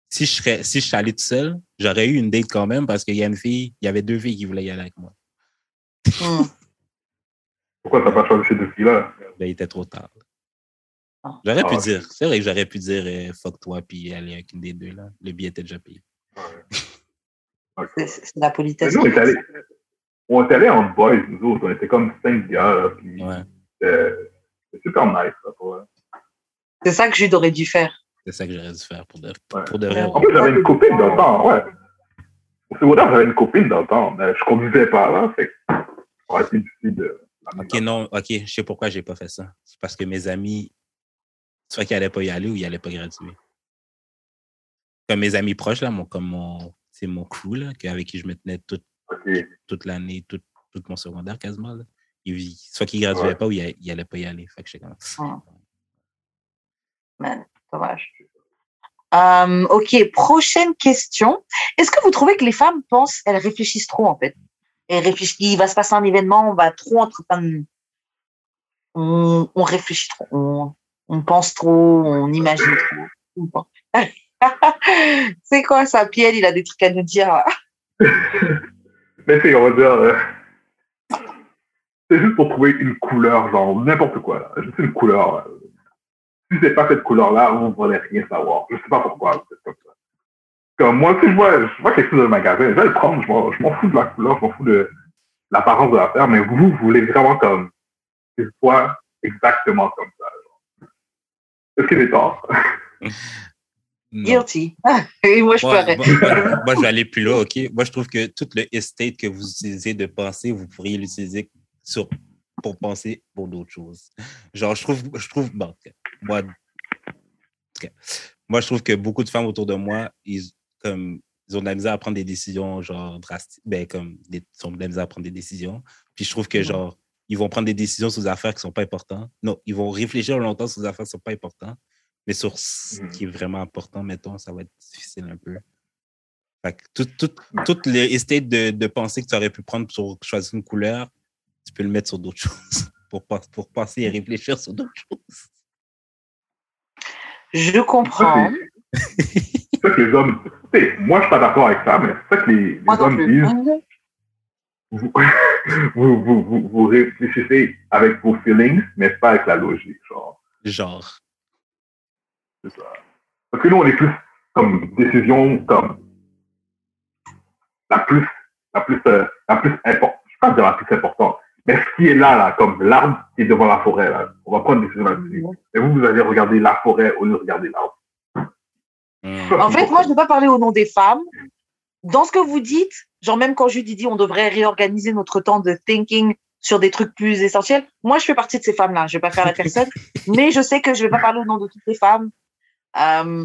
[0.09, 2.87] si je serais, si je suis allé tout seul, j'aurais eu une date quand même
[2.87, 4.83] parce qu'il y a une fille, il y avait deux filles qui voulaient y aller
[4.83, 5.13] avec moi.
[6.21, 6.45] Hmm.
[7.83, 9.13] Pourquoi t'as pas choisi ces deux filles-là?
[9.39, 10.11] Ben, il était trop tard.
[11.23, 11.41] Ah.
[11.45, 14.35] J'aurais pu Ah, dire, c'est vrai que j'aurais pu dire euh, fuck toi puis aller
[14.35, 15.09] avec une des deux là.
[15.21, 16.03] Le billet était déjà payé.
[17.97, 18.95] C'est la politesse.
[18.95, 19.35] Nous, on est allés,
[20.29, 21.67] on est allés en boys, nous autres.
[21.67, 23.43] On était comme cinq gars, là, puis Ouais,
[23.85, 24.29] euh,
[24.83, 25.85] c'est super nice, ça, pour vrai.
[26.85, 27.93] C'est ça que Jude aurait dû faire.
[28.25, 29.65] c'est ça que j'aurais dû faire pour de, Ouais.
[29.67, 30.03] pour de vrai.
[30.03, 31.63] En plus, j'avais une copine dans le temps, ouais.
[32.71, 35.53] Au secondaire, j'avais une copine dans le temps, mais je conduisais pas, là, fait que
[35.69, 35.87] ça
[36.29, 37.21] aurait été difficile de...
[37.59, 39.53] Ok, non, ok, je sais pourquoi j'ai pas fait ça.
[39.65, 40.73] C'est parce que mes amis,
[41.69, 43.37] soit qu'ils allaient pas y aller ou ils allaient pas graduer.
[45.09, 48.27] Comme mes amis proches, là, mon, comme mon, c'est mon crew, là, avec qui je
[48.27, 48.85] me tenais toute,
[49.69, 50.41] toute l'année, tout,
[50.73, 51.85] tout mon secondaire quasiment, là.
[52.27, 53.35] Ils- soit qu'ils graduaient Ouais.
[53.35, 54.47] pas ou ils allaient pas y aller.
[54.55, 55.41] Fait que comme,
[57.19, 58.13] Man, dommage.
[59.15, 61.43] Euh, ok, prochaine question.
[61.79, 64.35] Est-ce que vous trouvez que les femmes pensent, elles réfléchissent trop en fait?
[64.89, 67.23] Elles réfléchissent, il va se passer un événement, on va trop entre
[68.95, 70.75] on, on réfléchit trop, on,
[71.09, 73.67] on pense trop, on imagine trop.
[75.43, 77.43] C'est quoi ça, Pierre Il a des trucs à nous dire.
[79.29, 80.15] Mais c'est, on va dire, euh,
[82.11, 84.53] c'est juste pour trouver une couleur, genre n'importe quoi, là.
[84.63, 85.47] Juste une couleur.
[85.47, 85.61] euh.
[86.53, 88.67] Si c'est pas cette couleur-là, on ne voudrait rien savoir.
[88.71, 89.93] Je sais pas pourquoi, c'est comme ça.
[90.79, 92.93] Comme moi, si je vois, je vois quelque chose dans le magasin, je vais le
[92.93, 94.91] prendre, je m'en, je m'en fous de la couleur, je m'en fous de
[95.51, 97.71] l'apparence de l'affaire, mais vous, vous voulez vraiment comme
[98.39, 100.27] qu'il soit exactement comme ça.
[100.45, 100.89] genre.
[101.79, 102.47] Est-ce que j'ai tort?
[104.13, 104.77] Guilty.
[105.25, 105.97] Et moi, je Moi, pleurais.
[106.67, 107.59] moi, je vais aller plus là, OK?
[107.75, 111.51] Moi, je trouve que tout le estate que vous utilisez de penser, vous pourriez l'utiliser
[111.87, 112.09] sur,
[112.63, 114.11] pour penser pour d'autres choses.
[114.53, 115.75] Genre, je trouve, je trouve, bon,
[116.21, 116.43] moi,
[118.49, 120.43] moi, je trouve que beaucoup de femmes autour de moi, ils,
[120.79, 124.39] comme, ils ont de la misère à prendre des décisions, genre, drastiques, ben, comme, des,
[124.39, 125.83] ils ont de la misère à prendre des décisions.
[126.15, 126.65] Puis je trouve que, Mhm.
[126.65, 126.99] genre,
[127.29, 129.31] ils vont prendre des décisions sur des affaires qui sont pas importantes.
[129.43, 131.79] Non, ils vont réfléchir longtemps sur des affaires qui sont pas importantes.
[132.27, 133.11] Mais sur ce Mhm.
[133.11, 135.57] qui est vraiment important, mettons, ça va être difficile un peu.
[136.65, 137.35] Fait que tout, tout,
[137.65, 141.09] tout l'estate de, de penser que tu aurais pu prendre pour choisir une couleur,
[141.67, 142.91] tu peux le mettre sur d'autres choses.
[143.11, 145.49] Pour, pas- pour penser et réfléchir sur d'autres choses.
[147.53, 148.51] Je comprends.
[148.93, 150.43] C'est ça que les hommes.
[151.01, 153.43] Moi, je suis pas d'accord avec ça, mais c'est ça que les, les hommes plus.
[153.43, 153.83] disent.
[154.91, 155.13] Vous,
[155.95, 160.43] vous, vous, vous, vous réfléchissez avec vos feelings, mais pas avec la logique, genre.
[160.65, 161.19] Genre.
[162.65, 162.93] C'est ça.
[163.51, 164.11] Parce que nous, on est plus
[164.53, 165.99] comme décision comme
[167.91, 168.27] la plus,
[168.75, 170.21] la plus, euh, la plus importante.
[170.29, 171.37] Je ne pas dire la plus importante,
[171.67, 174.29] mais ce qui est là, là, comme l'arbre qui est devant la forêt, là.
[174.45, 175.45] On va prendre une décision là-dessus.
[175.75, 177.99] Et vous, vous allez regarder la forêt au lieu de regarder l'arbre.
[179.23, 179.61] Hmm.
[179.61, 181.23] En fait, moi, je ne vais pas parler au nom des femmes.
[182.05, 185.59] Dans ce que vous dites, genre même quand Judy dit on devrait réorganiser notre temps
[185.59, 189.09] de thinking sur des trucs plus essentiels, moi, je fais partie de ces femmes-là.
[189.09, 189.89] Je vais pas faire la personne,
[190.29, 192.31] mais je sais que je vais pas parler au nom de toutes les femmes.
[193.01, 193.45] Euh,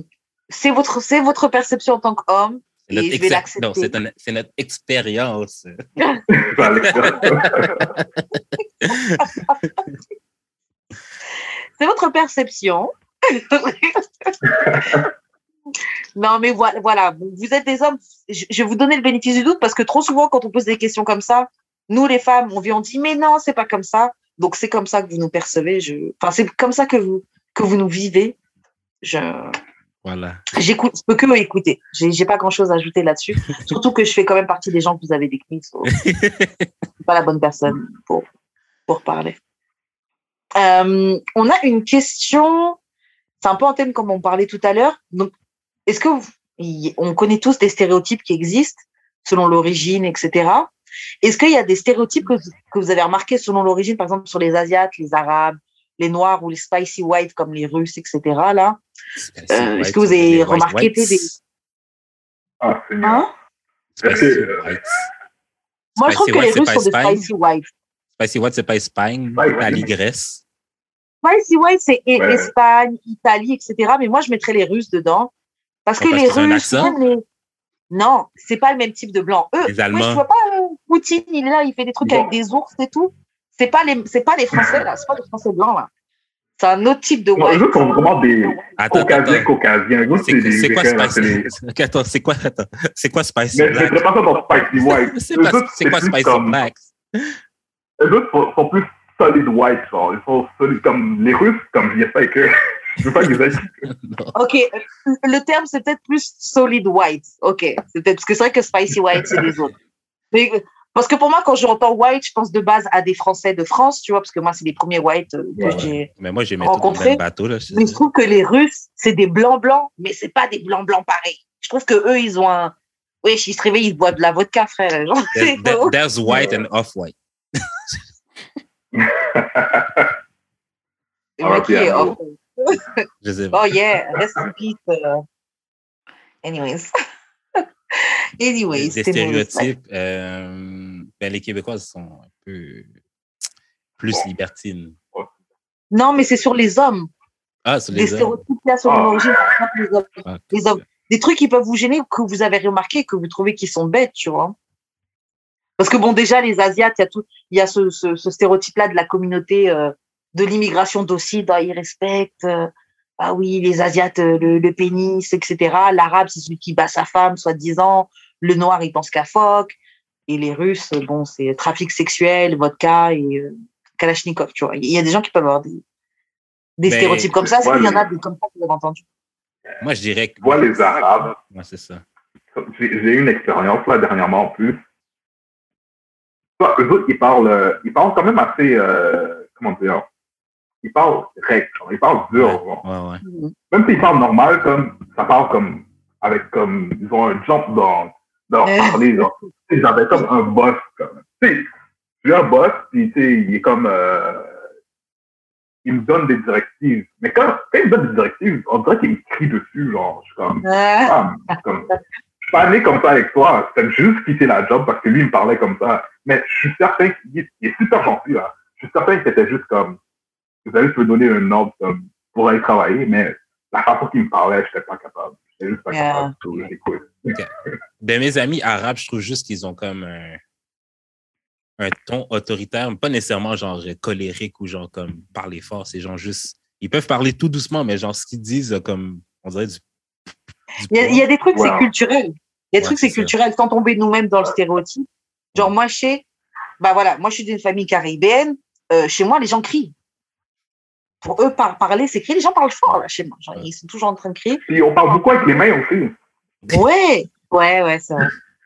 [0.50, 2.60] c'est votre, c'est votre perception en tant qu'homme.
[2.92, 3.68] C'est notre Et je vais ex- l'accepter.
[3.68, 5.66] non, c'est un- c'est notre expérience.
[11.80, 12.92] C'est votre perception.
[16.16, 17.98] non, mais voilà, voilà, vous êtes des hommes.
[18.30, 20.52] Je je vais vous donner le bénéfice du doute parce que trop souvent, quand on
[20.52, 21.50] pose des questions comme ça,
[21.90, 24.12] nous, les femmes, on vient, on dit, mais non, c'est pas comme ça.
[24.38, 25.80] Donc, c'est comme ça que vous nous percevez.
[25.82, 26.12] Je...
[26.22, 27.24] Enfin, c'est comme ça que vous,
[27.54, 28.38] que vous nous vivez.
[29.02, 29.18] Je,
[30.04, 30.38] Voilà.
[30.58, 31.80] j'écoute, je peux que écouter.
[31.94, 33.36] J'ai, j'ai pas grand chose à ajouter là-dessus.
[33.68, 35.62] Surtout que je fais quand même partie des gens que vous avez décrits.
[35.62, 38.24] so- je suis pas la bonne personne pour,
[38.88, 39.38] pour parler.
[40.58, 42.78] Euh, on a une question,
[43.42, 44.98] c'est un peu en thème comme on parlait tout à l'heure.
[45.12, 45.32] Donc,
[45.88, 48.82] est-ce que vous- on connaît tous des stéréotypes qui existent
[49.28, 50.50] selon l'origine, etc.
[51.22, 54.06] Est-ce qu'il y a des stéréotypes que, vous- que vous avez remarqués selon l'origine, par
[54.06, 55.58] exemple sur les Asiates, les Arabes,
[56.02, 58.20] les Noirs ou les spicy white comme les Russes, etc.
[58.54, 58.78] Là,
[59.50, 61.10] Euh, est-ce que vous avez white remarqué whites?
[61.10, 61.20] des-
[62.60, 63.34] Ah, c'est hein?
[63.96, 64.82] Spicy que- white.
[65.98, 67.16] Moi, je trouve Spicy que les white, c'est Russes pas sont des Espagne?
[67.18, 67.64] spicy white.
[68.20, 69.34] Spicy white, c'est pas Espagne.
[69.58, 70.46] Italie, Grèce.
[71.24, 72.34] Spicy white, c'est e- Ouais.
[72.34, 73.94] Espagne, Italie, etc.
[74.00, 75.32] Mais moi, je mettrais les Russes dedans.
[75.84, 77.18] Parce que Ouais, parce les Russes, les...
[77.94, 79.50] Non, c'est pas le même type de blanc.
[79.56, 80.10] Eux, Les moi, Allemands.
[80.10, 82.20] je vois pas euh, Poutine, il est là, il fait des trucs Bon.
[82.22, 83.14] avec des ours et tout.
[83.62, 85.88] C'est pas les, c'est pas les Français là, c'est pas les Français blancs là.
[86.60, 87.58] C'est un autre type de Non, white.
[87.58, 88.44] les autres sont vraiment des
[88.78, 90.08] Attends, caucasiens, caucasiens.
[90.26, 92.64] C'est c'est quoi c'est Ok, Attends, c'est quoi, attends,
[92.96, 95.12] c'est quoi spicy Mais je mettrais pas ça dans Spicy White.
[95.20, 95.36] C'est
[95.76, 96.74] c'est quoi comme- black?
[97.14, 98.84] les autres sont, sont plus
[99.20, 100.14] solid white, genre.
[100.16, 102.48] Ils sont solides comme les Russes, comme je pas que
[102.98, 103.52] je veux pas qu'ils aient.
[104.40, 104.58] Ok,
[105.24, 107.26] le terme c'est peut-être plus solid white.
[107.42, 109.78] Ok, c'est peut-être parce que c'est vrai que spicy white c'est les autres.
[110.34, 110.50] Mais,
[110.94, 113.64] parce que pour moi, quand j'entends white, je pense de base à des Français de
[113.64, 115.80] France, tu vois, parce que moi c'est les premiers white euh, que Ouais.
[115.80, 116.12] j'ai.
[116.20, 117.10] Mais moi, j'ai mis tout dans le Rencontré.
[117.10, 117.58] même bateau, là.
[117.76, 120.86] Mais je trouve que les Russes c'est des blancs blancs, mais c'est pas des blancs
[120.86, 121.38] blancs pareils.
[121.62, 122.74] Je trouve que eux ils ont un.
[123.24, 125.06] Oui, ils se réveillent, ils boivent de la vodka, frère.
[125.06, 125.24] Genre,
[125.64, 125.90] there-.
[125.92, 126.94] There's white and off.
[133.24, 133.62] Je sais pas.
[133.64, 134.76] Oh yeah, rest in peace.
[134.90, 135.22] euh.
[136.44, 136.92] Anyways.
[138.40, 140.81] Anyways, des stéréotypes, euh,
[141.22, 142.84] ben, les Québécoises sont un peu
[143.98, 144.20] plus Bon.
[144.30, 144.96] libertines.
[145.92, 147.08] Non, mais c'est sur les hommes.
[147.64, 148.18] Ah, sur les hommes.
[148.20, 149.12] stéréotypes là sur Ah.
[149.14, 150.06] exemple, les hommes.
[150.26, 150.84] Ah, Les hommes.
[151.12, 153.68] Des trucs qui peuvent vous gêner ou que vous avez remarqué, que vous trouvez qu'ils
[153.70, 154.56] sont bêtes, tu vois.
[155.78, 158.16] Parce que bon, déjà, les Asiates, il y a tout, il y a ce, ce,
[158.16, 159.92] ce stéréotype-là de la communauté euh,
[160.36, 162.46] de l'immigration d'Occident, ils respectent.
[162.46, 162.68] euh,
[163.18, 165.58] ah oui, les Asiates, euh, le, le pénis, etc.
[165.92, 168.10] L'arabe, c'est celui qui bat sa femme, soi-disant.
[168.40, 169.76] Le noir, il pense qu'à phoque.
[170.28, 173.56] Et les Russes, bon, c'est trafic sexuel, vodka et euh,
[173.98, 174.76] Kalachnikov, tu vois.
[174.78, 175.84] Il y a des gens qui peuvent avoir des,
[176.78, 177.60] des stéréotypes comme ça.
[177.60, 179.04] ouais, il y en a des comme ça que vous avez entendu?
[179.82, 180.42] Moi, je dirais que.
[180.42, 182.02] Vois les Arabes, Ouais, c'est ça.
[182.80, 184.80] j'ai eu une expérience là dernièrement en plus.
[186.80, 190.04] Eux autres, ils parlent, euh, ils parlent quand même assez, euh, comment dire,
[190.84, 192.50] ils parlent direct, genre, ils parlent dur.
[192.50, 192.86] genre.
[192.86, 193.50] Ouais, ouais.
[193.72, 195.86] Même s'ils parlent normal, comme, ça parle comme,
[196.22, 198.12] avec comme, ils ont un jump dans,
[198.54, 198.78] Euh.
[198.78, 199.40] parler, genre.
[199.70, 201.66] J'avais comme un boss, comme, tu sais,
[202.26, 204.44] j'ai un boss, puis tu sais, il est comme, euh,
[205.86, 207.06] il me donne des directives.
[207.22, 210.22] Mais quand, quand il me donne des directives, on dirait qu'il me crie dessus, genre,
[210.24, 211.34] je suis comme, Ah,
[211.64, 213.72] comme, je suis pas né comme ça avec toi.
[213.76, 216.06] J'ai juste quitté la job parce que lui, il me parlait comme ça.
[216.26, 218.54] Mais je suis certain qu'il est, super gentil, là.
[218.76, 219.98] Je suis certain que c'était juste comme,
[220.66, 222.04] vous allez me donner un ordre comme,
[222.34, 223.36] pour aller travailler, mais
[223.72, 225.36] la façon qu'il me parlait, j'étais pas capable.
[225.70, 226.34] Juste pas Yeah.
[226.44, 227.12] capable.
[228.02, 230.36] Ben, mes amis arabes, je trouve juste qu'ils ont comme un,
[231.80, 235.86] un ton autoritaire, pas nécessairement genre colérique ou genre comme parler fort.
[235.88, 236.58] C'est genre juste.
[236.82, 239.74] Ils peuvent parler tout doucement, mais genre ce qu'ils disent, comme on dirait du.
[239.74, 239.80] du
[240.92, 241.70] Il y, a, il y a des trucs, Ouais.
[241.70, 242.34] c'est culturel.
[242.74, 243.54] Il y a des Ouais, trucs, c'est culturel.
[243.56, 245.08] Sans tomber nous-mêmes dans le stéréotype.
[245.56, 246.26] Genre, moi, chez,
[246.80, 248.56] bah voilà, moi, je suis d'une famille caribéenne.
[248.92, 249.94] Euh, chez moi, les gens crient.
[251.22, 252.36] Pour eux, par parler, c'est crier.
[252.36, 253.38] Les gens parlent fort, là, chez moi.
[253.40, 254.60] Genre, ils sont toujours en train de crier.
[254.84, 256.78] On parle beaucoup avec les mains aussi.
[256.78, 258.18] Ouais, ouais, ouais, ça.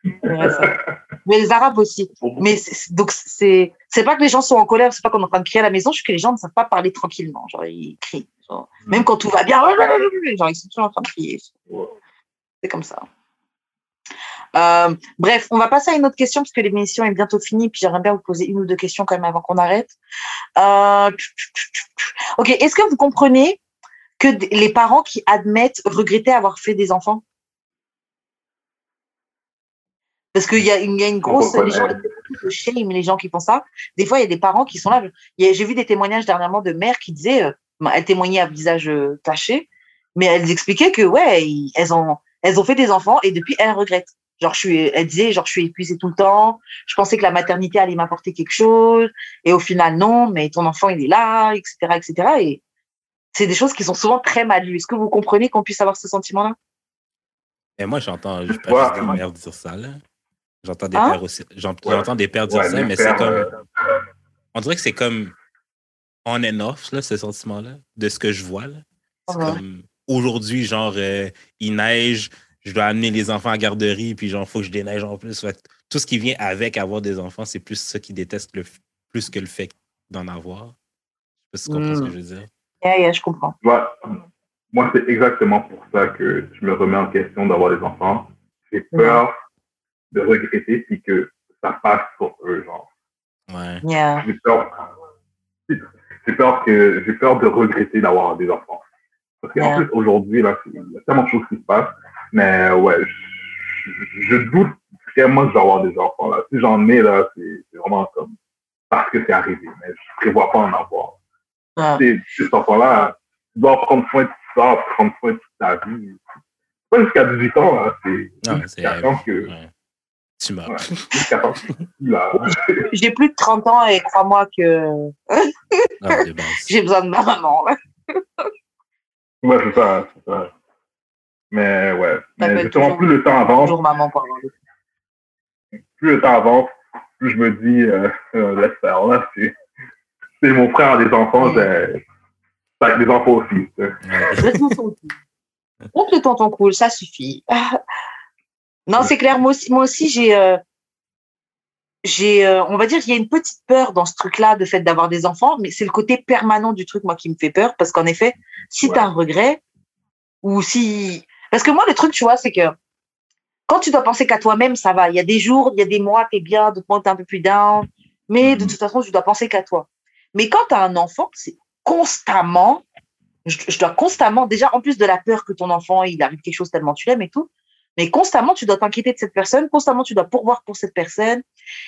[0.03, 2.09] Mais les Arabes aussi.
[2.39, 2.55] Mais
[2.91, 5.27] donc, c'est, c'est pas que les gens sont en colère, c'est pas qu'on est en
[5.27, 7.47] train de crier à la maison, c'est que les gens ne savent pas parler tranquillement.
[7.49, 8.27] Genre, ils crient.
[8.49, 9.59] Genre, même quand tout va bien,
[10.37, 11.39] genre, ils sont toujours en train de crier.
[12.61, 13.01] C'est comme ça.
[14.55, 17.69] Euh, bref, on va passer à une autre question parce que l'émission est bientôt finie,
[17.69, 19.89] puis j'aimerais bien vous poser une ou deux questions quand même avant qu'on arrête.
[20.57, 21.11] Euh,
[22.37, 23.59] ok, est-ce que vous comprenez
[24.17, 27.23] que les parents qui admettent regretter avoir fait des enfants?
[30.33, 31.87] Parce qu'il y a une, il y a une grosse, les gens,
[32.41, 33.63] le shame, les gens qui font ça.
[33.97, 35.01] Des fois, il y a des parents qui sont là.
[35.37, 37.51] J'ai vu des témoignages dernièrement de mères qui disaient, euh,
[37.93, 38.91] elles témoignaient à visage
[39.23, 39.69] caché,
[40.15, 43.55] mais elles expliquaient que ouais, ils- elles ont, elles ont fait des enfants et depuis
[43.59, 44.13] elles regrettent.
[44.41, 46.59] Genre, je suis, elle disait, genre, je suis épuisée tout le temps.
[46.87, 49.09] Je pensais que la maternité allait m'apporter quelque chose.
[49.45, 52.13] Et au final, non, mais ton enfant, il est là, etc., etc.
[52.41, 52.61] Et
[53.31, 54.75] c'est des choses qui sont souvent très mal lues.
[54.77, 56.53] Est-ce que vous comprenez qu'on puisse avoir ce sentiment-là?
[57.77, 59.89] Et moi, j'entends je pas des pères dire ça, là.
[60.63, 61.11] J'entends des Hein?
[61.11, 61.43] pères aussi.
[61.55, 63.33] J'entends des pères dire Ouais, ça, mais c'est comme.
[63.33, 63.49] euh,
[64.53, 65.31] On dirait que c'est comme
[66.25, 68.67] on and off, là, ce sentiment-là, de ce que je vois.
[68.67, 68.77] là.
[69.29, 69.45] C'est Ouais.
[69.45, 71.29] comme aujourd'hui, genre, euh,
[71.59, 72.29] il neige,
[72.65, 75.17] je dois amener les enfants à la garderie, puis genre, faut que je déneige en
[75.17, 75.45] plus.
[75.89, 78.63] Tout ce qui vient avec avoir des enfants, c'est plus ça qui déteste le,
[79.09, 79.69] plus que le fait
[80.09, 80.73] d'en avoir.
[81.53, 82.11] Je sais pas si tu comprends ce que Mm.
[82.11, 82.47] je veux dire.
[82.83, 83.53] Yeah, yeah, je comprends.
[83.63, 88.27] Moi, c'est exactement pour ça que je me remets en question d'avoir des enfants.
[88.71, 89.33] J'ai peur
[90.11, 91.31] de regretter puis que
[91.63, 92.89] ça passe sur eux, genre.
[93.53, 93.79] Ouais.
[93.83, 94.23] Yeah.
[94.25, 94.69] J'ai peur,
[95.69, 98.81] j'ai peur que, j'ai peur de regretter d'avoir des enfants.
[99.39, 101.93] Parce qu'en plus, aujourd'hui, là, il y a tellement de choses qui se passent.
[102.35, 102.97] Mais ouais,
[104.19, 104.67] je, doute
[105.15, 106.43] vraiment que je vais avoir des enfants, là.
[106.51, 108.35] Si j'en ai, là, c'est c'est vraiment comme
[108.89, 109.65] parce que c'est arrivé.
[109.79, 111.13] Mais je prévois pas en avoir.
[111.77, 111.97] Ouais.
[111.97, 113.17] Ces, ces enfants-là,
[113.53, 116.11] tu dois prendre soin de ça, prendre soin de toute ta vie.
[116.89, 117.95] Pas jusqu'à 18 ans, là.
[118.03, 119.01] C'est Non, jusqu'à c'est.
[119.01, 119.69] temps que, ouais.
[120.37, 120.69] Tu meurs.
[120.71, 120.77] Ouais.
[121.11, 121.71] jusqu'à temps que,
[122.01, 122.33] là.
[122.91, 125.37] J'ai plus de 30 ans et crois-moi que Ah,
[126.01, 126.33] base.
[126.67, 127.63] j'ai besoin de ma maman.
[129.41, 130.51] Ouais, c'est ça, c'est ça.
[131.51, 132.19] Mais ouais.
[132.37, 134.11] Mais être justement, toujours- plus le temps avance, maman
[135.97, 136.69] plus le temps avance,
[137.19, 139.53] plus je me dis, euh, euh, laisse faire, là, c'est,
[140.51, 142.05] mon frère a des enfants, c'est,
[142.81, 143.47] c'est avec des enfants aussi.
[143.49, 143.83] tu sais.
[143.83, 144.35] Ouais.
[146.11, 146.73] Le tonton cool.
[146.73, 147.43] Ça suffit.
[148.87, 149.39] non, c'est clair.
[149.39, 150.57] Moi aussi, moi aussi j'ai, euh,
[152.03, 154.65] j'ai, euh, on va dire, qu'il y a une petite peur dans ce truc-là, de
[154.65, 157.49] fait d'avoir des enfants, mais c'est le côté permanent du truc, moi, qui me fait
[157.49, 158.33] peur, parce qu'en effet,
[158.69, 158.93] si Ouais.
[158.93, 159.61] tu as un regret,
[160.43, 161.25] ou si,
[161.55, 162.67] parce que moi, le truc, tu vois, c'est que
[163.65, 165.09] quand tu dois penser qu'à toi-même, ça va.
[165.09, 167.09] Il y a des jours, il y a des mois, t'es bien, d'autres mois, t'es
[167.09, 167.87] un peu plus down,
[168.27, 168.69] mais de Mhm.
[168.71, 169.87] toute façon, tu dois penser qu'à toi.
[170.33, 172.83] Mais quand tu as un enfant, c'est constamment,
[173.45, 176.41] je, je dois constamment, déjà, en plus de la peur que ton enfant, il arrive
[176.41, 177.49] quelque chose tellement tu l'aimes et tout,
[177.97, 181.41] mais constamment, tu dois t'inquiéter de cette personne, constamment, tu dois pourvoir pour cette personne.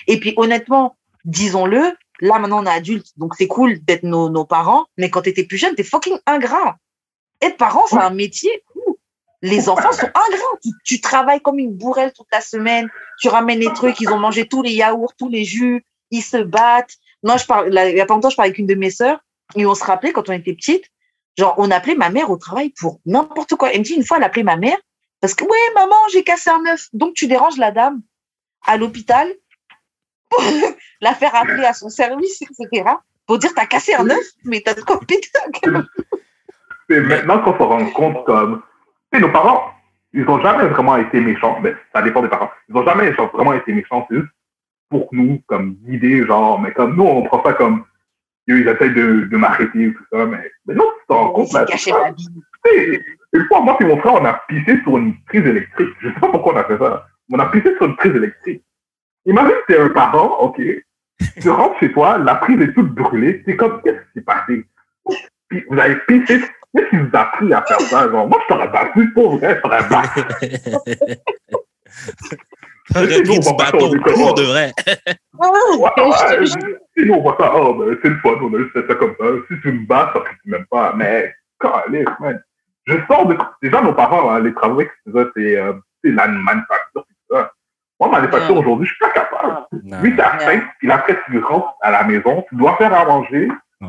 [0.08, 0.96] Et puis, honnêtement,
[1.26, 5.24] disons-le, là, maintenant, on est adulte, donc c'est cool d'être nos, nos parents, mais quand
[5.24, 6.78] tu étais plus jeune, t'es fucking ingrat.
[7.42, 8.64] Être parent, c'est un métier.
[9.42, 10.58] Les enfants sont ingrats.
[10.64, 12.90] Tu, tu travailles comme une bourrelle toute la semaine.
[13.20, 14.00] Tu ramènes les trucs.
[14.02, 15.86] Ils ont mangé tous les yaourts, tous les jus.
[16.12, 16.98] Ils se battent.
[17.24, 18.92] Moi, je parle, là, il y a pas longtemps, je parlais avec une de mes
[18.92, 19.20] sœurs
[19.56, 20.86] et on se rappelait quand on était petite,
[21.38, 23.72] genre, on appelait ma mère au travail pour n'importe quoi.
[23.72, 24.78] Elle me dit, une fois, elle appelait ma mère
[25.22, 26.88] parce que, ouais, maman, j'ai cassé un œuf.
[26.94, 28.02] Donc, tu déranges la dame
[28.66, 29.34] à l'hôpital
[30.30, 30.44] pour
[31.02, 32.84] la faire appeler à son service, etc.
[33.26, 35.30] Pour dire, t'as cassé un œuf, mais t'as de quoi péter.
[36.90, 38.62] C'est maintenant qu'on se rend compte comme,
[39.14, 39.72] sais, nos parents,
[40.14, 42.52] ils n'ont jamais vraiment été méchants, mais ça dépend des parents.
[42.70, 44.32] Ils n'ont jamais genre, vraiment été méchants, c'est juste
[44.90, 47.84] pour nous, comme guider, genre, mais comme nous, on prend ça comme,
[48.48, 51.50] ils essayent de, de m'arrêter ou tout ça, mais, mais non, tu te rends compte,
[53.34, 55.94] une fois, moi et mon frère, on a pissé sur une prise électrique.
[56.00, 57.08] Je sais pas pourquoi on a fait ça.
[57.32, 58.64] On a pissé sur une prise électrique.
[59.26, 60.62] Imagine que t'es un parent, ok,
[61.42, 64.66] tu rentres chez toi, la prise est toute brûlée, c'est comme, qu'est-ce qui s'est passé?
[65.70, 66.42] Vous avez pissé,
[66.76, 68.10] qu'est-ce qui vous a pris à faire ça?
[68.10, 70.22] Genre, moi, je t'aurais battu, pour vrai, je t'aurais battu.
[72.94, 74.74] T'aurais pris du bâton pour de vrai.
[76.42, 78.88] Je- si nous, on voit ça, oh, ben, c'est le fun, on a juste fait
[78.88, 79.26] ça comme ça.
[79.50, 80.94] Si tu me bats, ça ne même pas.
[80.96, 82.42] Mais, calé, man.
[82.86, 83.38] Je sors de.
[83.62, 85.74] Déjà, nos parents, hein, les travaux c'est euh,
[86.04, 87.52] c'est la manufacture, tout ça.
[88.00, 88.62] Moi, manufacture Ouais.
[88.62, 89.58] aujourd'hui, je suis pas capable.
[89.84, 90.00] Non.
[90.02, 90.46] 8 à Ouais.
[90.46, 93.50] 5, puis après, tu rentres à la maison, tu dois faire à manger.
[93.82, 93.88] Ouais.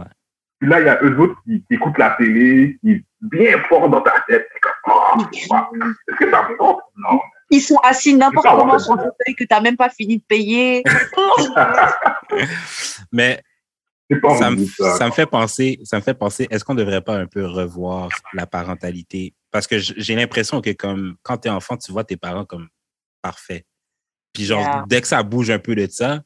[0.61, 3.89] Puis là, il y a eux autres qui, qui écoutent la télé, qui bien fort
[3.89, 4.49] dans ta tête.
[4.53, 6.79] C'est comme, oh, est-ce que ça me compte?
[6.97, 7.21] Non.
[7.51, 10.85] Ils sont assis n'importe comment sur un fauteuil que t'as même pas fini de payer.
[13.13, 13.43] Mais
[14.39, 14.97] ça me, ça.
[14.97, 17.47] ça me fait penser, ça me fait penser, est-ce qu'on ne devrait pas un peu
[17.47, 19.35] revoir la parentalité?
[19.51, 22.69] Parce que j'ai l'impression que comme quand tu es enfant, tu vois tes parents comme
[23.23, 23.65] parfaits.
[24.33, 24.85] Puis genre, Yeah.
[24.87, 26.23] dès que ça bouge un peu de ça,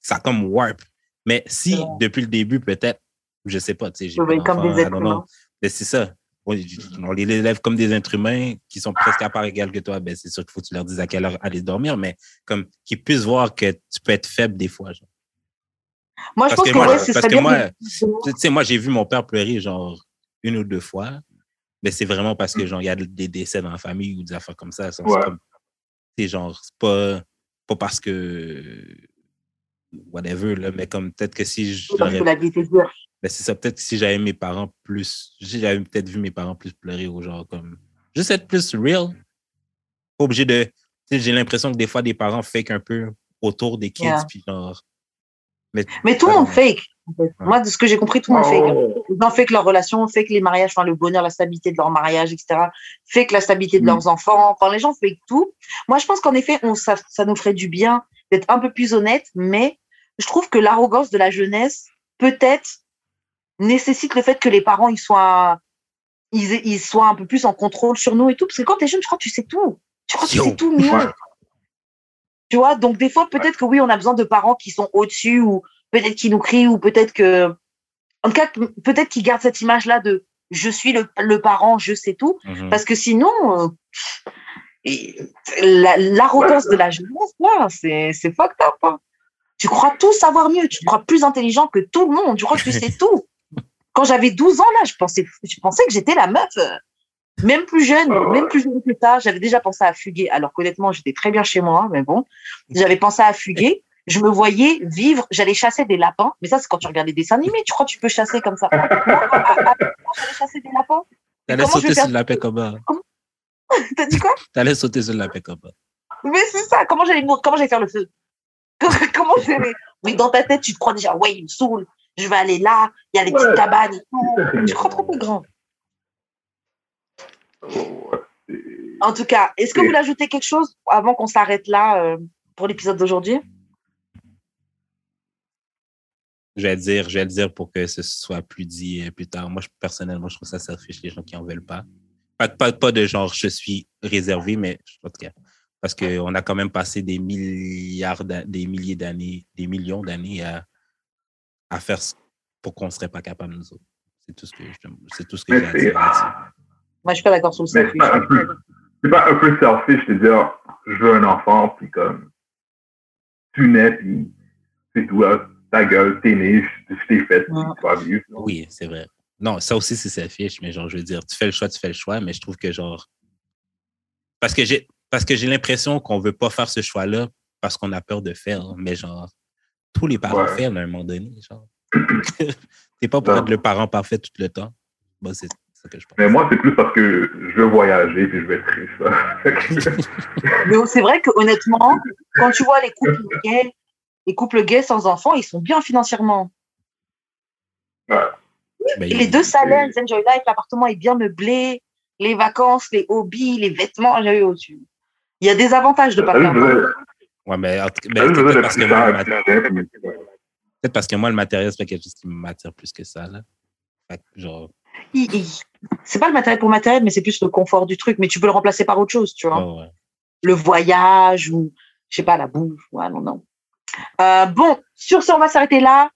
[0.00, 0.80] ça comme warp.
[1.26, 3.00] Mais si depuis le début, peut-être,
[3.46, 5.24] je sais pas, tu sais, j'ai Oui, comme des êtres humains.
[5.62, 6.12] Mais c'est ça.
[6.48, 6.54] On,
[7.02, 9.98] on les élève comme des êtres humains qui sont presque à part égale que toi.
[9.98, 12.16] Ben, c'est sûr qu'il faut que tu leur dises à quelle heure aller dormir, mais
[12.44, 14.92] comme qu'ils puissent voir que tu peux être faible des fois.
[14.92, 15.08] genre.
[16.36, 17.70] Moi, je Parce pense que que, moi, ouais, je- parce que moi,
[18.24, 20.00] Tu sais, moi, j'ai vu mon père pleurer genre
[20.44, 21.18] une ou deux fois,
[21.82, 24.22] mais c'est vraiment parce que genre, il y a des décès dans la famille ou
[24.22, 24.92] des affaires comme ça.
[24.92, 25.20] C'est Ouais.
[25.24, 25.38] comme-
[26.16, 27.22] c'est genre, c'est pas,
[27.66, 28.96] pas parce que
[30.12, 32.92] whatever, là, mais comme peut-être que si Parce j'aurais que la vie était dure.
[33.22, 35.34] Ben, c'est ça, peut-être que si j'avais mes parents plus.
[35.40, 37.78] si J'avais peut-être vu mes parents plus pleurer ou genre comme.
[38.14, 39.08] Juste être plus real.
[40.18, 40.70] Pas obligé de.
[41.10, 43.10] J'ai l'impression que des fois, des parents fake un peu
[43.40, 44.24] autour des kids, Yeah.
[44.28, 44.82] puis genre.
[46.04, 46.80] Mais tout le monde fake.
[47.06, 47.34] en fait.
[47.38, 48.64] Moi, de ce que j'ai compris, tout le monde fake.
[48.74, 49.04] Oh.
[49.10, 51.90] Les gens fake leur relation, fake les mariages, enfin, le bonheur, la stabilité de leur
[51.90, 52.68] mariage, etc.
[53.04, 53.88] Fake la stabilité de Mm.
[53.88, 54.50] leurs enfants.
[54.52, 55.52] Enfin, les gens fake tout.
[55.88, 58.02] Moi, je pense qu'en effet, on, ça, ça nous ferait du bien
[58.32, 59.78] d'être un peu plus honnête, mais
[60.18, 61.86] je trouve que l'arrogance de la jeunesse,
[62.18, 62.78] peut-être,
[63.58, 65.60] nécessite le fait que les parents, ils soient,
[66.32, 68.46] ils, ils soient un peu plus en contrôle sur nous et tout.
[68.46, 69.78] Parce que quand t'es jeune, je crois que tu sais tout.
[70.06, 70.90] Tu crois que tu sais tout mieux.
[71.06, 71.12] Ouais.
[72.48, 74.88] Tu vois, donc des fois, peut-être que oui, on a besoin de parents qui sont
[74.92, 77.48] au-dessus ou peut-être qui nous crient ou peut-être que.
[78.22, 78.48] En tout cas,
[78.84, 82.38] peut-être qu'ils gardent cette image-là de je suis le, le parent, je sais tout.
[82.44, 82.70] mhm.
[82.70, 83.68] Parce que sinon, euh,
[85.62, 88.74] la- l'arrogance de la jeunesse, là, c'est c'est fucked up.
[88.82, 88.98] hein.
[89.58, 92.44] Tu crois tout savoir mieux, tu te crois plus intelligent que tout le monde, tu
[92.44, 93.24] crois que tu sais tout.
[93.96, 96.46] Quand j'avais 12 ans, là, je pensais, je pensais que j'étais la meuf.
[96.58, 96.68] euh,
[97.42, 100.28] Même plus jeune, Oh, même plus jeune que ça, j'avais déjà pensé à fuguer.
[100.30, 102.24] Alors qu'honnêtement, j'étais très bien chez moi, mais bon,
[102.70, 103.82] j'avais pensé à fuguer.
[104.06, 106.32] Je me voyais vivre, j'allais chasser des lapins.
[106.42, 107.62] Mais ça, c'est quand tu regardes des dessins animés.
[107.66, 108.68] Tu crois que tu peux chasser comme ça?
[108.72, 111.02] J'allais chasser des lapins.
[111.48, 112.74] T'allais sauter sur le lapin comme ça.
[113.96, 114.34] T'as dit quoi?
[114.52, 115.70] T'allais sauter sur le lapin comme ça.
[116.24, 117.40] Mais c'est ça, comment j'allais mourir?
[117.42, 118.08] Comment j'allais faire le feu?
[119.14, 119.72] Comment j'allais?
[120.02, 121.86] Oui, dans ta tête, tu te crois déjà, ouais, il me saoule,
[122.16, 124.64] je vais aller là, il y a les petites cabanes et tout.
[124.66, 125.42] Tu crois trop peu grand.
[129.00, 132.16] En tout cas, est-ce que vous voulez ajouter quelque chose avant qu'on s'arrête là euh,
[132.54, 133.38] pour l'épisode d'aujourd'hui?
[136.56, 139.10] Je vais le dire, je vais le dire pour que ce soit plus dit euh,
[139.10, 139.50] plus tard.
[139.50, 141.84] Moi, je- personnellement, je trouve ça selfish, les gens qui en veulent pas.
[142.38, 145.32] Pas, pas, pas de genre, je suis réservé, mais en tout cas,
[145.82, 150.64] parce qu'on a quand même passé des milliards, des milliers d'années, des millions d'années à,
[151.70, 152.14] à faire ce-
[152.62, 153.84] pour qu'on ne serait pas capable, nous autres.
[154.26, 156.52] C'est tout ce que je, c'est tout ce que Mais j'ai à dire.
[157.04, 158.56] Moi, je suis pas d'accord sur le Mais c'est pas un peu,
[159.02, 160.52] c'est pas un peu selfish de dire,
[160.86, 162.30] je veux un enfant, puis comme,
[163.54, 164.30] tu nais, puis
[164.94, 167.64] c'est là, ta gueule, t'es né, je je t'ai fait, Ouais.
[167.76, 168.22] tu vas vivre.
[168.30, 169.06] Oui, c'est vrai.
[169.38, 171.78] Non, ça aussi, c'est selfish, mais genre, je veux dire, tu fais le choix, tu
[171.78, 173.06] fais le choix, mais je trouve que genre.
[174.40, 177.28] Parce que j'ai parce que j'ai l'impression qu'on veut pas faire ce choix-là
[177.60, 179.30] parce qu'on a peur de faire, mais genre,
[179.98, 180.64] tous les parents Ouais.
[180.64, 181.66] à un moment donné, genre.
[183.00, 183.42] T'es pas pour Non.
[183.42, 184.72] être le parent parfait tout le temps.
[185.20, 186.16] Bon, c'est ça que je pense.
[186.18, 189.42] Mais moi, c'est plus parce que je veux voyager, puis je veux être.
[189.42, 191.98] Fait que- Mais c'est vrai que honnêtement,
[192.36, 193.72] quand tu vois les couples gays,
[194.26, 196.50] les couples gays sans enfants, ils sont bien financièrement.
[198.08, 198.28] Ben,
[199.00, 201.82] Et les deux salaires, enjoy life, l'appartement est bien meublé,
[202.20, 204.80] les vacances, les hobbies, les vêtements, j'ai eu au-dessus.
[205.40, 206.88] Il y a des avantages de pas faire d'enfants.
[207.46, 207.78] Ouais, mais
[208.42, 208.76] besoin peut-être parce,
[210.92, 213.40] parce que moi, le matériel, c'est pas quelque chose qui m'attire plus que ça, là.
[214.10, 214.70] Fait genre,
[216.04, 218.18] C'est pas le matériel pour matériel, mais c'est plus le confort du truc.
[218.18, 219.80] Mais tu peux le remplacer par autre chose, tu vois.
[219.80, 219.90] ouais.
[220.42, 221.72] Le voyage ou,
[222.08, 222.80] je sais pas, la bouffe.
[222.92, 223.44] Ouais, non, non.
[224.20, 226.10] Euh, bon, sur ce, on va s'arrêter là.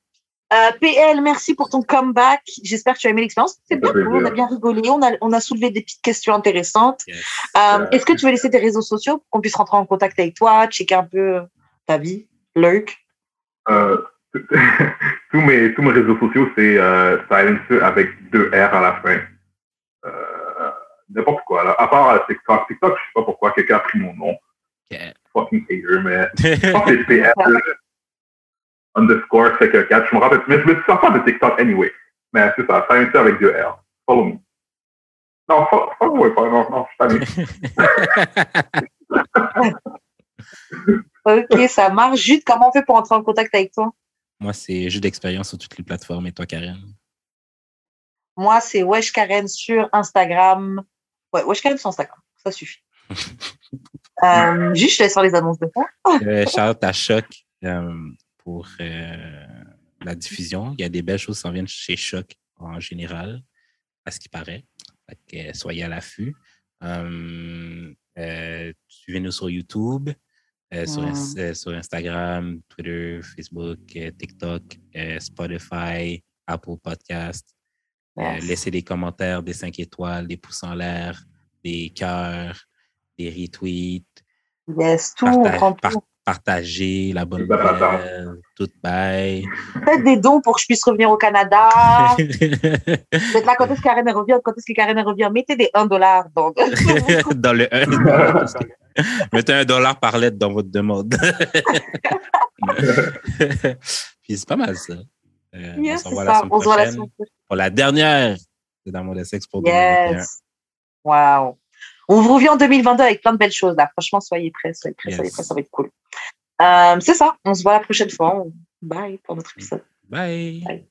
[0.53, 2.43] Euh, PL, merci pour ton comeback.
[2.65, 3.59] J'espère que tu as aimé l'expérience.
[3.65, 4.89] C'est bien, on a bien rigolé.
[4.89, 7.03] On a, on a soulevé des petites questions intéressantes.
[7.07, 7.25] Yes.
[7.57, 10.19] Euh, Est-ce que tu veux laisser tes réseaux sociaux pour qu'on puisse rentrer en contact
[10.19, 11.43] avec toi, checker un peu
[11.87, 12.99] ta vie, lurk?
[13.69, 13.99] Euh,
[14.35, 19.21] tous, mes, tous mes réseaux sociaux, c'est euh, Silencer avec deux R à la fin.
[20.07, 20.71] Euh,
[21.11, 21.75] N'importe quoi, là.
[21.79, 22.67] À part euh, TikTok.
[22.69, 24.37] TikTok, je sais pas pourquoi quelqu'un a pris mon nom.
[25.33, 27.33] Fucking hater, mais je pense que c'est PL
[28.95, 30.09] underscore que 4.
[30.11, 31.93] Je me rappelle, mais je me sens pas de TikTok anyway.
[32.33, 33.83] Mais c'est ça, Silencer avec deux R.
[34.07, 34.39] Follow me.
[35.49, 37.47] Non, follow, follow ouais, pas, non, non, je suis.
[41.25, 42.21] Ok, ça marche.
[42.21, 43.93] Jude, comment on fait pour entrer en contact avec toi?
[44.39, 46.27] Moi, c'est jeu d'expérience sur toutes les plateformes.
[46.27, 46.81] Et toi, Karen?
[48.37, 50.83] Moi, c'est Wesh Karen sur Instagram.
[51.33, 52.19] Ouais, Wesh Karen sur Instagram.
[52.37, 52.83] Ça suffit.
[54.23, 55.85] euh, juste, je te laisse faire les annonces de fin.
[56.27, 57.27] Euh, shout à Choc
[57.65, 57.93] euh,
[58.51, 59.65] pour euh,
[60.03, 60.75] la diffusion.
[60.77, 63.43] Il y a des belles choses qui s'en viennent chez Choc en général,
[64.05, 64.65] à ce qui paraît.
[65.29, 66.35] Que, euh, soyez à l'affût.
[66.83, 70.11] Euh, euh, Suivez-nous sur YouTube,
[70.75, 71.03] euh, sur.
[71.03, 74.63] Ins- sur Instagram, Twitter, Facebook, TikTok,
[75.21, 77.55] Spotify, Apple Podcast.
[78.17, 78.45] Yes.
[78.49, 81.23] laissez des commentaires, des 5 étoiles, des pouces en l'air,
[81.65, 82.61] des cœurs,
[83.17, 84.05] des retweets.
[84.79, 86.03] Yes, tout, on Partage- prend par- tout.
[86.31, 87.93] Partager la bonne Bah, bah, bah.
[87.93, 89.44] nouvelle, tout bye.
[89.85, 91.69] Faites des dons pour que je puisse revenir au Canada.
[92.19, 95.28] Faites là, quand est-ce que Karen revient Quand est-ce que Karen revient?
[95.32, 96.52] Mettez des 1 dollar dans...
[97.35, 97.85] dans le 1.
[99.32, 101.15] Mettez un dollar par lettre dans votre demande.
[104.23, 104.94] Puis c'est pas mal ça.
[105.55, 106.11] Euh, on Yes, se c'est
[106.51, 107.35] On voit la semaine prochaine.
[107.48, 108.36] pour la dernière
[108.86, 110.19] de D'amour de sexe pour 2021.
[110.19, 110.40] Yes.
[111.05, 111.59] Wow.
[112.12, 113.89] On vous revient en 2022 avec plein de belles choses là.
[113.97, 115.16] Franchement, soyez prêts, soyez prêts, Yes.
[115.16, 115.91] soyez prêts, ça va être cool.
[116.61, 117.37] Euh, c'est ça.
[117.45, 118.45] On se voit la prochaine fois.
[118.82, 119.85] Bye pour notre épisode.
[120.09, 120.62] Bye.
[120.66, 120.87] Bye.